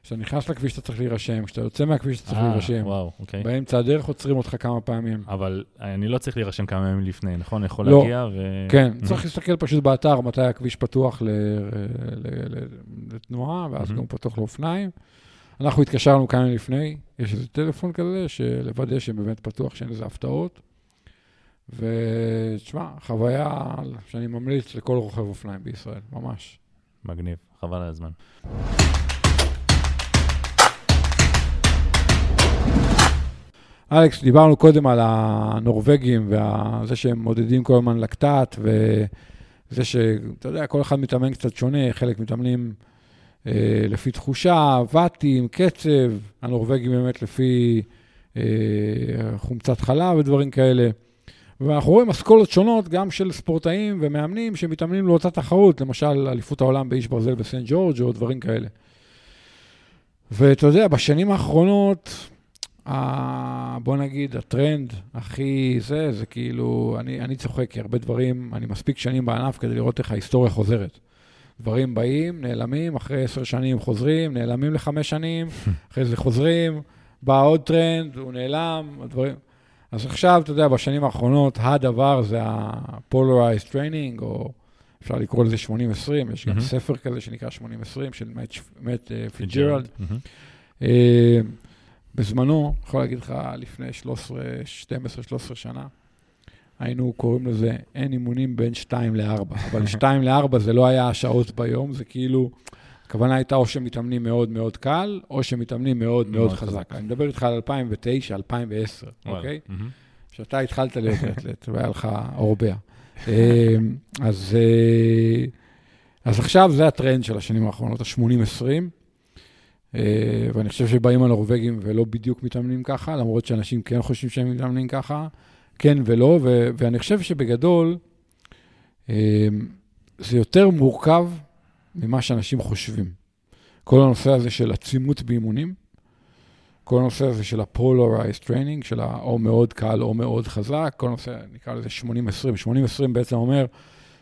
כשאתה 0.04 0.22
נכנס 0.22 0.50
לכביש 0.50 0.74
אתה 0.74 0.82
צריך 0.82 1.00
להירשם, 1.00 1.46
כשאתה 1.46 1.62
יוצא 1.62 1.86
מהכביש 1.86 2.18
אתה 2.20 2.26
צריך 2.28 2.40
אה, 2.40 2.48
להירשם. 2.48 2.82
וואו, 2.86 3.12
אוקיי. 3.20 3.44
באמצע 3.44 3.78
הדרך 3.78 4.06
עוצרים 4.06 4.38
אותך 4.38 4.56
כמה 4.60 4.82
פעמים. 4.82 5.24
אבל 5.28 5.64
אני 5.82 6.08
לא 6.08 6.18
צריך 6.18 6.38
להירשם 6.38 6.66
כמה 6.66 6.90
ימים 6.90 7.06
לפני, 7.06 7.38
נכון? 7.38 7.64
יכול 7.64 7.86
לא. 7.90 8.00
להגיע 8.00 8.26
ו... 8.34 8.66
כן. 8.70 8.92
צריך 9.06 9.24
להסתכל 9.26 9.56
פשוט 9.56 9.84
באתר 9.84 10.22
מתי 10.22 10.42
הכביש 10.42 10.76
פתוח 10.76 11.22
ל- 11.22 11.30
ל- 11.30 11.30
ל- 12.50 12.66
לתנועה, 13.16 13.68
ואז. 13.72 13.92
גם 13.92 14.06
פתוח 14.08 14.38
לאופניים. 14.38 14.90
אנחנו 15.62 15.82
התקשרנו 15.82 16.28
כמה 16.28 16.42
ימים 16.42 16.56
לפני, 16.56 16.98
יש 17.20 17.34
איזה 17.34 17.48
טלפון 17.48 17.94
כזה, 17.94 18.26
לוודא 18.64 19.00
שבאמת 19.00 19.40
פתוח, 19.40 19.76
שאין 19.76 19.90
איזה 19.90 20.06
הפתעות. 20.06 20.60
ותשמע, 21.70 22.88
חוויה 23.02 23.76
שאני 24.08 24.28
ממליץ 24.28 24.76
לכל 24.76 24.98
רוכב 24.98 25.20
אופניים 25.20 25.64
בישראל, 25.64 26.00
ממש. 26.12 26.60
מגניב, 27.06 27.38
חבל 27.60 27.78
על 27.78 27.90
הזמן. 27.90 28.10
אלכס, 33.92 34.24
דיברנו 34.24 34.56
קודם 34.56 34.88
על 34.88 35.00
הנורבגים 35.02 36.32
וזה 36.32 36.96
שהם 36.96 37.20
מודדים 37.20 37.64
כל 37.64 37.76
הזמן 37.76 37.98
לקטט, 37.98 38.56
וזה 38.60 39.86
שאתה 39.86 40.48
יודע, 40.48 40.68
כל 40.68 40.82
אחד 40.82 41.00
מתאמן 41.00 41.34
קצת 41.34 41.56
שונה, 41.56 41.94
חלק 41.94 42.20
מתאמנים 42.20 42.74
לפי 43.90 44.12
תחושה, 44.12 44.82
ואטים, 44.94 45.48
קצב, 45.48 46.12
הנורבגים 46.42 46.92
באמת 46.92 47.22
לפי 47.22 47.82
אה, 48.38 48.44
חומצת 49.38 49.82
חלב 49.82 50.18
ודברים 50.18 50.52
כאלה. 50.52 50.90
ואנחנו 51.62 51.92
רואים 51.92 52.10
אסכולות 52.10 52.50
שונות 52.50 52.90
גם 52.90 53.12
של 53.12 53.32
ספורטאים 53.32 53.98
ומאמנים 54.02 54.56
שמתאמנים 54.56 55.08
לאותה 55.08 55.32
תחרות, 55.32 55.82
למשל 55.82 56.28
אליפות 56.28 56.62
העולם 56.62 56.90
באיש 56.90 57.08
ברזל 57.08 57.36
בסנט 57.36 57.64
ג'ורג' 57.68 58.02
או 58.02 58.12
דברים 58.12 58.40
כאלה. 58.40 58.68
ואתה 60.32 60.68
יודע, 60.68 60.88
בשנים 60.88 61.32
האחרונות, 61.32 62.30
ה- 62.86 63.78
בוא 63.84 63.98
נגיד, 63.98 64.36
הטרנד 64.36 64.94
הכי 65.14 65.78
זה, 65.80 66.12
זה 66.12 66.26
כאילו, 66.26 66.98
אני, 67.00 67.22
אני 67.22 67.36
צוחק, 67.36 67.72
כי 67.72 67.80
הרבה 67.80 67.98
דברים, 67.98 68.52
אני 68.54 68.66
מספיק 68.66 68.98
שנים 68.98 69.26
בענף 69.26 69.58
כדי 69.58 69.76
לראות 69.76 70.00
איך 70.00 70.12
ההיסטוריה 70.12 70.52
חוזרת. 70.52 71.00
דברים 71.62 71.96
באים, 71.96 72.42
נעלמים, 72.42 72.96
אחרי 72.96 73.24
עשר 73.24 73.44
שנים 73.44 73.80
חוזרים, 73.80 74.34
נעלמים 74.34 74.74
לחמש 74.74 75.10
שנים, 75.10 75.48
אחרי 75.92 76.06
זה 76.06 76.18
חוזרים, 76.18 76.82
בא 77.24 77.42
עוד 77.44 77.62
טרנד, 77.62 78.18
הוא 78.18 78.34
נעלם, 78.34 79.00
הדברים... 79.04 79.36
אז 79.92 80.06
עכשיו, 80.06 80.42
אתה 80.44 80.52
יודע, 80.52 80.68
בשנים 80.68 81.04
האחרונות, 81.04 81.58
הדבר 81.62 82.22
זה 82.22 82.42
ה-polarized 82.44 83.72
training, 83.72 84.22
או 84.22 84.52
אפשר 85.04 85.16
לקרוא 85.16 85.46
לזה 85.46 85.56
80-20, 85.56 85.70
יש 86.34 86.46
גם 86.46 86.54
מהמם. 86.54 86.60
ספר 86.62 86.96
כזה 86.96 87.22
שנקרא 87.22 87.50
80-20 87.50 87.62
של 88.12 88.32
מאט 88.82 89.12
פיג'רלד. 89.38 89.88
מהמם. 90.00 90.18
אה, 90.82 91.40
בזמנו, 92.16 92.74
יכול 92.84 93.00
להגיד 93.00 93.18
לך, 93.18 93.34
לפני 93.58 93.94
13, 93.94 94.42
12, 94.66 95.24
13 95.24 95.56
שנה, 95.56 95.88
היינו 96.80 97.14
קוראים 97.18 97.48
לזה 97.48 97.76
אין 97.96 98.14
אימונים 98.14 98.56
בין 98.56 98.74
2 98.74 99.16
ל-4, 99.16 99.56
אבל 99.72 99.86
2 99.86 100.24
ל-4 100.24 100.60
זה 100.60 100.74
לא 100.74 100.86
היה 100.86 101.14
שעות 101.14 101.52
ביום, 101.52 101.94
זה 101.94 102.06
כאילו, 102.06 102.52
הכוונה 103.06 103.36
הייתה 103.36 103.56
או 103.56 103.66
שמתאמנים 103.66 104.24
מאוד 104.24 104.50
מאוד 104.50 104.78
קל, 104.78 105.20
או 105.30 105.44
שמתאמנים 105.44 106.00
מאוד 106.00 106.30
מאוד 106.30 106.52
חזק. 106.52 106.88
אני 106.92 107.02
מדבר 107.02 107.28
איתך 107.28 107.44
על 107.44 107.54
2009, 107.54 108.36
2010, 108.36 109.08
וואלה. 109.26 109.38
אוקיי? 109.38 109.60
כשאתה 110.32 110.60
התחלת 110.60 110.96
להיות 110.96 111.20
אתלט, 111.38 111.70
והיה 111.70 111.88
לך 111.88 112.08
אורבע. 112.36 112.76
אה, 113.28 113.76
אז, 114.22 114.58
אה, 114.60 115.46
אז 116.26 116.40
עכשיו 116.40 116.72
זה 116.72 116.88
הטרנד 116.88 117.24
של 117.24 117.38
השנים 117.38 117.66
האחרונות, 117.66 118.02
ה-80-20, 118.02 118.66
אה, 119.96 120.50
ואני 120.54 120.70
חושב 120.70 120.88
שבאים 120.88 121.24
הנורבגים 121.24 121.80
ולא 121.82 122.06
בדיוק 122.10 122.44
מתאמנים 122.44 122.84
ככה, 122.84 123.16
למרות 123.16 123.46
שאנשים 123.46 123.82
כן 123.82 124.02
חושבים 124.02 124.30
שהם 124.30 124.52
מתאמנים 124.52 124.88
ככה, 124.88 125.28
כן 125.80 125.98
ולא, 126.06 126.40
ו- 126.42 126.70
ואני 126.78 127.00
חושב 127.00 127.22
שבגדול, 127.22 127.98
אה, 129.10 129.48
זה 130.18 130.38
יותר 130.38 130.70
מורכב 130.70 131.28
ממה 131.96 132.22
שאנשים 132.22 132.62
חושבים. 132.62 133.12
כל 133.84 134.02
הנושא 134.02 134.32
הזה 134.32 134.50
של 134.50 134.72
עצימות 134.72 135.22
באימונים, 135.22 135.74
כל 136.84 137.00
הנושא 137.00 137.26
הזה 137.26 137.44
של 137.44 137.62
ה-polarized 137.62 138.44
training, 138.44 138.88
של 138.88 139.02
או 139.02 139.40
מאוד 139.40 139.74
קל 139.74 140.02
או 140.02 140.14
מאוד 140.14 140.48
חזק, 140.48 140.94
כל 140.98 141.10
נושא, 141.10 141.38
נקרא 141.54 141.74
לזה 141.74 141.90
80-20. 141.90 142.04
80-20 143.04 143.08
בעצם 143.12 143.36
אומר 143.36 143.66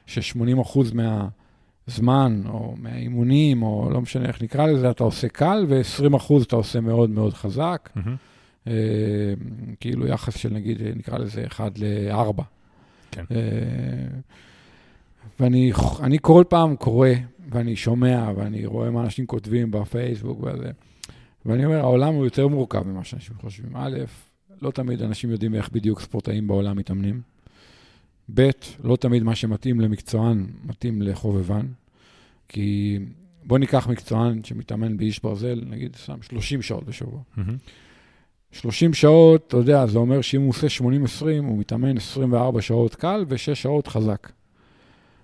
ש-80% 0.05 0.79
מהזמן, 0.93 2.41
או 2.49 2.75
מהאימונים, 2.77 3.63
או 3.63 3.89
לא 3.91 4.01
משנה 4.01 4.25
איך 4.25 4.41
נקרא 4.41 4.67
לזה, 4.67 4.89
אתה 4.89 5.03
עושה 5.03 5.27
קל, 5.27 5.65
ו-20% 5.69 6.33
אתה 6.43 6.55
עושה 6.55 6.79
מאוד 6.79 7.10
מאוד 7.10 7.33
חזק. 7.33 7.89
מהמם. 7.95 8.15
אה, 8.67 9.33
כאילו 9.79 10.07
יחס 10.07 10.37
של 10.37 10.53
נגיד, 10.53 10.81
נקרא 10.95 11.17
לזה 11.17 11.45
1 11.47 11.79
ל-4. 11.79 12.41
כן. 13.11 13.23
אה, 13.31 13.37
ואני 15.39 15.71
אני 15.99 16.17
כל 16.21 16.43
פעם 16.49 16.75
קורא, 16.75 17.09
ואני 17.49 17.75
שומע, 17.75 18.31
ואני 18.35 18.65
רואה 18.65 18.91
מה 18.91 19.03
אנשים 19.03 19.25
כותבים 19.25 19.71
בפייסבוק 19.71 20.43
וזה, 20.43 20.71
ואני 21.45 21.65
אומר, 21.65 21.79
העולם 21.79 22.13
הוא 22.13 22.25
יותר 22.25 22.47
מורכב 22.47 22.87
ממה 22.87 23.03
שאנשים 23.03 23.35
חושבים. 23.41 23.71
א', 23.75 23.97
לא 24.61 24.71
תמיד 24.71 25.01
אנשים 25.01 25.31
יודעים 25.31 25.55
איך 25.55 25.69
בדיוק 25.69 26.01
ספורטאים 26.01 26.47
בעולם 26.47 26.77
מתאמנים. 26.77 27.21
ב', 28.33 28.49
לא 28.83 28.95
תמיד 28.95 29.23
מה 29.23 29.35
שמתאים 29.35 29.79
למקצוען 29.81 30.45
מתאים 30.65 31.01
לחובבן. 31.01 31.65
כי 32.47 32.99
בוא 33.43 33.57
ניקח 33.57 33.87
מקצוען 33.87 34.43
שמתאמן 34.43 34.97
באיש 34.97 35.23
ברזל, 35.23 35.63
נגיד, 35.67 35.95
שם 35.95 36.21
30 36.21 36.61
שעות 36.61 36.85
בשבוע. 36.85 37.19
מהמם. 37.37 37.57
30 38.52 38.93
שעות, 38.93 39.43
אתה 39.48 39.58
יודע, 39.58 39.85
זה 39.85 39.98
אומר 39.98 40.21
שאם 40.21 40.41
הוא 40.41 40.50
עושה 40.50 40.67
80-20, 40.79 40.83
הוא 41.43 41.58
מתאמן 41.58 41.98
24 41.98 42.62
שעות 42.62 42.95
קל 42.95 43.25
ו-6 43.27 43.56
שעות 43.56 43.87
חזק. 43.87 44.31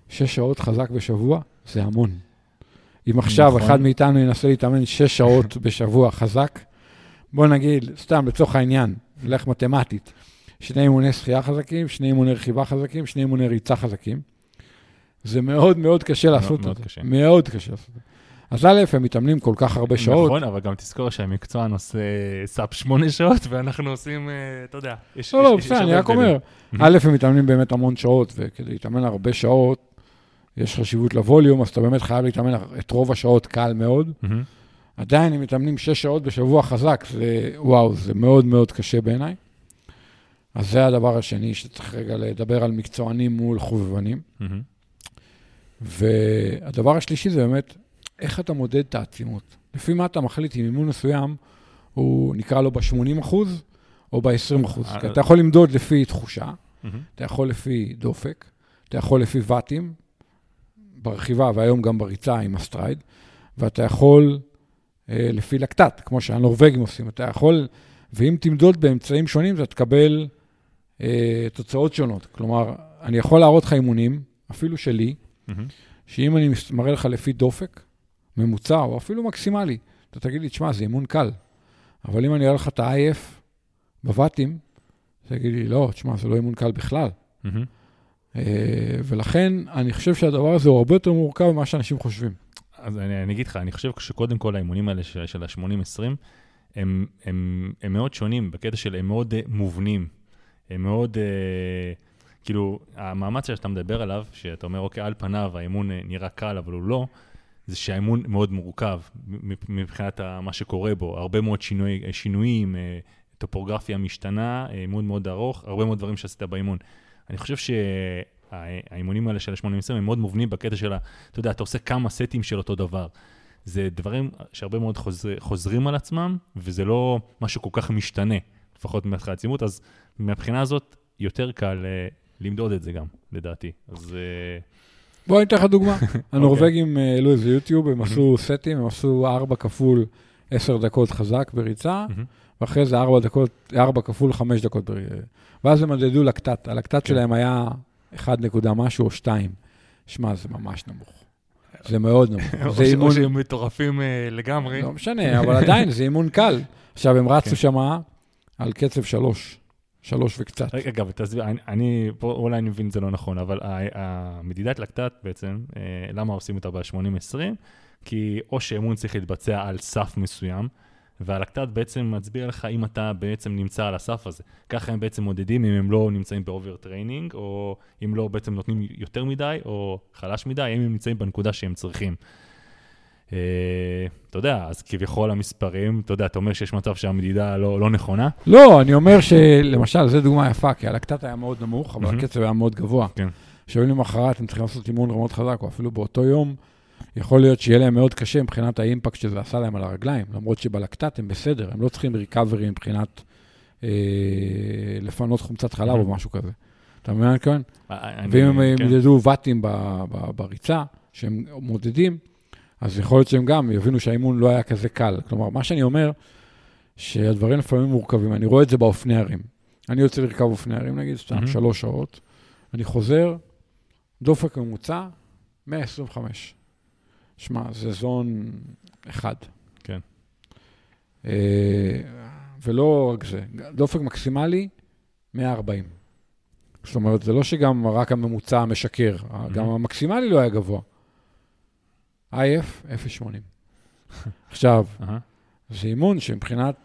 6 0.09 0.35
שעות 0.35 0.59
חזק 0.59 0.89
בשבוע, 0.89 1.41
זה 1.67 1.83
המון. 1.83 2.11
אם 3.11 3.19
עכשיו 3.19 3.47
נכון. 3.47 3.61
אחד 3.61 3.81
מאיתנו 3.81 4.19
ינסה 4.19 4.47
להתאמן 4.47 4.85
6 4.85 5.17
שעות 5.17 5.57
בשבוע 5.63 6.11
חזק, 6.11 6.59
בוא 7.33 7.47
נגיד, 7.47 7.91
סתם 7.97 8.27
לצורך 8.27 8.55
העניין, 8.55 8.95
נלך 9.23 9.47
מתמטית, 9.47 10.13
שני 10.59 10.81
אימוני 10.81 11.13
שחייה 11.13 11.41
חזקים, 11.41 11.87
שני 11.87 12.07
אימוני 12.07 12.33
רכיבה 12.33 12.65
חזקים, 12.65 13.05
שני 13.05 13.21
אימוני 13.21 13.47
ריצה 13.47 13.75
חזקים. 13.75 14.21
זה 15.23 15.41
מאוד 15.41 15.77
מאוד 15.77 16.03
קשה 16.03 16.29
לעשות 16.29 16.59
מאוד 16.59 16.71
את 16.71 16.77
זה. 16.77 16.83
קשה. 16.83 17.03
מאוד 17.03 17.49
קשה 17.49 17.71
לעשות 17.71 17.89
את 17.89 17.93
זה. 17.93 17.99
אז 18.53 18.65
א', 18.65 18.83
הם 18.93 19.03
מתאמנים 19.03 19.39
כל 19.39 19.53
כך 19.57 19.77
הרבה 19.77 19.97
שעות. 19.97 20.25
נכון, 20.25 20.43
אבל 20.43 20.59
גם 20.59 20.75
תזכור 20.75 21.09
שהמקצוען 21.09 21.71
עושה 21.71 21.99
סאפ 22.45 22.73
שמונה 22.73 23.09
שעות, 23.09 23.47
ואנחנו 23.49 23.89
עושים, 23.89 24.29
אה, 24.29 24.33
אתה 24.69 24.77
יודע, 24.77 24.95
יש... 25.15 25.33
לא, 25.33 25.43
לא, 25.43 25.55
בסדר, 25.55 25.83
אני 25.83 25.93
רק. 25.93 26.09
אומר, 26.09 26.37
א', 26.79 26.97
הם 27.03 27.13
מתאמנים 27.13 27.45
באמת 27.45 27.71
המון 27.71 27.95
שעות, 27.95 28.33
וכדי 28.35 28.71
להתאמן 28.71 29.03
הרבה 29.03 29.33
שעות, 29.33 29.79
יש 30.57 30.79
חשיבות 30.79 31.13
לווליום, 31.13 31.61
אז 31.61 31.69
אתה 31.69 31.81
באמת 31.81 32.01
חייב 32.01 32.25
להתאמן 32.25 32.53
את 32.79 32.91
רוב 32.91 33.11
השעות 33.11 33.47
קל 33.47 33.73
מאוד. 33.73 34.11
עדיין 34.97 35.33
הם 35.33 35.41
מתאמנים 35.41 35.77
שש 35.77 36.01
שעות 36.01 36.23
בשבוע 36.23 36.63
חזק, 36.63 37.05
זה, 37.11 37.51
וואו, 37.57 37.93
זה 37.93 38.13
מאוד 38.13 38.45
מאוד 38.45 38.71
קשה 38.71 39.01
בעיניי. 39.01 39.35
אז 40.55 40.71
זה 40.71 40.85
הדבר 40.85 41.17
השני 41.17 41.53
שצריך 41.53 41.95
רגע 41.95 42.17
לדבר 42.17 42.63
על 42.63 42.71
מקצוענים 42.71 43.37
מול 43.37 43.59
חובבנים. 43.59 44.21
מהמם. 44.39 44.61
והדבר 45.81 46.97
השלישי 46.97 47.29
זה 47.29 47.47
באמת, 47.47 47.73
איך 48.23 48.39
אתה 48.39 48.53
מודד 48.53 48.75
את 48.75 48.95
העצימות. 48.95 49.55
לפי 49.75 49.93
מה 49.93 50.05
אתה 50.05 50.21
מחליט 50.21 50.55
אם 50.55 50.65
אימון 50.65 50.87
מסוים, 50.87 51.35
הוא 51.93 52.35
נקרא 52.35 52.61
לו 52.61 52.71
ב-80 52.71 53.19
אחוז 53.21 53.63
או 54.13 54.21
ב-20 54.21 54.65
אחוז. 54.65 54.87
כי 55.01 55.07
אתה 55.07 55.19
יכול 55.19 55.39
למדוד 55.39 55.71
לפי 55.71 56.05
תחושה. 56.05 56.51
אתה 57.15 57.23
יכול 57.23 57.49
לפי 57.49 57.93
דופק, 57.97 58.45
אתה 58.89 58.97
יכול 58.97 59.21
לפי 59.21 59.39
ואטים, 59.43 59.93
ברכיבה 60.77 61.51
והיום 61.55 61.81
גם 61.81 61.97
בריצה 61.97 62.39
עם 62.39 62.55
ה-Stryd, 62.55 63.03
ואתה 63.57 63.83
יכול 63.83 64.39
אה, 65.09 65.29
לפי 65.33 65.59
לקטט, 65.59 66.01
כמו 66.05 66.21
שהנורבגים 66.21 66.79
עושים. 66.79 67.09
אתה 67.09 67.23
יכול, 67.23 67.67
ואם 68.13 68.37
תמדוד 68.39 68.81
באמצעים 68.81 69.27
שונים, 69.27 69.55
אתה 69.55 69.65
תקבל 69.65 70.27
אה, 71.01 71.47
תוצאות 71.53 71.93
שונות. 71.93 72.25
כלומר, 72.25 72.73
אני 73.01 73.17
יכול 73.17 73.39
להראות 73.39 73.63
לך 73.63 73.73
אימונים, 73.73 74.21
אפילו 74.51 74.77
שלי, 74.77 75.15
מהמם. 75.47 75.67
שאם 76.07 76.37
אני 76.37 76.49
מראה 76.71 76.91
לך 76.91 77.05
לפי 77.05 77.33
דופק, 77.33 77.79
ממוצע 78.37 78.79
או 78.79 78.97
אפילו 78.97 79.23
מקסימלי, 79.23 79.77
אתה 80.11 80.19
תגיד 80.19 80.41
לי, 80.41 80.49
תשמע, 80.49 80.73
זה 80.73 80.83
אימון 80.83 81.05
קל. 81.05 81.31
אבל 82.07 82.25
אם 82.25 82.35
אני 82.35 82.45
אראה 82.45 82.55
לך 82.55 82.67
את 82.67 82.79
ה-IF 82.79 83.17
בוואטים, 84.03 84.57
תגיד 85.27 85.53
לי, 85.53 85.67
לא, 85.67 85.89
תשמע, 85.93 86.17
זה 86.17 86.27
לא 86.27 86.35
אימון 86.35 86.53
קל 86.53 86.71
בכלל. 86.71 87.09
אה, 88.35 88.41
ולכן 89.03 89.53
אני 89.67 89.93
חושב 89.93 90.15
שהדבר 90.15 90.53
הזה 90.53 90.69
הוא 90.69 90.77
הרבה 90.77 90.95
יותר 90.95 91.13
מורכב 91.13 91.51
ממה 91.51 91.65
שאנשים 91.65 91.99
חושבים. 91.99 92.31
אז 92.77 92.97
אני, 92.97 93.23
אני 93.23 93.33
אגיד 93.33 93.47
לך, 93.47 93.57
אני 93.57 93.71
חושב 93.71 93.91
שקודם 93.99 94.37
כל 94.37 94.55
האימונים 94.55 94.89
האלה 94.89 95.03
של, 95.03 95.25
של 95.25 95.43
ה-80-20, 95.43 96.03
הם, 96.75 97.05
הם, 97.25 97.73
הם 97.81 97.93
מאוד 97.93 98.13
שונים 98.13 98.51
בקטע 98.51 98.77
של 98.77 98.95
הם 98.95 99.07
מאוד 99.07 99.33
uh, 99.33 99.37
מובנים. 99.47 100.07
הם 100.69 100.83
מאוד, 100.83 101.17
uh, 101.17 102.43
כאילו, 102.43 102.79
המאמץ 102.95 103.47
שאתה 103.47 103.67
מדבר 103.67 104.01
עליו, 104.01 104.25
שאתה 104.31 104.65
אומר, 104.65 104.79
אוקיי, 104.79 105.03
על 105.03 105.13
פניו 105.17 105.57
האימון 105.57 105.91
uh, 105.91 105.93
נראה 106.07 106.29
קל, 106.29 106.57
אבל 106.57 106.73
הוא 106.73 106.81
לא, 106.81 107.05
זה 107.67 107.75
שהאימון 107.75 108.23
מאוד 108.27 108.51
מורכב 108.51 109.01
מבחינת 109.69 110.21
מה 110.41 110.53
שקורה 110.53 110.95
בו. 110.95 111.17
הרבה 111.17 111.41
מאוד 111.41 111.61
שינוי, 111.61 112.01
שינויים, 112.11 112.75
uh, 112.75 113.37
טופוגרפיה 113.37 113.97
משתנה, 113.97 114.67
uh, 114.69 114.73
אימון 114.73 115.07
מאוד 115.07 115.27
ארוך, 115.27 115.63
הרבה 115.63 115.85
מאוד 115.85 115.97
דברים 115.97 116.17
שעשית 116.17 116.43
באימון. 116.43 116.77
אני 117.29 117.37
חושב 117.37 117.55
שהאימונים 117.57 119.27
האלה 119.27 119.39
של 119.39 119.51
ה-80-20 119.51 119.93
הם 119.93 120.05
מאוד 120.05 120.17
מובנים 120.17 120.49
בקטע 120.49 120.75
של 120.75 120.93
ה... 120.93 120.97
אתה 121.31 121.39
יודע, 121.39 121.51
אתה 121.51 121.63
עושה 121.63 121.79
כמה 121.79 122.09
סטים 122.09 122.43
של 122.43 122.57
אותו 122.57 122.75
דבר. 122.75 123.07
זה 123.65 123.89
דברים 123.91 124.31
שהרבה 124.53 124.79
מאוד 124.79 124.97
חוזר, 124.97 125.39
חוזרים 125.39 125.87
על 125.87 125.95
עצמם, 125.95 126.37
וזה 126.55 126.85
לא 126.85 127.19
משהו 127.41 127.61
כל 127.61 127.69
כך 127.73 127.91
משתנה, 127.91 128.35
לפחות 128.77 129.05
מבחינת 129.05 129.27
העצימות, 129.27 129.63
אז 129.63 129.81
מהבחינה 130.19 130.61
הזאת 130.61 130.95
יותר 131.19 131.51
קל 131.51 131.85
אה, 131.85 132.07
למדוד 132.39 132.71
את 132.71 132.83
זה 132.83 132.91
גם, 132.91 133.05
לדעתי. 133.31 133.71
אז 133.87 134.15
אה, 134.15 134.59
בוא 135.27 135.37
אני 135.37 135.45
אתן 135.45 135.55
לך 135.55 135.63
דוגמה. 135.63 135.97
הנורבגים 136.31 136.97
אה, 136.97 137.13
העלו 137.13 137.31
איזה 137.31 137.49
יוטיוב, 137.49 137.87
הם 137.87 138.01
עשו 138.01 138.35
סטים, 138.37 138.77
הם 138.77 138.85
עשו 138.85 139.27
4 139.27 139.55
כפול 139.55 140.05
10 140.51 140.77
דקות 140.77 141.11
חזק 141.11 141.51
בריצה. 141.53 142.05
ואחרי 142.61 142.85
זה 142.85 142.97
4 142.97 143.19
דקות, 143.19 143.49
4 143.75 144.01
כפול 144.01 144.33
5 144.33 144.61
דקות 144.61 144.85
בריצה. 144.85 145.15
ואז 145.63 145.83
הם 145.83 145.89
מדדו 145.89 146.23
לקטט, 146.23 146.67
הלקטט 146.67 146.95
כן. 146.95 147.07
שלהם 147.07 147.33
היה 147.33 147.67
1 148.15 148.41
נקודה 148.41 148.73
משהו 148.73 149.05
או 149.05 149.11
2. 149.11 149.51
שמע, 150.07 150.35
זה 150.35 150.49
ממש 150.49 150.83
נמוך. 150.87 151.09
זה 151.87 151.99
מאוד 151.99 152.31
נמוך. 152.31 152.75
זה 152.77 152.83
אימון, 152.83 153.07
או 153.07 153.13
שהם 153.13 153.33
מטורפים 153.33 154.01
אה, 154.01 154.27
לגמרי. 154.31 154.81
לא 154.81 154.91
משנה, 154.91 155.39
אבל 155.39 155.55
עדיין 155.55 155.91
זה 155.91 156.03
אימון 156.03 156.29
קל. 156.29 156.61
עכשיו, 156.93 157.17
הם 157.17 157.27
כן. 157.27 157.33
רצו 157.33 157.55
שמה 157.55 157.99
על 158.57 158.71
קצב 158.71 159.03
3, 159.03 159.59
3 160.03 160.39
וקצת. 160.39 160.75
רגע, 160.75 160.89
אגב, 160.89 161.11
תסביר, 161.11 161.43
אני, 161.43 161.59
אני, 161.67 162.11
פה 162.19 162.31
אולי 162.31 162.57
אני 162.57 162.69
מבין 162.69 162.87
את 162.87 162.91
זה 162.91 162.99
לא 162.99 163.11
נכון, 163.11 163.37
אבל 163.37 163.59
המדידת 163.93 164.79
לקטט 164.79 165.13
בעצם, 165.23 165.59
אה, 165.77 165.81
למה 166.13 166.33
עושים 166.33 166.55
אותה 166.55 166.71
ב-80-20? 166.71 167.37
כי 168.05 168.39
או 168.51 168.59
שאימון 168.59 168.95
צריך 168.95 169.15
להתבצע 169.15 169.61
על 169.61 169.77
סף 169.77 170.17
מסוים, 170.17 170.67
והלקטט 171.19 171.67
בעצם 171.73 172.11
מצביע 172.15 172.47
לך 172.47 172.65
אם 172.65 172.85
אתה 172.85 173.13
בעצם 173.13 173.55
נמצא 173.55 173.85
על 173.85 173.95
הסף 173.95 174.27
הזה. 174.27 174.43
ככה 174.69 174.91
הם 174.91 174.99
בעצם 174.99 175.23
מודדים 175.23 175.65
אם 175.65 175.71
הם 175.71 175.91
לא 175.91 176.09
נמצאים 176.11 176.45
ב-overtraining, 176.45 177.33
או 177.33 177.77
אם 178.03 178.15
לא 178.15 178.27
בעצם 178.27 178.53
נותנים 178.53 178.87
יותר 178.97 179.25
מדי, 179.25 179.57
או 179.65 179.99
חלש 180.13 180.45
מדי, 180.45 180.73
אם 180.75 180.81
הם 180.81 180.91
נמצאים 180.91 181.17
בנקודה 181.17 181.53
שהם 181.53 181.73
צריכים. 181.73 182.15
אה, 183.33 183.37
אתה 184.29 184.37
יודע, 184.37 184.65
אז 184.69 184.81
כביכול 184.81 185.31
המספרים, 185.31 186.01
אתה 186.05 186.13
יודע, 186.13 186.25
אתה 186.25 186.39
אומר 186.39 186.53
שיש 186.53 186.73
מצב 186.73 186.95
שהמדידה 186.95 187.57
לא, 187.57 187.79
לא 187.79 187.89
נכונה, 187.89 188.29
לא, 188.47 188.81
אני 188.81 188.93
אומר 188.93 189.19
שלמשל, 189.21 190.07
זו 190.07 190.21
דוגמה 190.21 190.49
יפה, 190.49 190.73
כי 190.73 190.87
הלקטט 190.87 191.23
היה 191.23 191.35
מאוד 191.35 191.57
נמוך, 191.61 191.95
אבל. 191.95 192.17
הקצב 192.17 192.41
היה 192.41 192.53
מאוד 192.53 192.75
גבוה. 192.75 193.07
כן. 193.15 193.27
שיום 193.67 193.89
למחרת 193.89 194.39
הם 194.39 194.45
צריכים 194.47 194.63
לעשות 194.63 194.87
אימון 194.87 195.11
רמות 195.11 195.31
חזק, 195.31 195.57
או 195.61 195.67
אפילו 195.67 195.91
באותו 195.91 196.23
יום, 196.23 196.55
יכול 197.15 197.41
להיות 197.41 197.59
שיהיה 197.59 197.79
להם 197.79 197.93
מאוד 197.93 198.13
קשה 198.13 198.43
מבחינת 198.43 198.79
האימפקט 198.79 199.15
שזה 199.19 199.39
עשה 199.39 199.59
להם 199.59 199.75
על 199.75 199.83
הרגליים, 199.83 200.25
למרות 200.33 200.57
שבלקטט 200.59 201.19
הם 201.19 201.27
בסדר, 201.27 201.69
הם 201.73 201.81
לא 201.81 201.89
צריכים 201.89 202.15
ריקאברי 202.15 202.69
מבחינת 202.69 203.21
אה, 203.83 203.89
לפנות 205.01 205.41
חומצת 205.41 205.73
חלב 205.73 205.89
או. 205.95 206.05
משהו 206.11 206.31
כזה. 206.31 206.49
אתה 207.01 207.11
מבין 207.11 207.23
מה 207.23 207.29
אני 207.29 207.35
מתכוון? 207.35 207.61
אני- 207.89 208.27
ואם 208.31 208.45
הם 208.59 208.77
כן. 208.77 208.83
ימדדו 208.83 209.19
ואטים 209.23 209.61
בריצה, 210.35 210.83
שהם 211.13 211.45
מודדים, 211.61 212.17
אז 212.83 212.99
יכול 212.99 213.17
להיות 213.17 213.27
שהם 213.27 213.45
גם 213.45 213.71
יבינו 213.71 213.99
שהאימון 213.99 214.39
לא 214.39 214.49
היה 214.49 214.63
כזה 214.63 214.89
קל. 214.89 215.17
כלומר, 215.29 215.49
מה 215.49 215.63
שאני 215.63 215.83
אומר, 215.83 216.11
שהדברים 216.95 217.59
לפעמים 217.59 217.85
מורכבים, 217.85 218.33
אני 218.33 218.45
רואה 218.45 218.63
את 218.63 218.69
זה 218.69 218.77
באופני 218.77 219.15
הרים. 219.15 219.39
אני 219.89 220.01
יוצא 220.01 220.21
לרכב 220.21 220.41
אופני 220.41 220.75
הרים, 220.75 220.99
נגיד, 220.99 221.17
סתם 221.17 221.35
מהמם. 221.35 221.47
שלוש 221.47 221.81
שעות, 221.81 222.19
אני 222.73 222.83
חוזר, 222.83 223.35
דופק 224.21 224.57
ממוצע, 224.57 225.07
125. 225.67 226.55
שמע, 227.37 227.61
זה 227.71 227.91
זון 227.91 228.51
אחד. 229.09 229.35
כן. 229.83 229.99
אה, 231.25 232.01
ולא 232.61 233.11
רק 233.13 233.25
זה, 233.25 233.41
דופק 233.73 233.99
מקסימלי, 234.01 234.67
140. 235.33 235.83
זאת 236.83 236.95
אומרת, 236.95 237.23
זה 237.23 237.33
לא 237.33 237.43
שגם 237.43 237.87
רק 237.87 238.11
הממוצע 238.11 238.65
משקר, 238.65 239.15
גם 239.53 239.69
המקסימלי 239.69 240.29
לא 240.29 240.39
היה 240.39 240.49
גבוה. 240.49 240.81
IF, 242.33 242.87
0.80. 243.21 243.25
עכשיו, 244.49 244.85
אהה. 245.01 245.17
זה 245.69 245.87
אימון 245.87 246.19
שמבחינת 246.19 246.75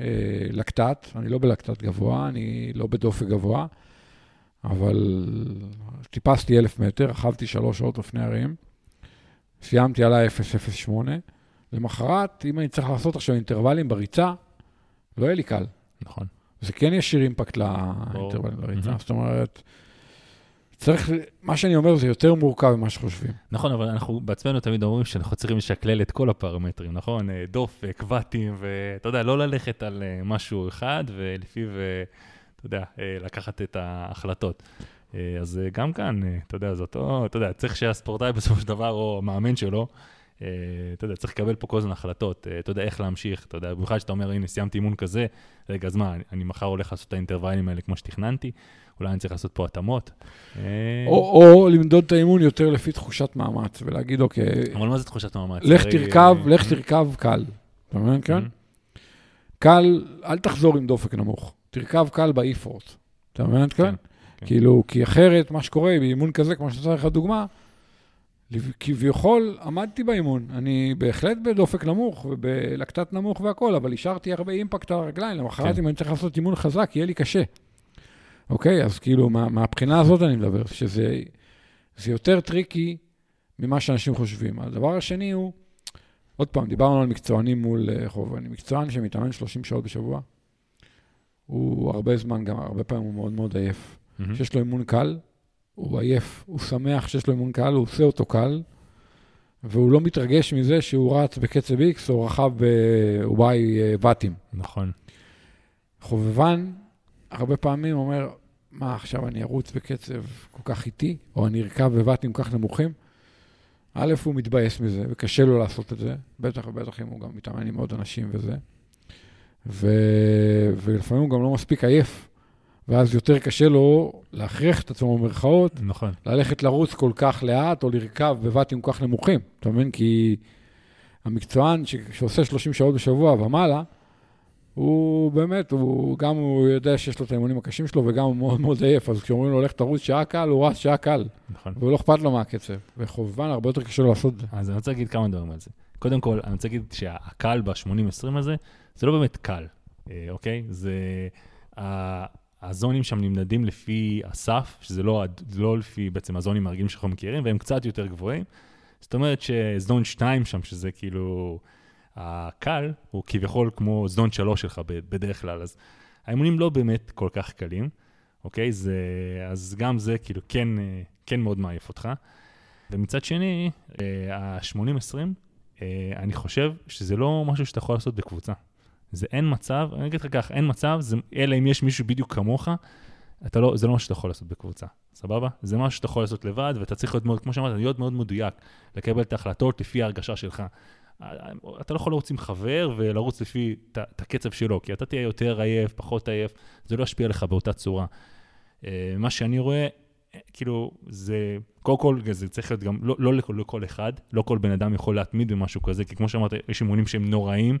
אה, 0.00 0.06
לקטט, 0.50 1.06
אני 1.16 1.28
לא 1.28 1.38
בלקטט 1.38 1.82
גבוה, 1.82 2.28
אני 2.28 2.72
לא 2.74 2.86
בדופק 2.86 3.26
גבוה, 3.26 3.66
אבל 4.64 5.26
טיפסתי 6.10 6.58
אלף 6.58 6.78
מטר, 6.78 7.04
רכבתי 7.04 7.46
שלוש 7.46 7.78
שעות 7.78 7.98
לפני 7.98 8.22
הרים, 8.22 8.54
סיימתי 9.62 10.04
על 10.04 10.12
ה-008. 10.12 10.92
למחרת, 11.72 12.44
אם 12.44 12.58
אני 12.58 12.68
צריך 12.68 12.90
לעשות 12.90 13.16
עכשיו 13.16 13.34
אינטרוולים 13.34 13.88
בריצה, 13.88 14.34
לא 15.18 15.24
יהיה 15.24 15.34
לי 15.34 15.42
קל. 15.42 15.66
נכון. 16.02 16.26
זה 16.60 16.72
כן 16.72 16.92
ישיר 16.92 17.22
אימפקט 17.22 17.56
לאינטרוולים 17.56 18.60
בריצה. 18.60 18.92
זאת 18.98 19.10
אומרת, 19.10 19.62
צריך, 20.80 21.10
מה 21.42 21.56
שאני 21.56 21.76
אומר 21.76 21.96
זה 21.96 22.06
יותר 22.06 22.34
מורכב 22.34 22.70
ממה 22.70 22.90
שחושבים. 22.90 23.32
נכון, 23.52 23.72
אבל 23.72 23.88
אנחנו 23.88 24.20
בעצמנו 24.20 24.60
תמיד 24.60 24.82
אומרים 24.82 25.04
שאנחנו 25.04 25.36
צריכים 25.36 25.56
לשקלל 25.56 26.02
את 26.02 26.10
כל 26.10 26.30
הפרמטרים, 26.30 26.92
נכון? 26.92 27.30
אה, 27.30 27.44
דופק, 27.50 28.04
ואטים, 28.08 28.56
ואתה 28.58 29.08
יודע, 29.08 29.22
לא 29.22 29.38
ללכת 29.38 29.82
על 29.82 30.02
אה, 30.02 30.20
משהו 30.24 30.68
אחד, 30.68 31.04
ולפיו, 31.06 31.68
אה, 31.68 32.02
אתה 32.56 32.66
יודע, 32.66 32.84
לקחת 32.98 33.62
את 33.62 33.76
ההחלטות. 33.76 34.62
אז 35.40 35.60
גם 35.72 35.92
כאן, 35.92 36.20
אתה 36.46 36.56
יודע, 36.56 36.74
זה 36.74 36.82
אותו, 36.82 37.26
אתה 37.26 37.36
יודע, 37.36 37.52
צריך 37.52 37.76
שהספורטאי 37.76 38.32
בסופו 38.36 38.60
של 38.60 38.66
דבר, 38.66 38.90
או 38.90 39.18
המאמן 39.18 39.56
שלו, 39.56 39.86
אתה 40.36 41.04
יודע, 41.04 41.16
צריך 41.16 41.32
לקבל 41.32 41.54
פה 41.54 41.66
כל 41.66 41.78
הזמן 41.78 41.92
החלטות, 41.92 42.46
אתה 42.58 42.70
יודע, 42.70 42.82
איך 42.82 43.00
להמשיך, 43.00 43.46
אתה 43.46 43.56
יודע, 43.56 43.74
במיוחד 43.74 43.98
שאתה 43.98 44.12
אומר, 44.12 44.30
הנה, 44.30 44.46
סיימתי 44.46 44.78
אימון 44.78 44.94
כזה, 44.94 45.26
רגע, 45.68 45.86
אז 45.86 45.96
מה, 45.96 46.14
אני 46.32 46.44
מחר 46.44 46.66
הולך 46.66 46.92
לעשות 46.92 47.08
את 47.08 47.12
האינטרוולים 47.12 47.68
האלה 47.68 47.80
כמו 47.80 47.96
שתכננתי, 47.96 48.52
אולי 49.00 49.10
אני 49.10 49.18
צריך 49.18 49.32
לעשות 49.32 49.50
פה 49.54 49.64
התאמות. 49.64 50.10
אה, 50.56 50.62
או, 51.06 51.42
או 51.42 51.68
למדוד 51.68 52.04
את 52.04 52.12
האימון 52.12 52.42
יותר 52.42 52.70
לפי 52.70 52.92
תחושת 52.92 53.36
מאמץ, 53.36 53.82
ולהגיד, 53.82 54.20
אוקיי, 54.20 54.44
אבל 54.74 54.88
מה 54.88 54.98
זה 54.98 55.04
תחושת 55.04 55.36
מאמץ? 55.36 55.62
לך 55.62 55.84
תרכב, 55.84 56.36
אה, 56.44 56.50
לך 56.50 56.68
תרכב 56.68 57.08
קל. 57.16 57.44
אתה 57.88 57.98
מבין? 57.98 58.20
כן? 58.20 58.42
קל, 59.58 60.04
אל 60.24 60.38
תחזור 60.38 60.76
עם 60.76 60.86
דופק 60.86 61.14
נמוך. 61.14 61.54
תרכב 61.70 62.08
קל 62.12 62.32
באי-פורט. 62.32 62.92
אתה 63.32 63.44
מבין 63.44 63.56
אני 63.56 63.64
מתכוון? 63.64 63.94
כן. 64.36 64.46
כאילו, 64.46 64.84
כי 64.88 65.02
אחרת, 65.02 65.50
מה 65.50 65.62
שקורה 65.62 65.96
באימון 65.98 66.32
כזה, 66.32 66.56
כמו 66.56 66.70
שנתתי 66.70 66.88
לך 66.88 67.04
דוגמה, 67.04 67.46
כביכול 68.80 69.58
עמדתי 69.62 70.04
באימון, 70.04 70.46
אני 70.52 70.94
בהחלט 70.98 71.38
בדופק 71.44 71.84
נמוך 71.84 72.24
ובלקטט 72.24 73.12
נמוך 73.12 73.40
והכול, 73.40 73.74
אבל 73.74 73.92
השארתי 73.92 74.32
הרבה 74.32 74.52
impact 74.52 74.90
על 74.90 74.98
הרגליים, 74.98 75.38
למחרת 75.38 75.74
כן. 75.74 75.82
אם 75.82 75.88
אני 75.88 75.96
צריך 75.96 76.10
לעשות 76.10 76.36
אימון 76.36 76.56
חזק, 76.56 76.90
יהיה 76.94 77.06
לי 77.06 77.14
קשה. 77.14 77.42
אוקיי? 78.50 78.84
אז 78.84 78.98
כאילו, 78.98 79.30
מה, 79.30 79.48
מהבחינה 79.48 80.00
הזאת 80.00 80.22
אני 80.22 80.36
מדבר, 80.36 80.64
שזה 80.66 81.20
זה 81.96 82.10
יותר 82.10 82.40
טריקי 82.40 82.96
ממה 83.58 83.80
שאנשים 83.80 84.14
חושבים. 84.14 84.60
הדבר 84.60 84.96
השני 84.96 85.30
הוא, 85.30 85.52
עוד 86.36 86.48
פעם, 86.48 86.66
דיברנו 86.66 87.00
על 87.00 87.06
מקצוענים 87.06 87.62
מול 87.62 87.90
אה, 87.90 88.08
חובבים, 88.08 88.34
אני 88.34 88.48
מקצוען 88.48 88.90
שמתאמן 88.90 89.32
30 89.32 89.64
שעות 89.64 89.84
בשבוע, 89.84 90.20
הוא 91.46 91.90
הרבה 91.94 92.16
זמן, 92.16 92.44
גם 92.44 92.58
הרבה 92.58 92.84
פעמים 92.84 93.04
הוא 93.04 93.14
מאוד 93.14 93.32
מאוד 93.32 93.56
עייף. 93.56 93.96
מהמם. 94.18 94.34
שיש 94.34 94.54
לו 94.54 94.60
אימון 94.60 94.84
קל, 94.84 95.18
הוא 95.74 96.00
עייף, 96.00 96.44
הוא 96.46 96.58
שמח 96.58 97.08
שיש 97.08 97.26
לו 97.26 97.34
אימון 97.34 97.52
קל, 97.52 97.72
הוא 97.72 97.82
עושה 97.82 98.04
אותו 98.04 98.24
קל, 98.24 98.62
והוא 99.64 99.90
לא 99.90 100.00
מתרגש 100.00 100.54
מזה 100.54 100.82
שהוא 100.82 101.16
רץ 101.16 101.38
בקצב 101.38 101.74
X 101.80 101.98
או 102.08 102.24
רכב 102.24 102.52
ב-Y 102.56 103.42
אה, 103.42 103.94
ואטים. 104.00 104.34
נכון. 104.52 104.92
חובבן, 106.00 106.72
הרבה 107.30 107.56
פעמים 107.56 107.96
אומר, 107.96 108.28
מה, 108.72 108.94
עכשיו 108.94 109.28
אני 109.28 109.42
ארוץ 109.42 109.72
בקצב 109.72 110.22
כל 110.50 110.62
כך 110.64 110.86
איטי, 110.86 111.16
או 111.36 111.46
אני 111.46 111.62
ארכב 111.62 111.92
בוואטים 111.94 112.32
כל 112.32 112.42
כך 112.42 112.54
נמוכים? 112.54 112.92
א', 113.94 114.14
הוא 114.24 114.34
מתבאס 114.34 114.80
מזה, 114.80 115.04
וקשה 115.10 115.44
לו 115.44 115.58
לעשות 115.58 115.92
את 115.92 115.98
זה, 115.98 116.14
בטח 116.40 116.66
ובטח 116.66 117.00
אם 117.00 117.06
הוא 117.06 117.20
גם 117.20 117.28
מתאמן 117.34 117.66
עם 117.66 117.74
עוד 117.74 117.94
אנשים 117.94 118.28
וזה. 118.32 118.54
ו... 119.66 119.88
ולפעמים 120.76 121.22
הוא 121.22 121.30
גם 121.30 121.42
לא 121.42 121.50
מספיק 121.50 121.84
עייף, 121.84 122.28
ואז 122.88 123.14
יותר 123.14 123.38
קשה 123.38 123.68
לו 123.68 124.12
להכריח 124.32 124.82
את 124.82 124.90
עצמו 124.90 125.18
במרכאות, 125.18 125.80
נכון. 125.82 126.12
ללכת 126.26 126.62
לרוץ 126.62 126.94
כל 126.94 127.12
כך 127.16 127.42
לאט, 127.42 127.82
או 127.82 127.90
לרכב 127.90 128.36
בוואטים 128.42 128.80
כל 128.80 128.92
כך 128.92 129.02
נמוכים. 129.02 129.40
אתה 129.60 129.68
מבין? 129.68 129.90
כי 129.90 130.36
המקצוען 131.24 131.86
ש... 131.86 131.96
שעושה 132.12 132.44
30 132.44 132.72
שעות 132.72 132.94
בשבוע 132.94 133.32
ומעלה, 133.32 133.82
הוא 134.74 135.32
באמת, 135.32 135.70
הוא 135.70 136.18
גם 136.18 136.36
הוא 136.36 136.68
יודע 136.68 136.98
שיש 136.98 137.18
לו 137.18 137.26
את 137.26 137.30
האימונים 137.30 137.58
הקשים 137.58 137.86
שלו, 137.86 138.06
וגם 138.06 138.24
הוא 138.24 138.36
מאוד 138.36 138.60
מאוד 138.60 138.82
עייף, 138.82 139.08
אז 139.08 139.22
כשאומרים 139.22 139.52
לו, 139.52 139.62
לך 139.62 139.72
תרוץ 139.72 140.00
שעה 140.00 140.24
קל, 140.24 140.48
הוא 140.48 140.66
רץ 140.66 140.76
שעה 140.76 140.96
קל, 140.96 141.24
נכון. 141.50 141.74
ולא 141.80 141.96
אכפת 141.96 142.18
לו 142.18 142.30
מהקצב. 142.30 142.74
וחובבן, 142.98 143.50
הרבה 143.50 143.68
יותר 143.68 143.82
קשה 143.82 144.02
לו 144.02 144.08
לעשות 144.08 144.34
את 144.34 144.40
זה. 144.40 144.46
אז 144.52 144.70
אני 144.70 144.76
רוצה 144.76 144.90
להגיד 144.90 145.08
כמה 145.08 145.28
דברים 145.28 145.50
על 145.50 145.60
זה. 145.60 145.70
קודם 145.98 146.20
כל, 146.20 146.40
אני 146.44 146.52
רוצה 146.52 146.68
להגיד 146.68 146.82
שהקל 146.92 147.60
ב-80-20 147.60 148.38
הזה, 148.38 148.54
זה 148.94 149.06
לא 149.06 149.12
באמת 149.18 149.36
קל, 149.36 149.66
אה, 150.10 150.26
אוקיי? 150.30 150.64
זה... 150.68 150.92
הזונים 152.62 153.02
שם 153.02 153.20
נמדדים 153.20 153.64
לפי 153.64 154.22
הסף, 154.24 154.76
שזה 154.80 155.02
לא, 155.02 155.24
לא 155.56 155.78
לפי 155.78 156.10
בעצם 156.10 156.36
הזונים 156.36 156.66
הרגילים 156.66 156.88
שאנחנו 156.88 157.08
מכירים, 157.08 157.44
והם 157.44 157.58
קצת 157.58 157.84
יותר 157.84 158.06
גבוהים. 158.06 158.44
זאת 159.00 159.14
אומרת 159.14 159.40
שזון 159.40 160.04
2 160.04 160.44
שם, 160.44 160.62
שזה 160.62 160.92
כאילו 160.92 161.58
הקל, 162.16 162.92
הוא 163.10 163.22
כביכול 163.26 163.70
כמו 163.76 164.08
זון 164.08 164.32
3 164.32 164.60
שלך 164.60 164.80
בדרך 164.86 165.40
כלל, 165.40 165.62
אז 165.62 165.76
האימונים 166.26 166.60
לא 166.60 166.68
באמת 166.68 167.10
כל 167.10 167.28
כך 167.32 167.52
קלים, 167.52 167.88
אוקיי? 168.44 168.72
זה, 168.72 168.94
אז 169.50 169.74
גם 169.78 169.98
זה 169.98 170.18
כאילו 170.18 170.40
כן, 170.48 170.78
אה, 170.78 171.02
כן 171.26 171.40
מאוד 171.40 171.58
מעייף 171.58 171.88
אותך. 171.88 172.08
ומצד 172.90 173.24
שני, 173.24 173.70
אה, 174.00 174.36
ה-80-20, 174.36 175.16
אה, 175.82 176.12
אני 176.16 176.32
חושב 176.32 176.72
שזה 176.86 177.16
לא 177.16 177.44
משהו 177.46 177.66
שאתה 177.66 177.78
יכול 177.78 177.94
לעשות 177.94 178.14
בקבוצה. 178.14 178.52
זה 179.12 179.26
אין 179.32 179.52
מצב, 179.52 179.90
אני 179.96 180.06
אגיד 180.06 180.20
לך 180.20 180.26
כך, 180.30 180.52
אין 180.52 180.68
מצב, 180.68 180.96
זה, 181.00 181.16
אלא 181.36 181.58
אם 181.58 181.66
יש 181.66 181.82
מישהו 181.82 182.04
בדיוק 182.04 182.34
כמוך, 182.34 182.68
אתה 183.46 183.60
לא, 183.60 183.76
זה 183.76 183.86
לא 183.86 183.94
משהו 183.94 184.04
שאתה 184.04 184.12
יכול 184.12 184.30
לעשות 184.30 184.48
בקבוצה, 184.48 184.86
סבבה? 185.14 185.48
זה 185.62 185.78
משהו 185.78 185.96
שאתה 185.96 186.06
יכול 186.06 186.22
לעשות 186.22 186.44
לבד, 186.44 186.74
ואתה 186.80 186.94
צריך 186.94 187.14
להיות 187.14 187.24
מאוד, 187.24 187.40
כמו 187.40 187.52
שאמרת, 187.52 187.76
להיות 187.76 187.98
מאוד 187.98 188.12
מדויק, 188.12 188.54
לקבל 188.96 189.22
את 189.22 189.32
ההחלטות 189.32 189.80
לפי 189.80 190.02
ההרגשה 190.02 190.36
שלך. 190.36 190.62
אתה 191.80 191.94
לא 191.94 191.96
יכול 191.96 192.12
לרוץ 192.12 192.30
עם 192.30 192.38
חבר 192.38 192.94
ולרוץ 192.96 193.40
לפי 193.40 193.76
את 193.92 194.20
הקצב 194.20 194.50
שלו, 194.50 194.82
כי 194.82 194.92
אתה 194.92 195.06
תהיה 195.06 195.22
יותר 195.22 195.60
עייף, 195.60 195.92
פחות 195.92 196.28
עייף, 196.28 196.52
זה 196.84 196.96
לא 196.96 197.02
ישפיע 197.02 197.28
לך 197.28 197.42
באותה 197.42 197.72
צורה. 197.72 198.06
אה, 198.84 199.14
מה 199.18 199.30
שאני 199.30 199.58
רואה, 199.58 199.88
אה, 200.34 200.40
כאילו, 200.52 200.90
זה, 201.08 201.56
קודם 201.82 201.98
כל, 201.98 202.20
זה 202.30 202.48
צריך 202.48 202.70
להיות 202.70 202.84
גם, 202.84 202.98
לא, 203.02 203.16
לא 203.18 203.34
לכל, 203.34 203.56
לכל 203.60 203.84
אחד, 203.84 204.12
לא 204.32 204.42
כל 204.42 204.58
בן 204.58 204.70
אדם 204.70 204.94
יכול 204.94 205.16
להתמיד 205.16 205.52
במשהו 205.52 205.82
כזה, 205.82 206.04
כי 206.04 206.16
כמו 206.16 206.28
שאמרת, 206.28 206.52
יש 206.68 206.80
אימונים 206.80 207.06
שהם 207.06 207.24
נוראים, 207.24 207.78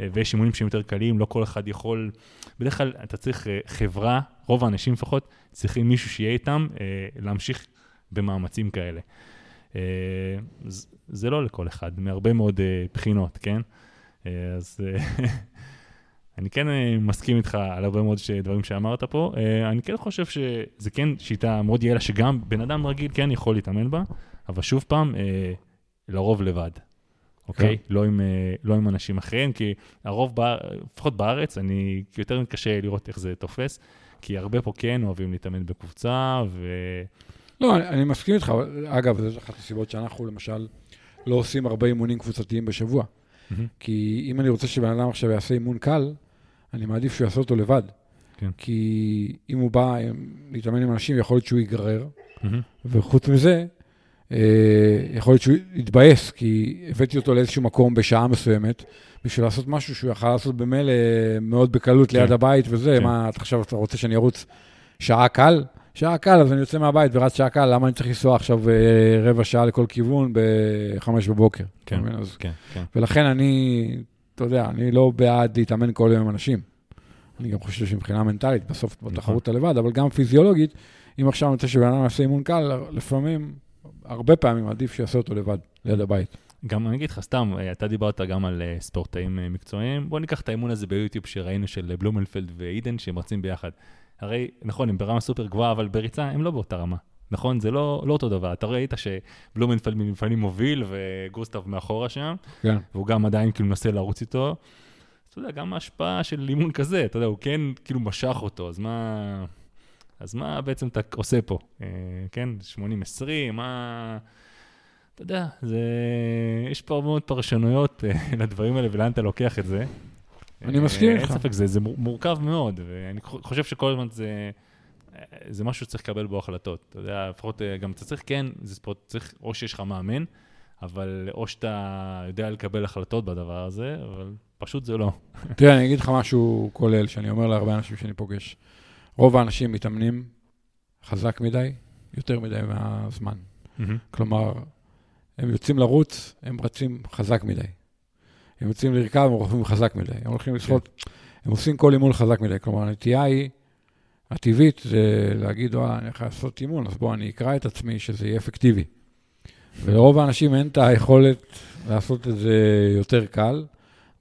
אה, 0.00 0.08
ויש 0.12 0.32
אימונים 0.32 0.54
שהם 0.54 0.66
יותר 0.66 0.82
קלים, 0.82 1.18
לא 1.18 1.24
כל 1.24 1.42
אחד 1.42 1.68
יכול, 1.68 2.10
בדרך 2.60 2.78
כלל 2.78 2.92
אתה 3.04 3.16
צריך 3.16 3.48
אה, 3.48 3.60
חברה, 3.66 4.20
רוב 4.46 4.64
האנשים 4.64 4.92
לפחות, 4.92 5.28
צריכים 5.50 5.88
מישהו 5.88 6.10
שיהיה 6.10 6.32
איתם, 6.32 6.66
להמשיך 7.16 7.66
במאמצים 8.12 8.70
כאלה. 8.70 9.00
אה, 9.76 9.80
זה, 11.08 11.30
לא 11.30 11.44
לכל 11.44 11.68
אחד, 11.68 12.00
מהרבה 12.00 12.32
מאוד 12.32 12.60
אה, 12.60 12.84
בחינות, 12.94 13.38
כן? 13.42 13.60
אה, 14.26 14.54
אז 14.56 14.80
אני 16.38 16.50
כן 16.50 16.66
מסכים 17.00 17.36
איתך 17.36 17.54
על 17.54 17.84
הרבה 17.84 18.02
מאוד 18.02 18.18
דברים 18.42 18.64
שאמרת 18.64 19.04
פה. 19.04 19.32
אני 19.70 19.82
כן 19.82 19.96
חושב 19.96 20.26
שזה 20.26 20.90
כן 20.92 21.08
שיטה 21.18 21.62
מאוד 21.62 21.84
יעילה, 21.84 22.00
שגם 22.00 22.40
בן 22.48 22.60
אדם 22.60 22.86
רגיל 22.86 23.10
כן 23.14 23.30
יכול 23.30 23.54
להתאמן 23.54 23.90
בה, 23.90 24.02
אבל 24.48 24.62
שוב 24.62 24.84
פעם, 24.88 25.14
לרוב 26.08 26.42
לבד. 26.42 26.70
אוקיי? 27.48 27.78
לא 27.90 28.04
עם, 28.04 28.20
לא 28.64 28.74
עם 28.74 28.88
אנשים 28.88 29.18
אחרים, 29.18 29.52
כי 29.52 29.74
הרוב, 30.04 30.34
לפחות 30.94 31.16
בארץ, 31.16 31.58
אני 31.58 32.02
יותר 32.18 32.40
מתקשה 32.40 32.80
לראות 32.80 33.08
איך 33.08 33.18
זה 33.18 33.34
תופס, 33.34 33.78
כי 34.22 34.38
הרבה 34.38 34.62
פה 34.62 34.72
כן 34.76 35.02
אוהבים 35.02 35.32
להתאמן 35.32 35.66
בקבוצה, 35.66 36.42
ו... 36.48 36.66
לא, 37.62 37.76
אני, 37.76 37.88
אני 37.88 38.04
מסכים 38.04 38.34
איתך, 38.34 38.52
אגב, 38.86 39.28
זו 39.28 39.38
אחת 39.38 39.58
הסיבות 39.58 39.90
שאנחנו 39.90 40.26
למשל 40.26 40.66
לא 41.26 41.34
עושים 41.34 41.66
הרבה 41.66 41.86
אימונים 41.86 42.18
קבוצתיים 42.18 42.64
בשבוע. 42.64 43.04
מהמם. 43.50 43.66
כי 43.80 44.26
אם 44.30 44.40
אני 44.40 44.48
רוצה 44.48 44.66
שבן 44.66 44.88
אדם 44.88 45.08
עכשיו 45.08 45.30
יעשה 45.30 45.54
אימון 45.54 45.78
קל, 45.78 46.12
אני 46.74 46.86
מעדיף 46.86 47.14
שהוא 47.14 47.24
יעשה 47.24 47.40
אותו 47.40 47.56
לבד. 47.56 47.82
כן. 48.36 48.50
כי 48.58 49.36
אם 49.50 49.58
הוא 49.58 49.70
בא 49.70 49.94
אה, 49.94 50.10
להתאמן 50.50 50.82
עם 50.82 50.92
אנשים, 50.92 51.18
יכול 51.18 51.34
להיות 51.34 51.46
שהוא 51.46 51.58
ייגרר, 51.58 52.06
מהמם. 52.42 52.60
וחוץ 52.84 53.28
מזה, 53.28 53.66
אה, 54.32 54.38
יכול 55.14 55.32
להיות 55.32 55.42
שהוא 55.42 55.56
יתבאס, 55.74 56.30
כי 56.30 56.82
הבאתי 56.90 57.16
אותו 57.16 57.34
לאיזשהו 57.34 57.62
מקום 57.62 57.94
בשעה 57.94 58.28
מסוימת, 58.28 58.84
בשביל 59.24 59.46
לעשות 59.46 59.68
משהו 59.68 59.94
שהוא 59.94 60.10
יכל 60.10 60.32
לעשות 60.32 60.56
במילא 60.56 60.92
מאוד 61.40 61.72
בקלות 61.72 62.10
כן. 62.10 62.18
ליד 62.18 62.32
הבית 62.32 62.64
וזה, 62.68 62.96
כן. 62.98 63.04
מה, 63.04 63.28
אתה 63.28 63.40
עכשיו 63.40 63.62
אתה 63.62 63.76
רוצה 63.76 63.96
שאני 63.96 64.14
ארוץ 64.14 64.46
שעה 64.98 65.28
קל? 65.28 65.64
שעה 65.94 66.18
קל, 66.18 66.40
אז 66.40 66.52
אני 66.52 66.60
יוצא 66.60 66.78
מהבית 66.78 67.12
ורץ 67.14 67.36
שעה 67.36 67.50
קל, 67.50 67.66
למה 67.66 67.86
אני 67.86 67.94
צריך 67.94 68.06
לנסוע 68.06 68.36
עכשיו 68.36 68.68
אה, 68.68 68.74
רבע 69.22 69.44
שעה 69.44 69.66
לכל 69.66 69.86
כיוון 69.88 70.32
ב-5 70.32 71.10
בבוקר? 71.28 71.64
כן. 71.86 72.00
אז, 72.20 72.36
כן, 72.36 72.52
כן. 72.72 72.84
ולכן 72.96 73.24
אני, 73.24 73.96
אתה 74.34 74.44
יודע, 74.44 74.66
אני 74.68 74.90
לא 74.90 75.12
בעד 75.16 75.58
להתאמן 75.58 75.90
כל 75.92 76.10
יום 76.12 76.22
עם 76.22 76.30
אנשים. 76.30 76.58
אני 77.40 77.48
גם 77.48 77.60
חושב 77.60 77.86
שמבחינה 77.86 78.22
מנטלית, 78.22 78.70
בסוף 78.70 78.96
נכון. 78.96 79.12
בתחרות 79.12 79.42
אתה 79.42 79.52
לבד, 79.52 79.76
אבל 79.76 79.92
גם 79.92 80.08
פיזיולוגית, 80.08 80.74
אם 81.20 81.28
עכשיו 81.28 81.48
אני 81.48 81.54
רוצה 81.54 81.68
שבן 81.68 81.86
אדם 81.86 82.02
יעשה 82.02 82.22
אימון 82.22 82.42
קל, 82.42 82.80
לפעמים, 82.90 83.54
הרבה 84.04 84.36
פעמים 84.36 84.68
עדיף 84.68 84.92
שיעשה 84.92 85.18
אותו 85.18 85.34
לבד, 85.34 85.58
ליד 85.84 86.00
הבית. 86.00 86.36
גם 86.66 86.86
אני 86.86 86.96
אגיד 86.96 87.10
לך, 87.10 87.20
סתם, 87.20 87.52
אה, 87.58 87.72
אתה 87.72 87.88
דיברת 87.88 88.20
גם 88.20 88.44
על 88.44 88.62
אה, 88.62 88.76
ספורטאים 88.80 89.38
מקצועיים, 89.50 90.08
בוא 90.08 90.20
ניקח 90.20 90.40
את 90.40 90.48
האימון 90.48 90.70
הזה 90.70 90.86
ביוטיוב 90.86 91.26
שראינו 91.26 91.66
של 91.66 91.94
בלומנפלד 91.98 92.52
ואידן, 92.56 92.98
שהם 92.98 93.18
רצים 93.18 93.42
ביחד. 93.42 93.70
הרי, 94.22 94.48
נכון, 94.62 94.88
הם 94.88 94.98
ברמה 94.98 95.20
סופר 95.20 95.46
גבוהה, 95.46 95.72
אבל 95.72 95.88
בריצה 95.88 96.24
הם 96.24 96.42
לא 96.42 96.50
באותה 96.50 96.76
רמה. 96.76 96.96
נכון? 97.30 97.60
זה 97.60 97.70
לא, 97.70 98.02
לא 98.06 98.12
אותו 98.12 98.28
דבר. 98.28 98.52
אתה 98.52 98.66
ראית 98.66 98.94
שבלומנפלד 98.96 99.94
מלפנים 99.94 100.38
מוביל 100.40 100.84
וגוסטב 100.88 101.68
מאחורה 101.68 102.08
שם, 102.08 102.34
כן. 102.62 102.76
והוא 102.94 103.06
גם 103.06 103.26
עדיין 103.26 103.52
כאילו 103.52 103.68
מנסה 103.68 103.90
לרוץ 103.90 104.20
איתו. 104.20 104.48
אז 104.50 104.56
אתה 105.30 105.38
יודע, 105.38 105.50
גם 105.50 105.72
ההשפעה 105.72 106.24
של 106.24 106.48
אימון 106.48 106.72
כזה, 106.72 107.04
אתה 107.04 107.16
יודע, 107.16 107.26
הוא 107.26 107.38
כן 107.40 107.60
כאילו 107.84 108.00
משך 108.00 108.36
אותו, 108.42 108.68
אז 108.68 108.78
מה... 108.78 109.44
אז 110.20 110.34
מה 110.34 110.60
בעצם 110.60 110.88
אתה 110.88 111.00
עושה 111.14 111.42
פה? 111.42 111.58
אה, 111.82 111.86
כן, 112.32 112.48
80-20, 112.76 112.82
מה... 113.52 114.18
אתה 115.14 115.22
יודע, 115.22 115.46
זה... 115.62 115.80
יש 116.70 116.82
פה 116.82 116.94
הרבה 116.94 117.06
מאוד 117.06 117.22
פרשנויות 117.22 118.04
אה, 118.04 118.12
לדברים 118.42 118.76
האלה 118.76 118.88
ולאן 118.92 119.12
אתה 119.12 119.22
לוקח 119.22 119.58
את 119.58 119.66
זה. 119.66 119.84
אני 120.64 120.80
מסכים 120.80 121.08
אה, 121.10 121.14
איתך. 121.16 121.30
אין 121.30 121.38
ספק, 121.38 121.52
זה, 121.52 121.66
זה 121.66 121.80
מור- 121.80 121.94
מורכב 121.98 122.38
מאוד, 122.42 122.80
ואני 122.86 123.20
חושב 123.22 123.64
שכל 123.64 123.90
הזמן 123.90 124.08
זה... 124.10 124.50
אה, 125.16 125.22
זה 125.48 125.64
משהו 125.64 125.86
שצריך 125.86 126.02
לקבל 126.02 126.26
בו 126.26 126.38
החלטות. 126.38 126.84
אתה 126.88 126.98
יודע, 126.98 127.28
לפחות 127.30 127.62
אה, 127.62 127.76
גם 127.76 127.90
אתה 127.90 128.04
צריך, 128.04 128.22
כן, 128.26 128.46
זה 128.62 128.74
ספורט, 128.74 128.98
צריך, 129.06 129.34
או 129.42 129.54
שיש 129.54 129.72
לך 129.72 129.80
מאמן, 129.80 130.24
אבל 130.82 131.28
או 131.34 131.46
שאתה 131.46 132.22
יודע 132.26 132.50
לקבל 132.50 132.84
החלטות 132.84 133.24
בדבר 133.24 133.64
הזה, 133.64 133.96
אבל 134.04 134.32
פשוט 134.58 134.84
זה 134.84 134.96
לא. 134.96 135.12
תראה, 135.56 135.76
אני 135.76 135.86
אגיד 135.86 136.00
לך 136.00 136.08
משהו 136.08 136.70
כולל, 136.72 137.06
שאני 137.06 137.30
אומר 137.30 137.46
להרבה 137.46 137.74
אנשים 137.74 137.96
שאני 137.96 138.12
פוגש. 138.12 138.56
רוב 139.16 139.36
האנשים 139.36 139.72
מתאמנים 139.72 140.24
חזק 141.04 141.40
מדי, 141.40 141.72
יותר 142.16 142.40
מדי 142.40 142.60
מהזמן. 142.68 143.36
כלומר, 144.10 144.52
הם 145.38 145.50
יוצאים 145.50 145.78
לרוץ, 145.78 146.34
הם 146.42 146.56
רצים 146.60 147.02
חזק 147.12 147.44
מדי. 147.44 147.62
הם 148.62 148.68
יוצאים 148.68 148.94
לרכב, 148.94 149.20
הם 149.20 149.32
רוכבים 149.32 149.64
חזק 149.64 149.96
מדי. 149.96 150.12
הם 150.24 150.30
הולכים 150.30 150.54
לשחות, 150.54 150.88
הם 151.44 151.50
עושים 151.50 151.76
כל 151.76 151.92
אימון 151.92 152.12
חזק 152.12 152.40
מדי. 152.40 152.56
כלומר, 152.60 152.82
הנטייה 152.82 153.22
היא, 153.22 153.48
הטבעית 154.30 154.80
זה 154.84 155.32
להגיד, 155.34 155.74
וואלה, 155.74 155.98
אני 155.98 156.08
יכול 156.08 156.26
לעשות 156.26 156.60
אימון, 156.60 156.86
אז 156.86 156.96
בוא, 156.96 157.14
אני 157.14 157.30
אקרא 157.30 157.56
את 157.56 157.66
עצמי 157.66 157.98
שזה 157.98 158.26
יהיה 158.26 158.36
אפקטיבי. 158.36 158.84
ולרוב 159.84 160.18
האנשים 160.18 160.54
אין 160.54 160.66
את 160.66 160.78
היכולת 160.78 161.42
לעשות 161.88 162.28
את 162.28 162.38
זה 162.38 162.88
יותר 162.96 163.26
קל, 163.26 163.64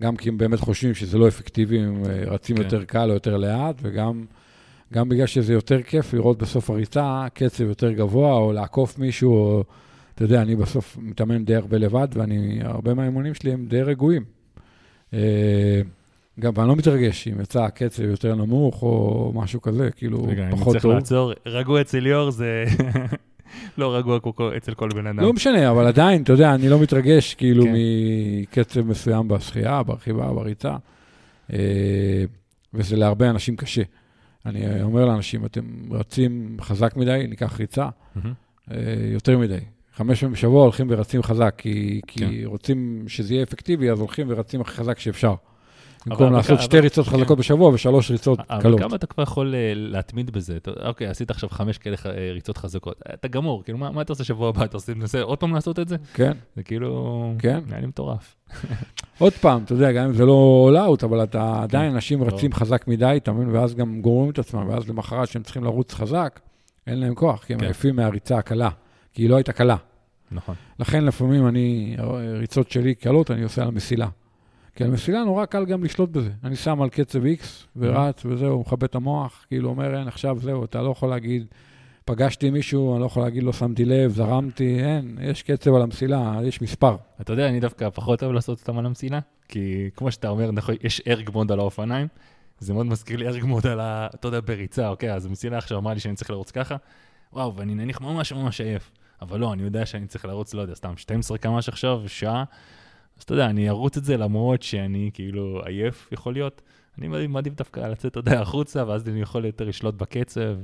גם 0.02 0.16
כי 0.16 0.30
הם 0.30 0.38
באמת 0.38 0.60
חושבים 0.60 0.94
שזה 0.94 1.18
לא 1.18 1.28
אפקטיבי, 1.28 1.80
הם 1.80 2.04
אה, 2.06 2.24
רצים 2.28 2.56
כן. 2.58 2.64
יותר 2.64 2.84
קל 2.84 3.10
או 3.10 3.14
יותר 3.14 3.38
לאט, 3.38 3.76
וגם 3.82 4.26
גם 4.94 5.10
בגלל 5.10 5.28
שזה 5.28 5.54
יותר 5.54 5.82
כיף 5.82 6.14
לראות 6.14 6.38
בסוף 6.38 6.70
הריצה 6.70 7.26
קצב 7.34 7.64
יותר 7.64 7.92
גבוה, 7.92 8.34
או 8.34 8.54
לעקוף 8.54 9.00
מישהו, 9.00 9.34
או, 9.34 9.64
אתה 10.16 10.24
יודע, 10.24 10.42
אני 10.42 10.56
בסוף 10.56 10.98
מתאמן 11.02 11.46
די 11.46 11.56
הרבה 11.56 11.78
לבד, 11.78 12.08
ואני, 12.14 12.60
הרבה 12.64 12.94
מהאימונים 12.94 13.34
שלי 13.34 13.52
הם 13.52 13.66
די 13.66 13.82
רגועים. 13.82 14.24
אה, 15.14 15.82
גם, 16.40 16.54
ואני 16.56 16.68
לא 16.68 16.76
מתרגש 16.76 17.28
אם 17.28 17.42
יצא 17.42 17.70
קצב 17.70 18.04
יותר 18.04 18.36
נמוך, 18.36 18.84
או 18.84 19.32
משהו 19.36 19.62
כזה, 19.62 19.92
כאילו, 19.92 20.24
רגע, 20.24 20.44
אני 20.44 20.52
פחות 20.52 20.72
צריך 20.72 20.84
טוב. 20.84 20.92
לעצור. 20.92 21.34
רגוע 21.46 21.82
אצל 21.82 22.00
ליאור 22.00 22.32
זה 22.32 22.64
לא 23.78 23.96
רגוע 23.96 24.20
אצל 24.58 24.74
כל 24.74 24.90
בן 24.90 25.08
אדם. 25.08 25.20
לא 25.20 25.34
משנה, 25.34 25.72
אבל 25.72 25.88
עדיין, 25.88 26.24
אתה 26.24 26.32
יודע, 26.32 26.56
אני 26.56 26.70
לא 26.70 26.80
מתרגש 26.80 27.34
כאילו 27.34 27.64
כן. 27.64 27.74
מקצב 28.42 28.82
מסוים 28.82 29.28
בשחייה, 29.28 29.84
ברכיבה, 29.84 30.34
בריצה, 30.34 30.76
אה, 31.54 31.58
וזה 32.74 32.96
להרבה 32.96 33.30
אנשים 33.30 33.56
קשה. 33.56 33.82
אני 34.46 34.84
אומר 34.84 35.06
לאנשים, 35.06 35.46
אתם 35.46 35.62
רצים 35.92 36.58
חזק 36.62 36.96
מדי, 36.96 37.26
ניקח 37.30 37.60
ריצה. 37.60 37.90
אה, 38.72 38.78
יותר 39.14 39.38
מדי. 39.38 39.60
חמש 39.96 40.20
פעמים 40.20 40.34
בשבוע 40.34 40.64
הולכים 40.64 40.88
ורצים 40.90 41.24
חזק, 41.24 41.54
כי, 41.58 42.02
כי 42.08 42.20
כן. 42.20 42.32
רוצים 42.46 43.04
שזה 43.08 43.34
יהיה 43.34 43.44
אפקטיבי, 43.44 43.90
אז 43.92 44.00
הולכים 44.00 44.28
ורצים 44.30 44.62
הכי 44.62 44.72
חזק 44.72 45.00
שאפשר. 45.00 45.28
אבל- 45.28 45.36
במקום 46.12 46.28
אבל- 46.28 46.36
לעשות 46.36 46.52
אבל- 46.52 46.62
שתי 46.62 46.80
ריצות 46.80 47.08
כן. 47.08 47.12
חזקות 47.18 47.38
בשבוע 47.38 47.70
ושלוש 47.74 48.12
ריצות 48.12 48.40
אבל 48.50 48.62
קלות. 48.62 48.80
כמה 48.80 48.96
אתה 48.96 49.08
כבר 49.08 49.24
יכול 49.24 49.56
אה, 49.56 49.72
להתמיד 49.76 50.32
בזה? 50.32 50.58
אתה- 50.58 50.72
אוקיי, 50.88 51.08
עשית 51.08 51.32
עכשיו 51.32 51.50
חמש 51.50 51.78
כאלה 51.78 51.96
אה, 52.06 52.32
ריצות 52.34 52.58
חזקות. 52.58 53.02
אתה 53.14 53.28
גמור, 53.28 53.64
כאילו, 53.64 53.78
מה 53.78 53.92
מה 53.92 54.02
אתה 54.02 54.14
עושה 54.14 54.24
שבוע 54.24 54.50
הבא? 54.50 54.64
אתה 54.66 54.78
עושה- 54.78 54.94
מנסה 54.94 55.22
עוד 55.22 55.38
פעם 55.38 55.54
לעשות 55.54 55.80
את 55.80 55.88
זה? 55.88 55.96
כן. 56.14 56.32
זה 56.56 56.64
כאילו... 56.64 57.34
כן. 57.40 57.60
נראה 57.68 57.80
לי 57.80 57.88
מטורף. 57.88 58.36
עוד 59.20 59.34
פעם, 59.34 59.64
אתה 59.64 59.74
יודע, 59.74 59.92
גם 59.92 60.06
אם 60.06 60.14
זה 60.14 60.26
לא 60.26 60.70
all 60.72 61.02
out, 61.02 61.06
אבל 61.06 61.24
אתה 61.24 61.64
עדיין, 61.64 61.92
אנשים 61.94 62.22
לא. 62.22 62.26
רצים 62.28 62.54
חזק 62.54 62.88
מדי, 62.88 63.14
אתה 63.24 63.32
מבין? 63.32 63.50
ואז 63.56 63.76
גם 63.76 64.02
גורמים 64.02 64.30
את 64.32 64.40
עצמם, 64.40 64.68
ואז 64.70 64.90
למחרת 64.90 65.28
שהם 65.28 65.44
צריכים 65.44 65.64
לרוץ 65.64 65.94
חזק, 65.94 66.40
אין 66.88 67.00
להם 67.00 67.16
כוח, 67.16 67.44
כי 67.44 67.54
הם 67.54 67.60
כן. 67.60 67.66
עייפים 67.66 67.96
מהריצה 67.96 68.38
הקלה, 68.38 68.70
כי 69.14 69.22
היא 69.22 69.30
לא 69.30 69.36
הייתה 69.36 69.54
קלה. 69.54 69.76
נכון. 70.32 70.56
לכן 70.80 71.06
לפעמים 71.06 71.48
אני, 71.48 71.96
ריצות 72.40 72.72
שלי 72.72 72.96
קלות, 72.96 73.32
אני 73.32 73.44
עושה 73.44 73.62
על 73.62 73.68
המסילה. 73.68 74.08
כי 74.76 74.84
על 74.84 74.90
המסילה 74.90 75.24
נורא 75.24 75.46
קל 75.46 75.66
גם 75.66 75.84
לשלוט 75.84 76.10
בזה. 76.10 76.32
אני 76.44 76.56
שם 76.56 76.82
על 76.82 76.90
קצב 76.90 77.24
X 77.24 77.46
ורץ 77.76 78.26
וזהו, 78.26 78.60
מכבה 78.60 78.86
את 78.86 78.96
המוח, 78.96 79.46
כאילו 79.48 79.70
אומר, 79.70 79.98
אין, 79.98 80.08
עכשיו 80.08 80.38
זהו, 80.40 80.66
אתה 80.66 80.82
לא 80.82 80.90
יכול 80.90 81.10
להגיד, 81.10 81.46
פגשתי 82.06 82.50
מישהו, 82.50 82.94
אני 82.94 83.02
לא 83.02 83.06
יכול 83.06 83.24
להגיד, 83.24 83.44
לא 83.44 83.54
שמתי 83.54 83.86
לב, 83.86 84.12
זרמתי, 84.12 84.80
אין, 84.84 85.18
יש 85.22 85.44
קצב 85.44 85.74
על 85.74 85.82
המסילה, 85.82 86.40
יש 86.44 86.62
מספר. 86.62 86.96
אתה 87.22 87.34
יודע, 87.34 87.50
אני 87.50 87.60
דווקא 87.60 87.90
פחות 87.90 88.24
אוהב 88.24 88.34
לעשות 88.34 88.60
אותם 88.60 88.78
על 88.78 88.86
המסילה, 88.86 89.20
כי 89.48 89.90
כמו 89.96 90.12
שאתה 90.12 90.30
אומר, 90.30 90.52
נכון, 90.52 90.76
יש 90.84 91.02
ארג 91.08 91.30
מוד 91.34 91.52
על 91.52 91.60
האופניים, 91.60 92.08
זה 92.60 92.74
מאוד 92.74 92.86
מזכיר 92.86 93.18
לי 93.18 93.28
ארג 93.28 93.44
מוד 93.44 93.68
על 93.68 93.80
ה... 93.80 94.08
אתה 94.16 94.28
יודע, 94.28 94.40
בריצה, 94.40 94.90
אוקיי, 94.90 95.14
אז 95.14 95.26
המסילה 95.26 95.58
עכשיו 95.58 95.78
אמרה 95.78 95.94
לי 95.94 96.00
שאני 96.00 96.16
צריך 96.16 96.30
לרוץ 96.30 96.52
ככה, 96.52 96.76
וואו, 97.34 97.56
ואני 97.56 97.76
נניח 97.76 98.02
ממש 98.02 98.34
ממש 98.34 98.62
עייף. 98.62 98.92
אבל 99.22 99.40
לא, 99.40 99.54
אני 99.54 99.64
יודע 99.64 99.86
שאני 99.86 100.08
צריך 100.08 100.26
לרוץ, 100.26 100.54
לא 100.54 100.62
יודע, 100.62 100.76
סתם 100.76 100.98
12 100.98 101.38
קמ"ש 101.38 101.70
עכשיו, 101.70 102.02
שעה, 102.08 102.44
אז 103.18 103.24
אתה 103.24 103.34
יודע, 103.34 103.46
אני 103.46 103.70
ארוץ 103.70 103.98
את 103.98 104.04
זה 104.04 104.18
למרות 104.18 104.62
שאני 104.62 105.10
כאילו 105.14 105.62
עייף, 105.66 106.10
יכול 106.12 106.34
להיות. 106.34 106.62
אני 106.98 107.28
מעדיף- 107.28 107.54
דווקא 107.56 107.80
לצאת, 107.80 108.12
אתה 108.12 108.20
יודע, 108.20 108.42
החוצה, 108.42 108.84
ואז 108.88 109.10
אני 109.10 109.22
יכול 109.22 109.46
יותר 109.46 109.66
לשלוט 109.66 109.96
בקצב. 109.96 110.56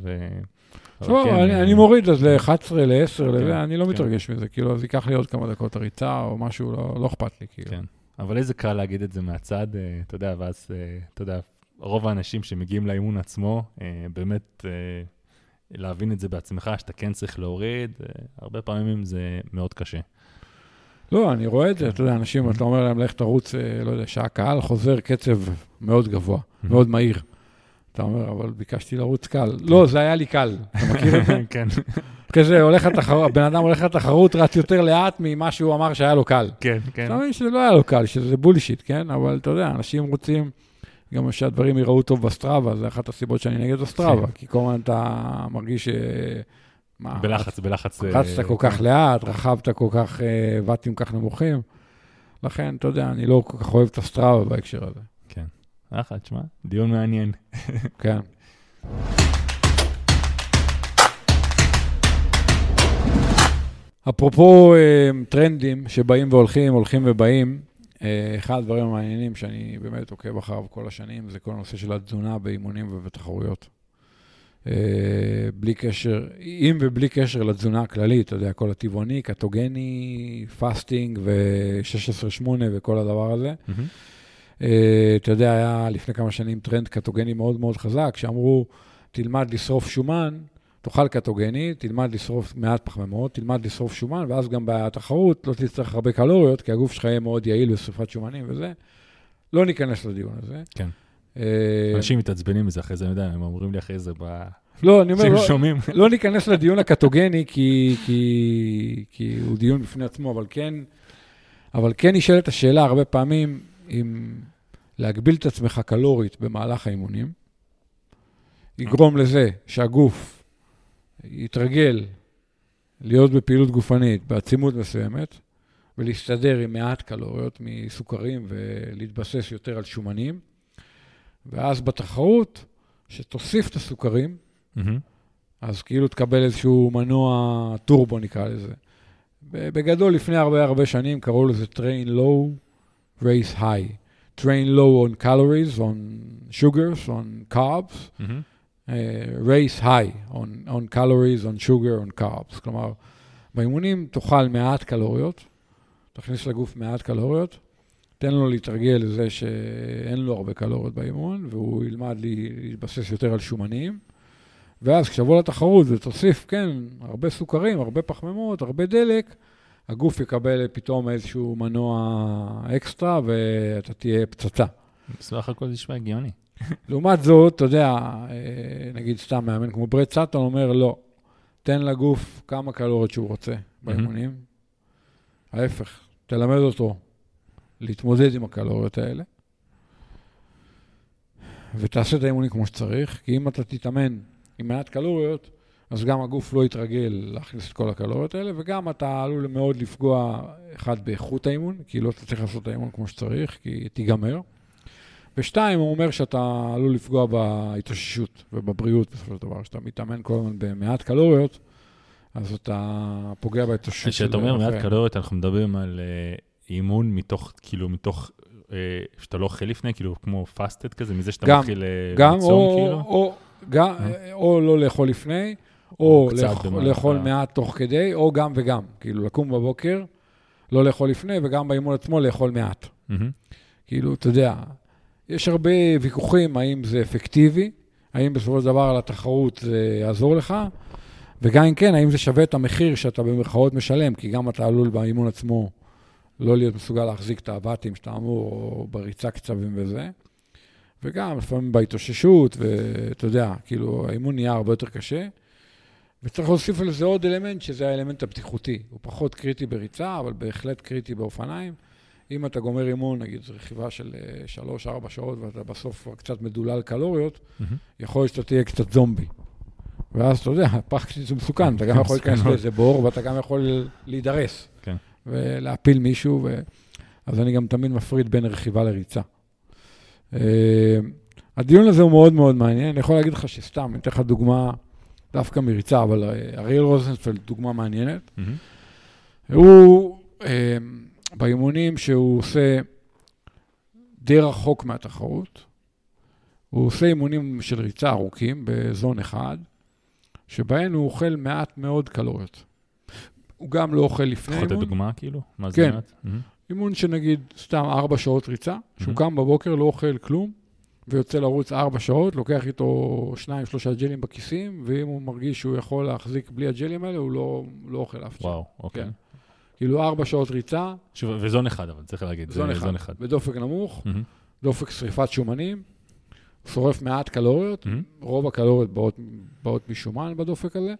לא, 1.01 1.23
כן, 1.25 1.33
אני, 1.35 1.53
אה, 1.55 1.63
אני 1.63 1.73
מוריד 1.73 2.09
אז 2.09 2.23
ל-11, 2.23 2.49
ל-10, 2.75 3.17
כן, 3.17 3.25
לזה, 3.25 3.63
אני 3.63 3.77
לא 3.77 3.85
כן. 3.85 3.91
מתרגש 3.91 4.29
מזה, 4.29 4.47
כאילו, 4.47 4.75
אז 4.75 4.83
ייקח 4.83 5.07
לי 5.07 5.13
עוד 5.15 5.27
כמה 5.27 5.47
דקות 5.47 5.75
הריצה 5.75 6.21
או 6.21 6.37
משהו, 6.37 6.71
לא, 6.71 6.95
לא 7.01 7.07
אכפת 7.07 7.41
לי, 7.41 7.47
כאילו. 7.47 7.69
כן. 7.69 7.83
אבל 8.19 8.37
איזה 8.37 8.53
קל 8.53 8.73
להגיד 8.73 9.01
את 9.01 9.11
זה 9.11 9.21
מהצד, 9.21 9.67
אה, 9.75 9.99
אתה 10.07 10.15
יודע, 10.15 10.35
ואז, 10.37 10.67
אה, 10.71 10.99
אתה 11.13 11.21
יודע, 11.21 11.39
רוב 11.79 12.07
האנשים 12.07 12.43
שמגיעים 12.43 12.87
לאימון 12.87 13.17
עצמו, 13.17 13.63
באמת 14.13 14.65
להבין 15.71 16.11
את 16.11 16.19
זה 16.19 16.29
בעצמך, 16.29 16.71
שאתה 16.77 16.93
כן 16.93 17.13
צריך 17.13 17.39
להוריד, 17.39 17.91
אה, 18.01 18.07
הרבה 18.41 18.61
פעמים 18.61 19.03
זה 19.05 19.19
מאוד 19.53 19.73
קשה. 19.73 19.99
לא, 21.11 21.33
אני 21.33 21.47
רואה 21.47 21.71
את 21.71 21.77
זה, 21.77 21.85
כן. 21.85 21.91
אתה 21.91 22.01
יודע, 22.01 22.13
אנשים, 22.15 22.49
אתה 22.51 22.63
אומר 22.63 22.83
להם, 22.83 22.99
לך 22.99 23.11
תרוץ, 23.11 23.55
אה, 23.55 23.83
לא 23.83 23.91
יודע, 23.91 24.07
שעה 24.07 24.27
קהל, 24.27 24.61
חוזר 24.61 24.99
קצב 24.99 25.39
מאוד 25.81 26.07
גבוה, 26.07 26.37
Mhm. 26.37 26.67
מאוד 26.69 26.89
מהיר. 26.89 27.21
אתה 27.93 28.03
אומר, 28.03 28.31
אבל 28.31 28.49
ביקשתי 28.49 28.97
לרוץ 28.97 29.27
קל. 29.27 29.51
לא, 29.61 29.85
זה 29.85 29.99
היה 29.99 30.15
לי 30.15 30.25
קל, 30.25 30.57
אתה 30.75 30.85
מכיר 30.93 31.19
את 31.21 31.25
זה? 31.25 31.41
כן, 31.49 31.67
אחרי 32.31 32.43
זה 32.43 32.61
הולך 32.61 32.85
לתחרות, 32.85 33.29
הבן 33.31 33.43
אדם 33.43 33.61
הולך 33.61 33.81
לתחרות, 33.81 34.35
רץ 34.35 34.55
יותר 34.55 34.81
לאט 34.81 35.15
ממה 35.19 35.51
שהוא 35.51 35.75
אמר 35.75 35.93
שהיה 35.93 36.15
לו 36.15 36.25
קל. 36.25 36.49
כן, 36.59 36.77
כן. 36.93 37.05
אתה 37.05 37.17
מבין 37.17 37.33
שזה 37.33 37.49
לא 37.49 37.59
היה 37.59 37.71
לו 37.71 37.83
קל, 37.83 38.05
שזה 38.05 38.37
בולשיט, 38.37 38.81
כן? 38.85 39.09
אבל 39.09 39.37
אתה 39.41 39.49
יודע, 39.49 39.67
אנשים 39.67 40.03
רוצים 40.03 40.49
גם 41.13 41.31
שהדברים 41.31 41.77
ייראו 41.77 42.01
טוב 42.01 42.21
בסטראבה, 42.21 42.75
זה 42.75 42.87
אחת 42.87 43.09
הסיבות 43.09 43.41
שאני 43.41 43.57
נגד 43.57 43.81
הסטראבה, 43.81 44.27
כן. 44.27 44.31
כי 44.33 44.47
כל 44.47 44.59
הזמן 44.59 44.79
אתה 44.83 45.47
מרגיש 45.51 45.85
ש... 45.85 45.89
מה, 46.99 47.19
בלחץ, 47.21 47.59
בלחץ. 47.59 48.03
אה, 48.03 48.09
רצת 48.09 48.45
כל 48.45 48.55
כך 48.59 48.81
לאט, 48.81 49.23
רכבת 49.23 49.69
כל 49.69 49.87
כך, 49.91 50.21
אה, 50.21 50.59
ואטים 50.65 50.95
כל 50.95 51.05
כך 51.05 51.13
נמוכים. 51.13 51.61
לכן, 52.43 52.75
אתה 52.75 52.87
יודע, 52.87 53.09
אני 53.11 53.25
לא 53.25 53.43
כל 53.45 53.57
כך 53.57 53.73
אוהב 53.73 53.87
את 53.87 53.97
הסטראבה 53.97 54.45
בהקשר 54.45 54.83
הזה. 54.83 54.99
כן. 55.29 55.45
אחלה, 55.89 56.19
תשמע, 56.19 56.41
דיון 56.65 56.91
מעניין. 56.91 57.31
כן. 58.01 58.19
אפרופו 64.09 64.75
אה, 64.75 65.09
טרנדים 65.29 65.87
שבאים 65.87 66.27
והולכים, 66.31 66.73
הולכים 66.73 67.01
ובאים, 67.05 67.59
אה, 67.59 67.76
אחד 68.37 68.57
הדברים 68.57 68.83
המעניינים 68.83 69.35
שאני 69.35 69.77
באמת 69.81 70.11
עוקב 70.11 70.37
אחריו 70.37 70.65
כל 70.69 70.87
השנים, 70.87 71.29
זה 71.29 71.39
כל 71.39 71.51
הנושא 71.51 71.77
של 71.77 71.93
התזונה 71.93 72.37
באימונים 72.37 72.93
ובתחרויות. 72.93 73.67
אה, 74.67 75.49
בלי 75.53 75.73
קשר, 75.73 76.27
עם 76.39 76.77
ובלי 76.81 77.09
קשר 77.09 77.43
לתזונה 77.43 77.81
הכללית, 77.81 78.27
אתה 78.27 78.35
יודע, 78.35 78.53
כל 78.53 78.71
הטבעוני, 78.71 79.21
קטוגני, 79.21 80.45
fasting 80.59 81.19
ו-16-8 81.23 82.47
וכל 82.73 82.97
הדבר 82.97 83.31
הזה. 83.33 83.53
אה, 84.61 85.13
אתה 85.15 85.31
יודע, 85.31 85.51
היה 85.51 85.89
לפני 85.89 86.13
כמה 86.13 86.31
שנים 86.31 86.59
טרנד 86.59 86.87
קטוגני 86.87 87.33
מאוד 87.33 87.59
מאוד 87.59 87.77
חזק, 87.77 88.13
שאמרו, 88.17 88.65
תלמד 89.11 89.53
לשרוף 89.53 89.87
שומן, 89.89 90.37
תאכל 90.81 91.07
קטוגני, 91.07 91.73
תלמד 91.73 92.13
לשרוף 92.13 92.53
מעט 92.55 92.85
פחמימות, 92.85 93.33
תלמד 93.33 93.65
לשרוף 93.65 93.93
שומן, 93.93 94.25
ואז 94.29 94.49
גם 94.49 94.63
בתחרות 94.65 95.47
לא 95.47 95.53
תצטרך 95.53 95.93
הרבה 95.95 96.11
קלוריות, 96.11 96.61
כי 96.61 96.71
הגוף 96.71 96.91
שלך 96.91 97.03
יהיה 97.03 97.19
מאוד 97.19 97.47
יעיל 97.47 97.73
בשרפת 97.73 98.09
שומנים 98.09 98.45
וזה. 98.47 98.73
לא 99.53 99.65
ניכנס 99.65 100.05
לדיון 100.05 100.33
הזה. 100.43 100.63
כן. 100.75 100.87
אה, 101.37 101.43
אנשים 101.95 102.19
מתעצבנים 102.19 102.65
מזה 102.65 102.79
אחרי 102.79 102.97
זה, 102.97 103.05
אני 103.05 103.11
יודע, 103.11 103.25
הם 103.25 103.41
אומרים 103.41 103.71
לי 103.73 103.79
אחרי 103.79 103.99
זה, 103.99 104.11
ב- 104.19 104.47
לא, 104.83 105.01
אני 105.01 105.13
אומר, 105.13 105.23
לא. 105.29 105.75
לא 105.93 106.09
ניכנס 106.09 106.47
לדיון 106.47 106.79
הקטוגני, 106.79 107.45
כי, 107.47 107.95
כי, 108.05 109.05
כי 109.11 109.37
הוא 109.47 109.57
דיון 109.57 109.81
בפני 109.81 110.05
עצמו, 110.05 110.31
אבל 110.31 110.45
כן, 110.49 110.73
אבל 111.73 111.93
כן 111.97 112.15
נשאלת 112.15 112.47
השאלה 112.47 112.83
הרבה 112.83 113.05
פעמים, 113.05 113.59
אם 113.89 114.33
להגביל 114.99 115.35
את 115.35 115.45
עצמך 115.45 115.81
קלורית 115.85 116.37
במהלך 116.39 116.87
האימונים, 116.87 117.31
יגרום 118.79 119.17
לזה 119.17 119.49
שהגוף 119.67 120.36
יתרגל 121.23 122.05
להיות 123.01 123.31
בפעילות 123.31 123.71
גופנית 123.71 124.27
בעצימות 124.27 124.75
מסוימת, 124.75 125.35
ולהסתדר 125.97 126.57
עם 126.57 126.73
מעט 126.73 127.01
קלוריות 127.01 127.57
מסוכרים 127.59 128.45
ולהתבסס 128.47 129.51
יותר 129.51 129.77
על 129.77 129.83
שומנים, 129.83 130.39
ואז 131.45 131.81
בתחרות, 131.81 132.65
שתוסיף 133.07 133.69
את 133.69 133.75
הסוכרים, 133.75 134.37
מהמם. 134.75 134.99
אז 135.61 135.81
כאילו 135.81 136.07
תקבל 136.07 136.43
איזשהו 136.43 136.91
מנוע 136.93 137.75
טורבו, 137.85 138.19
נקרא 138.19 138.47
לזה. 138.47 138.73
בגדול, 139.51 140.13
לפני 140.13 140.35
הרבה 140.35 140.63
הרבה 140.63 140.85
שנים 140.85 141.19
קראו 141.19 141.47
לזה 141.47 141.65
train 141.75 142.07
low, 142.07 142.49
race 143.23 143.59
high. 143.59 143.93
train 144.41 144.67
low 144.77 145.07
on 145.07 145.23
calories, 145.23 145.79
on 145.79 145.97
sugars, 146.51 147.09
on 147.09 147.55
carbs, 147.55 147.95
מהמם. 148.19 148.41
Uh, 148.87 148.91
race 149.45 149.79
high 149.79 150.11
on, 150.31 150.67
on 150.67 150.87
calories, 150.95 151.45
on 151.45 151.59
sugar, 151.59 152.01
on 152.05 152.21
carbs. 152.21 152.59
כלומר, 152.63 152.91
באימונים 153.55 154.07
תאכל 154.11 154.47
מעט 154.47 154.83
קלוריות, 154.83 155.45
תכניס 156.13 156.47
לגוף 156.47 156.77
מעט 156.77 157.01
קלוריות, 157.01 157.57
תן 158.17 158.33
לו 158.33 158.49
להתרגל 158.49 158.97
לזה 159.01 159.29
שאין 159.29 160.19
לו 160.19 160.33
הרבה 160.35 160.53
קלוריות 160.53 160.93
באימון, 160.93 161.47
והוא 161.49 161.83
ילמד 161.83 162.17
להתבסס 162.19 163.11
יותר 163.11 163.33
על 163.33 163.39
שומנים. 163.39 163.99
ואז 164.81 165.09
כשתבוא 165.09 165.39
לתחרות 165.39 165.87
ותוסיף, 165.89 166.45
כן, 166.47 166.69
הרבה 167.01 167.29
סוכרים, 167.29 167.79
הרבה 167.79 168.01
פחמימות, 168.01 168.61
הרבה 168.61 168.85
דלק, 168.85 169.35
הגוף 169.89 170.19
יקבל 170.19 170.67
פתאום 170.71 171.09
איזשהו 171.09 171.55
מנוע 171.55 172.61
אקסטרה 172.75 173.21
ואתה 173.25 173.93
תהיה 173.93 174.25
פצצה. 174.25 174.65
בסך 175.19 175.49
הכל 175.49 175.65
זה 175.67 175.73
נשמע 175.73 175.95
הגיוני. 175.95 176.31
לעומת 176.89 177.23
זאת, 177.23 177.55
אתה 177.55 177.65
יודע, 177.65 177.89
אה, 178.29 178.91
נגיד 178.93 179.17
סתם 179.17 179.45
מאמן 179.45 179.71
כמו 179.71 179.87
ברד 179.87 180.11
סאטון 180.13 180.45
אומר, 180.45 180.71
לא, 180.71 180.97
תן 181.63 181.81
לגוף 181.81 182.41
כמה 182.47 182.71
קלוריות 182.71 183.11
שהוא 183.11 183.27
רוצה 183.27 183.55
באימונים. 183.81 184.35
ההפך, 185.51 185.99
תלמד 186.25 186.57
אותו 186.57 186.95
להתמודד 187.81 188.35
עם 188.35 188.43
הקלוריות 188.43 188.97
האלה, 188.97 189.23
ותעשה 191.75 192.17
את 192.17 192.23
האימונים 192.23 192.49
כמו 192.49 192.65
שצריך, 192.65 193.21
כי 193.25 193.37
אם 193.37 193.47
אתה 193.47 193.63
תתאמן 193.63 194.17
עם 194.57 194.67
מעט 194.67 194.89
קלוריות, 194.89 195.49
אז 195.89 196.05
גם 196.05 196.21
הגוף 196.21 196.53
לא 196.53 196.65
יתרגל 196.65 197.29
להכניס 197.33 197.67
את 197.67 197.73
כל 197.73 197.89
הקלוריות 197.89 198.35
האלה, 198.35 198.51
וגם 198.55 198.89
אתה 198.89 199.23
עלול 199.23 199.47
מאוד 199.47 199.75
לפגוע, 199.75 200.47
אחד, 200.75 201.05
באיכות 201.05 201.47
האימון, 201.47 201.77
כי 201.87 201.99
לא 201.99 202.11
תצליח 202.11 202.39
לעשות 202.39 202.63
את 202.63 202.67
האימון 202.67 202.89
כמו 202.91 203.07
שצריך, 203.07 203.57
כי 203.63 203.89
תיגמר. 203.89 204.39
ושתיים, 205.37 205.79
הוא 205.79 205.91
אומר 205.91 206.11
שאתה 206.11 206.71
עלול 206.75 206.93
לפגוע 206.93 207.25
בהתאוששות 207.25 208.43
ובבריאות 208.53 209.11
בסופו 209.11 209.35
של 209.35 209.47
דבר. 209.47 209.63
כשאתה 209.63 209.79
מתאמן 209.79 210.19
כל 210.23 210.33
הזמן 210.33 210.55
במעט 210.57 211.01
קלוריות, 211.01 211.59
אז 212.33 212.53
אתה 212.53 213.33
פוגע 213.39 213.65
בהתאוששות. 213.65 214.09
כשאתה 214.13 214.37
אומר 214.37 214.57
מעט 214.57 214.73
קלוריות, 214.81 215.17
אנחנו 215.17 215.37
מדברים 215.37 215.75
על 215.75 215.99
uh, 215.99 216.41
אימון 216.69 217.11
מתוך, 217.11 217.53
כאילו, 217.61 217.89
מתוך, 217.89 218.31
uh, 218.51 218.71
שאתה 219.21 219.37
לא 219.37 219.43
אוכל 219.43 219.65
לפני, 219.65 219.93
כאילו, 219.93 220.15
כמו 220.21 220.45
פאסטד 220.45 220.93
כזה, 220.93 221.13
מזה 221.13 221.31
שאתה 221.31 221.45
גם, 221.45 221.59
מתחיל 221.59 221.83
גם, 222.15 222.37
לצום, 222.37 222.51
או, 222.51 222.75
כאילו? 222.75 223.01
או, 223.01 223.33
גם, 223.69 223.95
או 224.33 224.61
לא 224.61 224.79
לאכול 224.79 225.09
לפני, 225.09 225.55
או 225.99 226.29
לאכול, 226.41 226.69
במהלך 226.71 226.87
לאכול 226.87 227.17
מעט 227.17 227.55
תוך 227.55 227.77
כדי, 227.77 228.13
או 228.13 228.31
גם 228.31 228.53
וגם. 228.55 228.83
כאילו, 228.99 229.23
לקום 229.23 229.49
בבוקר, 229.49 230.03
לא 230.71 230.83
לאכול 230.83 231.09
לפני, 231.09 231.37
וגם 231.43 231.67
באימון 231.67 231.95
עצמו 231.95 232.19
לאכול 232.19 232.51
מעט. 232.51 232.87
מהמם. 233.09 233.31
כאילו, 233.87 234.13
אתה 234.13 234.27
יודע, 234.27 234.53
יש 235.29 235.47
הרבה 235.47 235.71
ויכוחים 236.01 236.57
האם 236.57 236.83
זה 236.83 237.01
אפקטיבי, 237.01 237.71
האם 238.13 238.33
בסופו 238.33 238.59
של 238.59 238.65
דבר 238.65 238.81
על 238.81 238.97
התחרות 238.97 239.57
זה 239.63 239.97
יעזור 240.01 240.35
לך, 240.35 240.53
וגם 241.41 241.63
אם 241.63 241.75
כן, 241.75 241.95
האם 241.95 242.11
זה 242.11 242.17
שווה 242.17 242.43
את 242.43 242.53
המחיר 242.53 242.95
שאתה 242.95 243.23
במרכאות 243.23 243.73
משלם, 243.73 244.15
כי 244.15 244.29
גם 244.29 244.49
אתה 244.49 244.65
עלול 244.65 244.89
באימון 244.89 245.27
עצמו 245.27 245.69
לא 246.39 246.57
להיות 246.57 246.75
מסוגל 246.75 247.05
להחזיק 247.05 247.39
את 247.39 247.49
הוואטים 247.49 247.95
שאתה 247.95 248.11
אמור, 248.15 248.51
או 248.51 248.87
בריצה 248.91 249.31
קצבים 249.31 249.71
וזה. 249.75 250.09
וגם 251.03 251.37
לפעמים 251.37 251.71
בהתאוששות, 251.71 252.57
ואתה 252.59 253.25
יודע, 253.25 253.53
כאילו, 253.65 254.05
האימון 254.09 254.35
נהיה 254.35 254.51
הרבה 254.51 254.71
יותר 254.71 254.87
קשה. 254.87 255.27
וצריך 256.23 256.49
להוסיף 256.49 256.81
לזה 256.81 257.05
עוד 257.05 257.25
אלמנט, 257.25 257.61
שזה 257.61 257.89
האלמנט 257.89 258.23
הבטיחותי. 258.23 258.79
הוא 258.89 258.99
פחות 259.01 259.35
קריטי 259.35 259.65
בריצה, 259.65 260.19
אבל 260.19 260.33
בהחלט 260.33 260.81
קריטי 260.81 261.15
באופניים. 261.15 261.73
אם 262.31 262.45
אתה 262.45 262.59
גומר 262.59 262.87
אימון, 262.87 263.19
נגיד 263.19 263.41
רכיבה 263.55 263.91
של 263.91 264.13
3-4 264.85 265.09
שעות, 265.09 265.37
ואתה 265.41 265.63
בסוף 265.63 266.03
כבר 266.03 266.15
קצת 266.15 266.41
מדולל 266.41 266.81
קלוריות, 266.81 267.39
מהמם. 267.59 267.75
יכול 267.99 268.21
להיות 268.21 268.33
שאתה 268.33 268.43
תהיה 268.43 268.63
קצת 268.63 268.91
זומבי. 268.91 269.25
ואז 270.11 270.39
אתה 270.39 270.49
יודע, 270.49 270.67
פחד 270.87 271.21
זה 271.21 271.35
מסוכן, 271.35 271.75
אתה 271.75 271.85
גם 271.85 272.01
יכול 272.01 272.15
להיכנס. 272.15 272.45
לאיזה 272.45 272.71
בור, 272.71 273.03
ואתה 273.03 273.21
גם 273.21 273.39
יכול 273.39 273.87
להידרס. 274.07 274.67
כן. 274.81 274.95
ולהפיל 275.25 275.99
מישהו, 275.99 276.41
ו... 276.43 276.59
אז 277.25 277.39
אני 277.39 277.51
גם 277.51 277.67
תמיד 277.67 277.91
מפריד 277.91 278.31
בין 278.31 278.45
רכיבה 278.45 278.83
לריצה. 278.83 279.21
אה, 280.33 280.99
הדיון 281.57 281.87
הזה 281.87 282.01
הוא 282.01 282.11
מאוד 282.11 282.33
מאוד 282.33 282.55
מעניין, 282.55 282.89
אני 282.89 282.99
יכול 282.99 283.15
להגיד 283.15 283.33
לך 283.33 283.49
שסתם, 283.49 283.89
אני 283.91 283.99
אתן 283.99 284.11
לך 284.11 284.19
דוגמה 284.19 284.71
דווקא 285.33 285.59
מריצה, 285.59 286.03
אבל 286.03 286.23
אה, 286.23 286.29
אריאל 286.57 286.83
רוזנפלד 286.83 287.39
דוגמה 287.45 287.73
מעניינת. 287.73 288.31
מהמם. 288.37 288.55
הוא, 289.53 290.17
אה, 290.41 290.77
באימונים 291.37 291.97
שהוא 291.97 292.39
עושה 292.39 292.79
די 294.21 294.39
רחוק 294.39 294.85
מהתחרות, 294.85 295.63
הוא 296.69 296.85
עושה 296.85 297.05
אימונים 297.05 297.61
של 297.61 297.81
ריצה 297.81 298.09
ארוכים 298.09 298.61
בזון 298.65 299.19
אחד, 299.19 299.57
שבהן 300.47 300.93
הוא 300.93 301.05
אוכל 301.05 301.35
מעט 301.35 301.77
מאוד 301.77 302.09
קלוריות. 302.09 302.63
הוא 303.57 303.71
גם 303.71 303.93
לא 303.93 304.01
אוכל 304.01 304.23
לפני 304.23 304.55
יכול 304.55 304.65
לתת 304.65 304.71
אימון. 304.71 304.85
דוגמה, 304.85 305.13
כאילו? 305.13 305.41
מה 305.57 305.69
זה 305.69 305.75
כן. 305.75 305.93
מעט? 305.93 306.11
אימון 306.69 306.95
שנגיד 306.95 307.39
סתם 307.57 307.83
ארבע 307.85 308.17
שעות 308.17 308.49
ריצה, 308.49 308.77
שהוא. 308.97 309.15
קם 309.15 309.35
בבוקר, 309.35 309.75
לא 309.75 309.83
אוכל 309.83 310.17
כלום, 310.17 310.51
ויוצא 311.07 311.39
לרוץ 311.39 311.71
ארבע 311.71 311.99
שעות, 311.99 312.35
לוקח 312.35 312.67
איתו 312.67 313.33
שניים, 313.37 313.65
שלושה 313.65 313.93
ג'לים 313.93 314.21
בכיסים, 314.21 314.81
ואם 314.85 315.07
הוא 315.07 315.21
מרגיש 315.21 315.59
שהוא 315.59 315.77
יכול 315.77 316.05
להחזיק 316.05 316.49
בלי 316.49 316.67
הג'לים 316.67 317.03
האלה, 317.03 317.17
הוא 317.17 317.31
לא, 317.31 317.63
לא 317.87 317.97
אוכל 317.99 318.25
אף. 318.27 318.41
וואו, 318.41 318.65
אוקיי. 318.79 319.03
כן. 319.03 319.09
כאילו 319.77 320.03
ארבע 320.03 320.25
שעות 320.25 320.51
ריצה, 320.51 320.93
שוב, 321.13 321.37
וזון 321.39 321.67
אחד, 321.67 321.89
אבל 321.89 322.03
צריך 322.03 322.23
להגיד. 322.23 322.51
זון 322.51 322.67
זה 322.67 322.73
אחד, 322.73 322.81
זון 322.81 322.95
אחד. 322.95 323.13
בדופק 323.19 323.55
נמוך, 323.55 324.01
מהמם. 324.05 324.23
דופק 324.63 324.89
שריפת 324.89 325.31
שומנים, 325.31 325.83
שורף 326.65 327.01
מעט 327.01 327.29
קלוריות, 327.29 327.85
מהמם. 327.85 328.03
רוב 328.21 328.47
הקלוריות 328.47 328.93
באות, 328.93 329.15
באות 329.63 329.89
משומן 329.89 330.37
בדופק 330.37 330.75
הזה, 330.75 330.93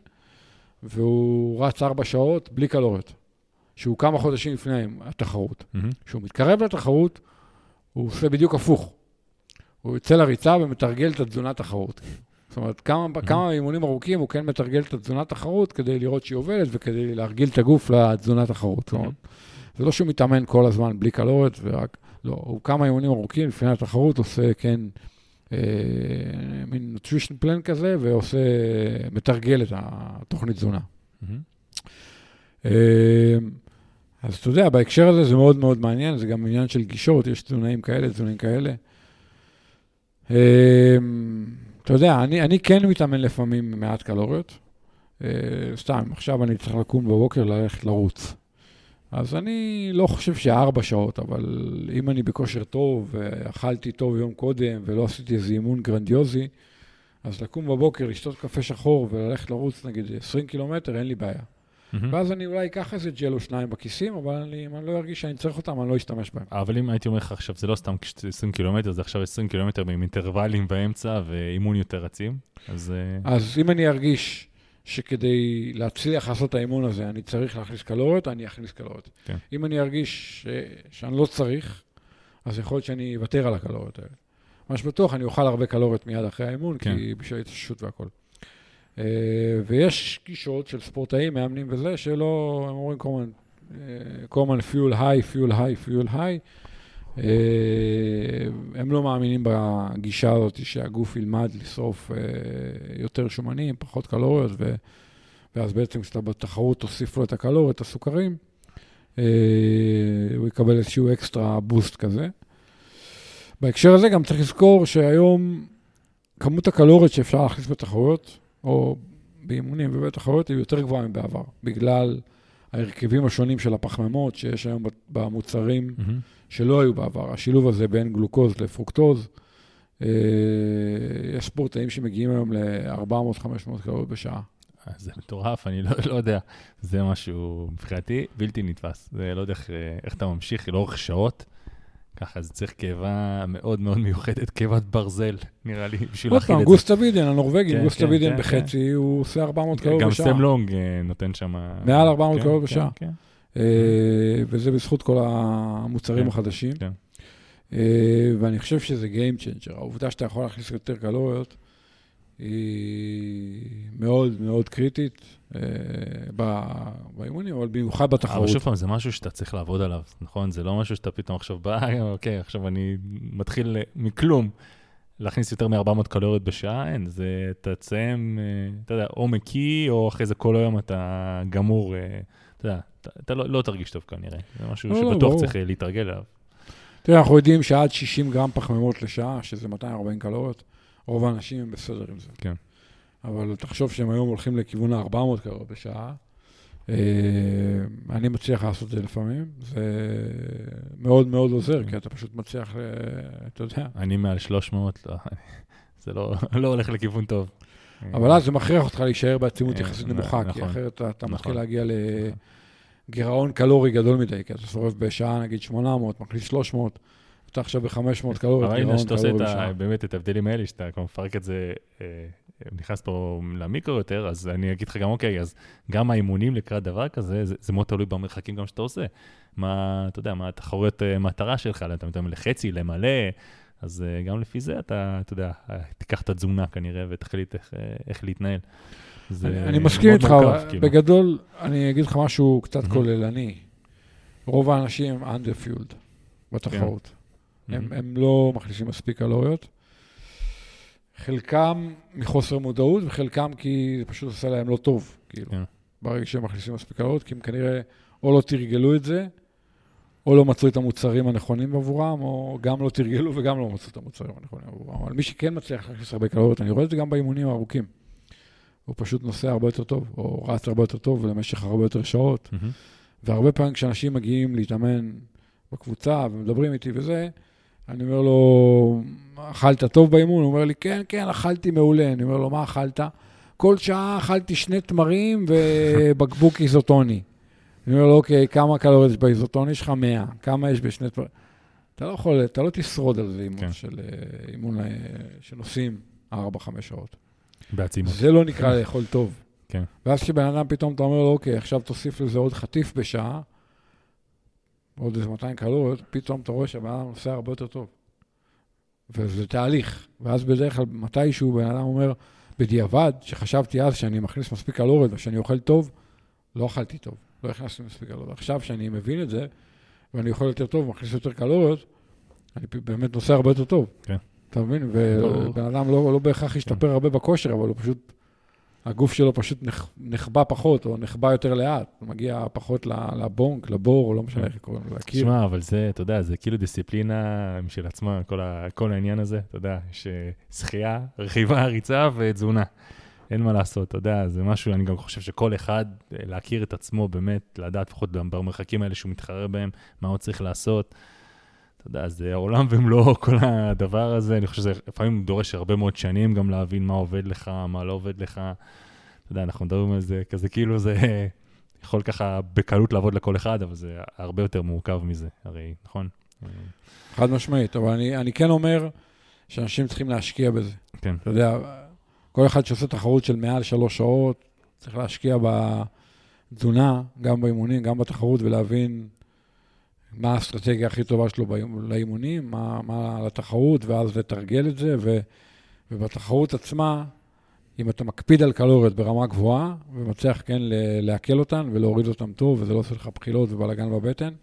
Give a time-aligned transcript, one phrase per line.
[0.83, 3.13] והוא רץ ארבע שעות בלי קלוריות,
[3.75, 5.63] שהוא כמה חודשים לפני התחרות.
[6.05, 7.19] כשהוא מתקרב לתחרות,
[7.93, 8.93] הוא עושה בדיוק הפוך.
[9.81, 12.01] הוא יוצא לריצה ומתרגל את התזונת תחרות.
[12.49, 16.37] זאת אומרת, כמה, כמה אימונים ארוכים הוא כן מתרגל את התזונת תחרות כדי לראות שהיא
[16.37, 18.83] עובדת וכדי להרגיל את הגוף לתזונת תחרות.
[18.85, 19.13] זאת אומרת,
[19.77, 21.97] זה לא שהוא מתאמן כל הזמן בלי קלוריות ורק...
[22.23, 24.79] לא, הוא כמה אימונים ארוכים לפני התחרות עושה, כן,
[25.53, 25.57] אה,
[26.67, 28.37] מין nutrition plan כזה, ועושה,
[29.11, 30.79] מתרגל את התוכנית תזונה.
[31.21, 31.39] מהמם.
[32.65, 33.37] אה,
[34.23, 37.41] אז אתה יודע, בהקשר הזה זה מאוד מאוד מעניין, זה גם עניין של גישות, יש
[37.41, 38.73] תזונאים כאלה, תזונאים כאלה.
[40.31, 40.97] אה,
[41.87, 44.57] אתה יודע, אני, אני כן מתאמן לפעמים מעט קלוריות.
[45.23, 45.29] אה,
[45.75, 48.33] סתם, עכשיו אני צריך לקום בבוקר ללכת לרוץ.
[49.11, 54.81] אז אני לא חושב שארבע שעות, אבל אם אני בכושר טוב, ואכלתי טוב יום קודם,
[54.85, 56.47] ולא עשיתי איזה אימון גרנדיוזי,
[57.23, 61.41] אז לקום בבוקר, לשתות קפה שחור וללכת לרוץ נגיד 20 קילומטר, אין לי בעיה.
[61.93, 62.13] מהמם.
[62.13, 65.21] ואז אני אולי אקח איזה ג'ל או שניים בכיסים, אבל אני, אם אני לא ארגיש
[65.21, 66.45] שאני צריך אותם, אני לא אשתמש בהם.
[66.51, 69.47] אבל אם הייתי אומר לך עכשיו, זה לא סתם כש- 20 קילומטר, זה עכשיו 20
[69.47, 72.93] קילומטר עם אינטרוולים באמצע ואימון יותר רצים, אז...
[73.25, 74.47] אה, אז אם אני ארגיש
[74.85, 79.09] שכדי להצליח לעשות את האימון הזה, אני צריך להכניס קלוריות, אני אכניס קלוריות.
[79.25, 79.37] כן.
[79.53, 80.47] אם אני ארגיש ש...
[80.91, 81.81] שאני לא צריך,
[82.45, 84.09] אז יכול להיות שאני אוותר על הקלוריות האלה.
[84.69, 86.97] מה שבטוח, אני אוכל הרבה קלוריות מיד אחרי האימון, כן.
[86.97, 88.05] כי בשביל ההתאוששות והכל.
[88.99, 89.03] אה,
[89.65, 93.29] ויש גישות של ספורטאים, מאמנים וזה, שלא, הם אומרים כל הזמן,
[93.71, 96.39] אה, כל הזמן פיול היי, פיול היי, פיול היי.
[98.75, 102.17] הם לא מאמינים בגישה הזאת שהגוף ילמד לשרוף אה,
[102.99, 104.75] יותר שומנים, פחות קלוריות, ו,
[105.55, 108.37] ואז בעצם כשאתה בתחרות תוסיף לו את הקלוריות, את הסוכרים,
[110.37, 112.27] הוא יקבל איזשהו אקסטרה בוסט כזה.
[113.61, 115.65] בהקשר הזה גם צריך לזכור שהיום
[116.39, 118.37] כמות הקלוריות שאפשר להכניס בתחרויות,
[118.67, 118.95] או
[119.43, 122.19] באימונים ובתחרויות, היא יותר גבוהה מבעבר, בגלל
[122.73, 126.19] ההרכבים השונים של הפחמימות שיש היום במוצרים מהמם.
[126.49, 127.33] שלא היו בעבר.
[127.33, 129.27] השילוב הזה בין גלוקוז לפרוקטוז,
[130.01, 130.07] אה,
[131.37, 134.41] יש ספורטאים שמגיעים היום ל-400-500 קלוריות בשעה.
[134.85, 136.39] אז זה מטורף, אני לא, לא יודע.
[136.81, 139.09] זה משהו, מבחינתי, בלתי נתפס.
[139.11, 139.69] זה לא יודע איך,
[140.03, 141.45] איך אתה ממשיך לאורך שעות.
[142.17, 146.61] ככה, אז צריך קיבה מאוד מאוד מיוחדת, קיבת ברזל, נראה לי, בשביל עוד להכיל פעם,
[146.61, 146.71] את זה.
[146.71, 150.25] גוסטה וידן, הנורבגי, כן, גוסטה כן, וידן כן, בחצי, הוא עושה 400 קלוריות גם בשעה.
[150.25, 151.55] סם לונג אה, נותן שם...
[151.85, 152.89] מעל 400 כן, קלוריות כן, בשעה.
[152.95, 153.09] כן.
[153.57, 156.73] אה, וזה בזכות כל המוצרים כן, החדשים.
[156.75, 156.91] כן.
[157.73, 159.73] אה, ואני חושב שזה Game Changer.
[159.73, 161.55] העובדה שאתה יכול להכניס יותר קלוריות
[162.39, 163.61] היא
[163.99, 165.21] מאוד מאוד קריטית
[165.55, 165.61] אה,
[167.27, 168.49] באימונים, אבל במיוחד אבל בתחרות.
[168.49, 170.51] שוב פעם, זה משהו שאתה צריך לעבוד עליו, נכון?
[170.51, 171.79] זה לא משהו שאתה פתאום עכשיו בא,
[172.13, 174.49] אוקיי, עכשיו אני מתחיל אה, מכלום
[175.19, 180.07] להכניס יותר מ-400 קלוריות בשעה, אין, זה, אתה תסיים, אה, אתה יודע, או מקיא, או
[180.07, 182.19] אחרי זה כל היום אתה גמור, אה,
[182.57, 184.39] אתה יודע, אתה, אתה לא, לא תרגיש טוב כנראה.
[184.59, 185.39] זה משהו לא, לא, שבטוח ברור.
[185.39, 186.23] צריך להתרגל אליו.
[187.01, 190.63] תראה, אנחנו יודעים שעד 60 גרם פחמימות לשעה, שזה 240 קלוריות,
[191.05, 192.29] רוב האנשים הם בסדר עם זה.
[192.37, 192.53] כן.
[193.23, 196.13] אבל תחשוב שהם היום הולכים לכיוון ה-400 קלוריות בשעה.
[196.89, 196.95] אה,
[198.09, 199.81] אני מצליח לעשות את זה לפעמים, זה
[200.97, 202.81] מאוד מאוד עוזר, כי אתה פשוט מצליח, אה,
[203.47, 203.87] אתה יודע.
[203.95, 205.15] אני מעל 300, לא,
[205.99, 207.49] זה לא, לא הולך לכיוון טוב.
[208.13, 210.63] אבל אז זה מכריח אותך להישאר בעצימות אה, יחסית נמוכה, כי נכון.
[210.63, 211.31] אחרת אתה- נכון.
[211.33, 211.83] מתחיל להגיע
[213.09, 216.99] לגירעון קלורי גדול מדי, כי אתה שורף בשעה נגיד 800, מכניס 300,
[217.51, 219.73] אתה עכשיו ב-500 קלוריות, אבל הנה גירעון שאתה עושה קלורי את ה- בשעה.
[219.73, 221.73] באמת את ההבדלים האלה, שאתה כבר מפרק את זה,
[222.71, 225.55] נכנס פה למיקרו יותר, אז אני אגיד לך גם, אוקיי, אז
[225.91, 229.05] גם האימונים לקראת דבר כזה, זה, זה מאוד תלוי במרחקים גם שאתה עושה.
[229.57, 233.07] מה, אתה יודע, מה התחרויות אה, מטרה שלך, אתה מתאמן לחצי, למלא,
[233.81, 235.51] אז אה, גם לפי זה אתה, אתה יודע,
[235.97, 238.59] תיקח את התזונה כנראה ותחליט איך, אה, איך להתנהל.
[239.43, 240.33] אני, אני מסכים איתך,
[240.69, 240.81] כאילו.
[240.81, 242.93] בגדול, אני אגיד לך משהו קצת מהמם.
[242.93, 243.55] כוללני.
[244.45, 245.93] רוב האנשים הם underfueled
[246.51, 247.11] בתחרות.
[247.67, 247.93] הם, מהמם.
[247.93, 249.67] הם לא מכניסים מספיק קלוריות.
[251.17, 255.51] חלקם מחוסר מודעות, וחלקם כי זה פשוט עושה להם לא טוב, כאילו.
[255.51, 255.63] כן.
[256.01, 257.81] ברגע שהם מכניסים מספיק קלוריות, כי הם כנראה
[258.23, 259.27] או לא תרגלו את זה,
[260.25, 263.97] או לא מצאו את המוצרים הנכונים עבורם, או גם לא תרגלו וגם לא מצאו את
[263.97, 265.01] המוצרים הנכונים עבורם.
[265.03, 267.85] אבל מי שכן מצליח להכניס הרבה קלוריות, אני רואה את זה גם באימונים הארוכים.
[268.85, 272.49] הוא פשוט נוסע הרבה יותר טוב, או רץ הרבה יותר טוב למשך הרבה יותר שעות.
[272.51, 272.69] מהמם.
[273.23, 275.11] והרבה פעמים כשאנשים מגיעים להתאמן
[275.71, 277.29] בקבוצה ומדברים איתי וזה,
[277.89, 279.01] אני אומר לו,
[279.37, 280.43] אכלת טוב באימון?
[280.43, 282.13] הוא אומר לי, כן, כן, אכלתי מעולה.
[282.13, 282.99] אני אומר לו, מה אכלת?
[283.57, 287.21] כל שעה אכלתי שני תמרים ובקבוק איזוטוני.
[287.87, 289.71] אני אומר לו, אוקיי, כמה קלוריות יש באיזוטוני?
[289.71, 290.25] יש לך 100.
[290.41, 291.29] כמה יש בשני תמרים?
[291.95, 293.71] אתה לא יכול, אתה לא תשרוד על זה אימון כן.
[293.71, 294.85] של אה, אימון אה,
[295.41, 295.97] שנוסעים
[296.33, 296.37] 4-5
[296.79, 297.15] שעות.
[297.73, 298.13] בעצימות.
[298.13, 299.33] זה לא נקרא לאכול טוב.
[299.69, 299.83] כן.
[300.05, 303.41] ואז כשבן אדם פתאום אתה אומר לו, אוקיי, עכשיו תוסיף לזה עוד חטיף בשעה,
[304.99, 307.87] עוד איזה 200 קלוריות, פתאום אתה רואה שהבן אדם נוסע הרבה יותר טוב.
[309.09, 310.07] וזה תהליך.
[310.21, 312.13] ואז בדרך כלל, מתישהו בן אדם אומר,
[312.59, 315.91] בדיעבד, שחשבתי אז שאני מכניס מספיק קלוריות ושאני אוכל טוב,
[316.55, 318.29] לא אכלתי טוב, לא הכנסתי מספיק קלוריות.
[318.31, 319.45] עכשיו שאני מבין את זה,
[320.13, 321.85] ואני אוכל יותר טוב, מכניס יותר קלוריות,
[322.57, 323.87] אני באמת נוסע הרבה יותר טוב.
[324.03, 324.15] כן.
[324.49, 324.89] אתה מבין?
[324.91, 328.13] ובן אדם לא, לא בהכרח ישתפר הרבה בכושר, אבל הוא פשוט,
[328.87, 331.95] הגוף שלו פשוט נח, נחבא פחות, או נחבא יותר לאט.
[331.99, 332.85] הוא מגיע פחות
[333.15, 335.21] לבונק, לבור, או לא משנה איך קוראים לזה, לקיר.
[335.21, 339.39] תשמע, אבל זה, אתה יודע, זה כאילו דיסציפלינה משל עצמה, כל, ה, כל העניין הזה,
[339.49, 340.07] אתה יודע, יש
[340.51, 342.63] שחייה, רכיבה, ריצה ותזונה.
[343.31, 346.73] אין מה לעשות, אתה יודע, זה משהו, אני גם חושב שכל אחד, אה, להכיר את
[346.73, 349.69] עצמו באמת, לדעת לפחות במרחקים האלה שהוא מתחרה בהם,
[350.01, 350.95] מה הוא צריך לעשות.
[351.89, 355.95] אתה יודע, זה העולם ומלואו, כל הדבר הזה, אני חושב שזה לפעמים דורש הרבה מאוד
[355.95, 358.41] שנים גם להבין מה עובד לך, מה לא עובד לך.
[359.23, 360.97] אתה יודע, אנחנו מדברים על זה כזה, כאילו זה
[361.83, 366.07] יכול ככה בקלות לעבוד לכל אחד, אבל זה הרבה יותר מורכב מזה, הרי, נכון?
[367.15, 368.89] חד משמעית, אבל אני, אני כן אומר
[369.47, 370.71] שאנשים צריכים להשקיע בזה.
[371.01, 371.15] כן.
[371.21, 371.57] אתה יודע,
[372.31, 374.43] כל אחד שעושה תחרות של מעל שלוש שעות,
[374.77, 375.37] צריך להשקיע
[376.51, 379.07] בתזונה, גם באימונים, גם בתחרות, ולהבין
[380.13, 381.45] מה האסטרטגיה הכי טובה שלו
[381.81, 385.19] לאימונים, מה, מה לתחרות, ואז לתרגל את זה, ו,
[385.91, 387.03] ובתחרות עצמה,
[387.79, 390.57] אם אתה מקפיד על קלוריות ברמה גבוהה, ומצליח כן
[391.01, 394.33] לעכל אותן ולהוריד אותן טוב, וזה לא עושה לך בחילות ובלאגן בבטן,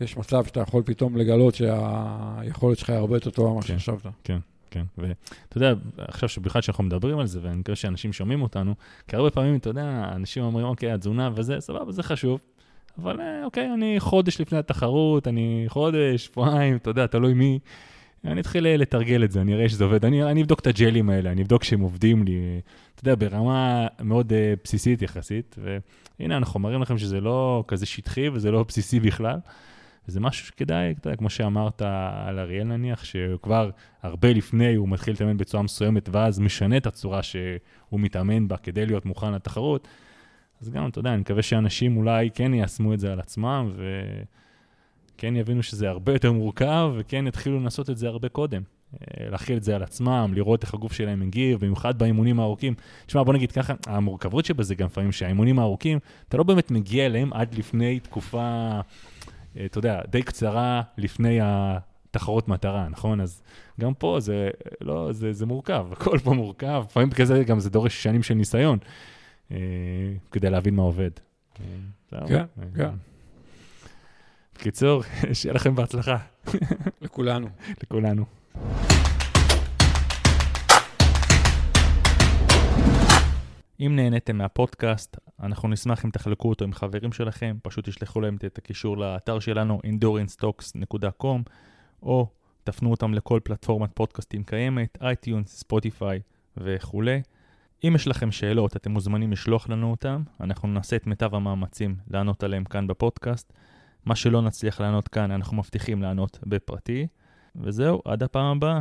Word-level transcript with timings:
יש 0.00 0.16
מצב 0.16 0.44
שאתה 0.44 0.60
יכול 0.60 0.82
פתאום 0.82 1.16
לגלות 1.16 1.54
שהיכולת 1.54 2.78
שלך 2.78 2.90
היא 2.90 2.98
הרבה 2.98 3.16
יותר 3.16 3.30
טובה 3.30 3.50
ממה 3.50 3.62
כן. 3.62 3.78
שחשבת. 3.78 4.06
כן, 4.70 4.84
ואתה 4.98 5.56
יודע, 5.56 5.72
עכשיו 5.98 6.28
שבכלל 6.28 6.62
שאנחנו 6.62 6.84
מדברים 6.84 7.18
על 7.18 7.26
זה, 7.26 7.40
ואני 7.42 7.56
מקווה 7.56 7.76
שאנשים 7.76 8.12
שומעים 8.12 8.42
אותנו, 8.42 8.74
כי 9.08 9.16
הרבה 9.16 9.30
פעמים, 9.30 9.56
אתה 9.56 9.70
יודע, 9.70 10.10
אנשים 10.14 10.42
אומרים, 10.42 10.66
אוקיי, 10.66 10.92
התזונה 10.92 11.30
וזה, 11.34 11.60
סבבה, 11.60 11.92
זה 11.92 12.02
חשוב, 12.02 12.40
אבל 12.98 13.20
אה, 13.20 13.44
אוקיי, 13.44 13.72
אני 13.74 14.00
חודש 14.00 14.40
לפני 14.40 14.58
התחרות, 14.58 15.28
אני 15.28 15.64
חודש, 15.68 16.24
שבועיים, 16.24 16.76
אתה 16.76 16.90
יודע, 16.90 17.06
תלוי 17.06 17.34
מי, 17.34 17.58
אני 18.24 18.40
אתחיל 18.40 18.66
אה, 18.66 18.76
לתרגל 18.76 19.24
את 19.24 19.32
זה, 19.32 19.40
אני 19.40 19.54
אראה 19.54 19.68
שזה 19.68 19.84
עובד, 19.84 20.04
אני, 20.04 20.24
אני 20.24 20.42
אבדוק 20.42 20.60
את 20.60 20.66
הג'לים 20.66 21.10
האלה, 21.10 21.32
אני 21.32 21.42
אבדוק 21.42 21.64
שהם 21.64 21.80
עובדים 21.80 22.24
לי, 22.24 22.60
אתה 22.94 23.08
יודע, 23.08 23.26
ברמה 23.26 23.86
מאוד 24.00 24.32
אה, 24.32 24.54
בסיסית 24.64 25.02
יחסית, 25.02 25.56
והנה, 26.18 26.36
אנחנו 26.36 26.60
מראים 26.60 26.82
לכם 26.82 26.98
שזה 26.98 27.20
לא 27.20 27.64
כזה 27.68 27.86
שטחי 27.86 28.28
וזה 28.28 28.50
לא 28.50 28.64
בסיסי 28.68 29.00
בכלל. 29.00 29.38
זה 30.06 30.20
משהו 30.20 30.46
שכדאי, 30.46 30.90
אתה 30.90 31.08
יודע, 31.08 31.16
כמו 31.16 31.30
שאמרת 31.30 31.82
על 32.26 32.38
אריאל 32.38 32.64
נניח, 32.64 33.04
שהוא 33.04 33.38
כבר 33.42 33.70
הרבה 34.02 34.32
לפני 34.32 34.74
הוא 34.74 34.88
מתחיל 34.88 35.14
להתאמן 35.14 35.36
בצורה 35.36 35.62
מסוימת, 35.62 36.08
ואז 36.12 36.38
משנה 36.38 36.76
את 36.76 36.86
הצורה 36.86 37.22
שהוא 37.22 38.00
מתאמן 38.00 38.48
בה 38.48 38.56
כדי 38.56 38.86
להיות 38.86 39.06
מוכן 39.06 39.32
לתחרות. 39.32 39.88
אז 40.62 40.70
גם, 40.70 40.88
אתה 40.88 40.98
יודע, 40.98 41.10
אני 41.10 41.20
מקווה 41.20 41.42
שאנשים 41.42 41.96
אולי 41.96 42.30
כן 42.34 42.54
יישמו 42.54 42.94
את 42.94 43.00
זה 43.00 43.12
על 43.12 43.20
עצמם, 43.20 43.72
כן 45.18 45.36
יבינו 45.36 45.62
שזה 45.62 45.88
הרבה 45.88 46.12
יותר 46.12 46.32
מורכב, 46.32 46.92
וכן 46.96 47.26
יתחילו 47.26 47.60
לנסות 47.60 47.90
את 47.90 47.96
זה 47.96 48.08
הרבה 48.08 48.28
קודם. 48.28 48.62
אה, 49.00 49.30
להכיל 49.30 49.56
את 49.56 49.62
זה 49.62 49.76
על 49.76 49.82
עצמם, 49.82 50.32
לראות 50.34 50.62
איך 50.62 50.74
הגוף 50.74 50.92
שלהם 50.92 51.20
מגיב, 51.20 51.60
במיוחד 51.60 51.98
באימונים 51.98 52.40
הארוכים. 52.40 52.74
תשמע, 53.06 53.22
בוא 53.22 53.34
נגיד 53.34 53.52
ככה, 53.52 53.74
המורכבות 53.86 54.44
שבזה 54.44 54.74
גם 54.74 54.86
לפעמים 54.86 55.12
שהאימונים 55.12 55.58
הארוכים, 55.58 55.98
אתה 56.28 56.36
לא 56.36 56.42
באמת 56.42 56.70
מגיע 56.70 57.06
אליהם 57.06 57.32
עד 57.32 57.54
לפני 57.54 58.00
תקופה, 58.00 58.80
אה, 59.56 59.64
אתה 59.64 59.78
יודע, 59.78 60.00
די 60.10 60.22
קצרה 60.22 60.82
לפני 60.98 61.38
התחרות 61.42 62.48
מטרה, 62.48 62.88
נכון? 62.88 63.20
אז 63.20 63.42
גם 63.80 63.94
פה 63.94 64.16
זה, 64.20 64.50
לא, 64.80 65.12
זה, 65.12 65.32
זה 65.32 65.46
מורכב, 65.46 65.86
הכל 65.92 66.18
פה 66.18 66.32
מורכב, 66.32 66.84
לפעמים 66.88 67.10
כזה 67.10 67.44
גם 67.44 67.60
זה 67.60 67.70
דורש 67.70 68.02
שנים 68.02 68.22
של 68.22 68.34
ניסיון 68.34 68.78
כדי 70.30 70.50
להבין 70.50 70.74
מה 70.74 70.82
עובד. 70.82 71.10
כן, 72.10 72.44
כן. 72.76 72.90
בקיצור, 74.54 75.02
שיהיה 75.32 75.54
לכם 75.54 75.74
בהצלחה. 75.74 76.16
לכולנו. 77.02 77.48
לכולנו. 77.82 78.24
אם 83.86 83.96
נהניתם 83.96 84.36
מהפודקאסט, 84.36 85.16
אנחנו 85.40 85.68
נשמח 85.68 86.04
אם 86.04 86.10
תחלקו 86.10 86.48
אותו 86.48 86.64
עם 86.64 86.72
חברים 86.72 87.12
שלכם, 87.12 87.56
פשוט 87.62 87.88
תשלחו 87.88 88.20
להם 88.20 88.36
את 88.46 88.58
הקישור 88.58 88.98
לאתר 88.98 89.38
שלנו, 89.38 89.80
endurancetalks.com, 89.86 91.50
או 92.02 92.26
תפנו 92.64 92.90
אותם 92.90 93.14
לכל 93.14 93.40
פלטפורמת 93.44 93.90
פודקאסטים 93.94 94.44
קיימת, 94.44 94.98
iTunes, 95.00 95.56
Spotify 95.56 96.20
וכולי. 96.56 97.22
אם 97.84 97.92
יש 97.94 98.08
לכם 98.08 98.32
שאלות, 98.32 98.76
אתם 98.76 98.90
מוזמנים 98.90 99.32
לשלוח 99.32 99.68
לנו 99.68 99.90
אותם, 99.90 100.22
אנחנו 100.40 100.68
נעשה 100.68 100.96
את 100.96 101.06
מיטב 101.06 101.34
המאמצים 101.34 101.96
לענות 102.10 102.42
עליהם 102.42 102.64
כאן 102.64 102.86
בפודקאסט. 102.86 103.52
מה 104.06 104.16
שלא 104.16 104.42
נצליח 104.42 104.80
לענות 104.80 105.08
כאן, 105.08 105.30
אנחנו 105.30 105.56
מבטיחים 105.56 106.02
לענות 106.02 106.38
בפרטי. 106.46 107.06
וזהו, 107.56 108.02
עד 108.04 108.22
הפעם 108.22 108.56
הבאה. 108.56 108.80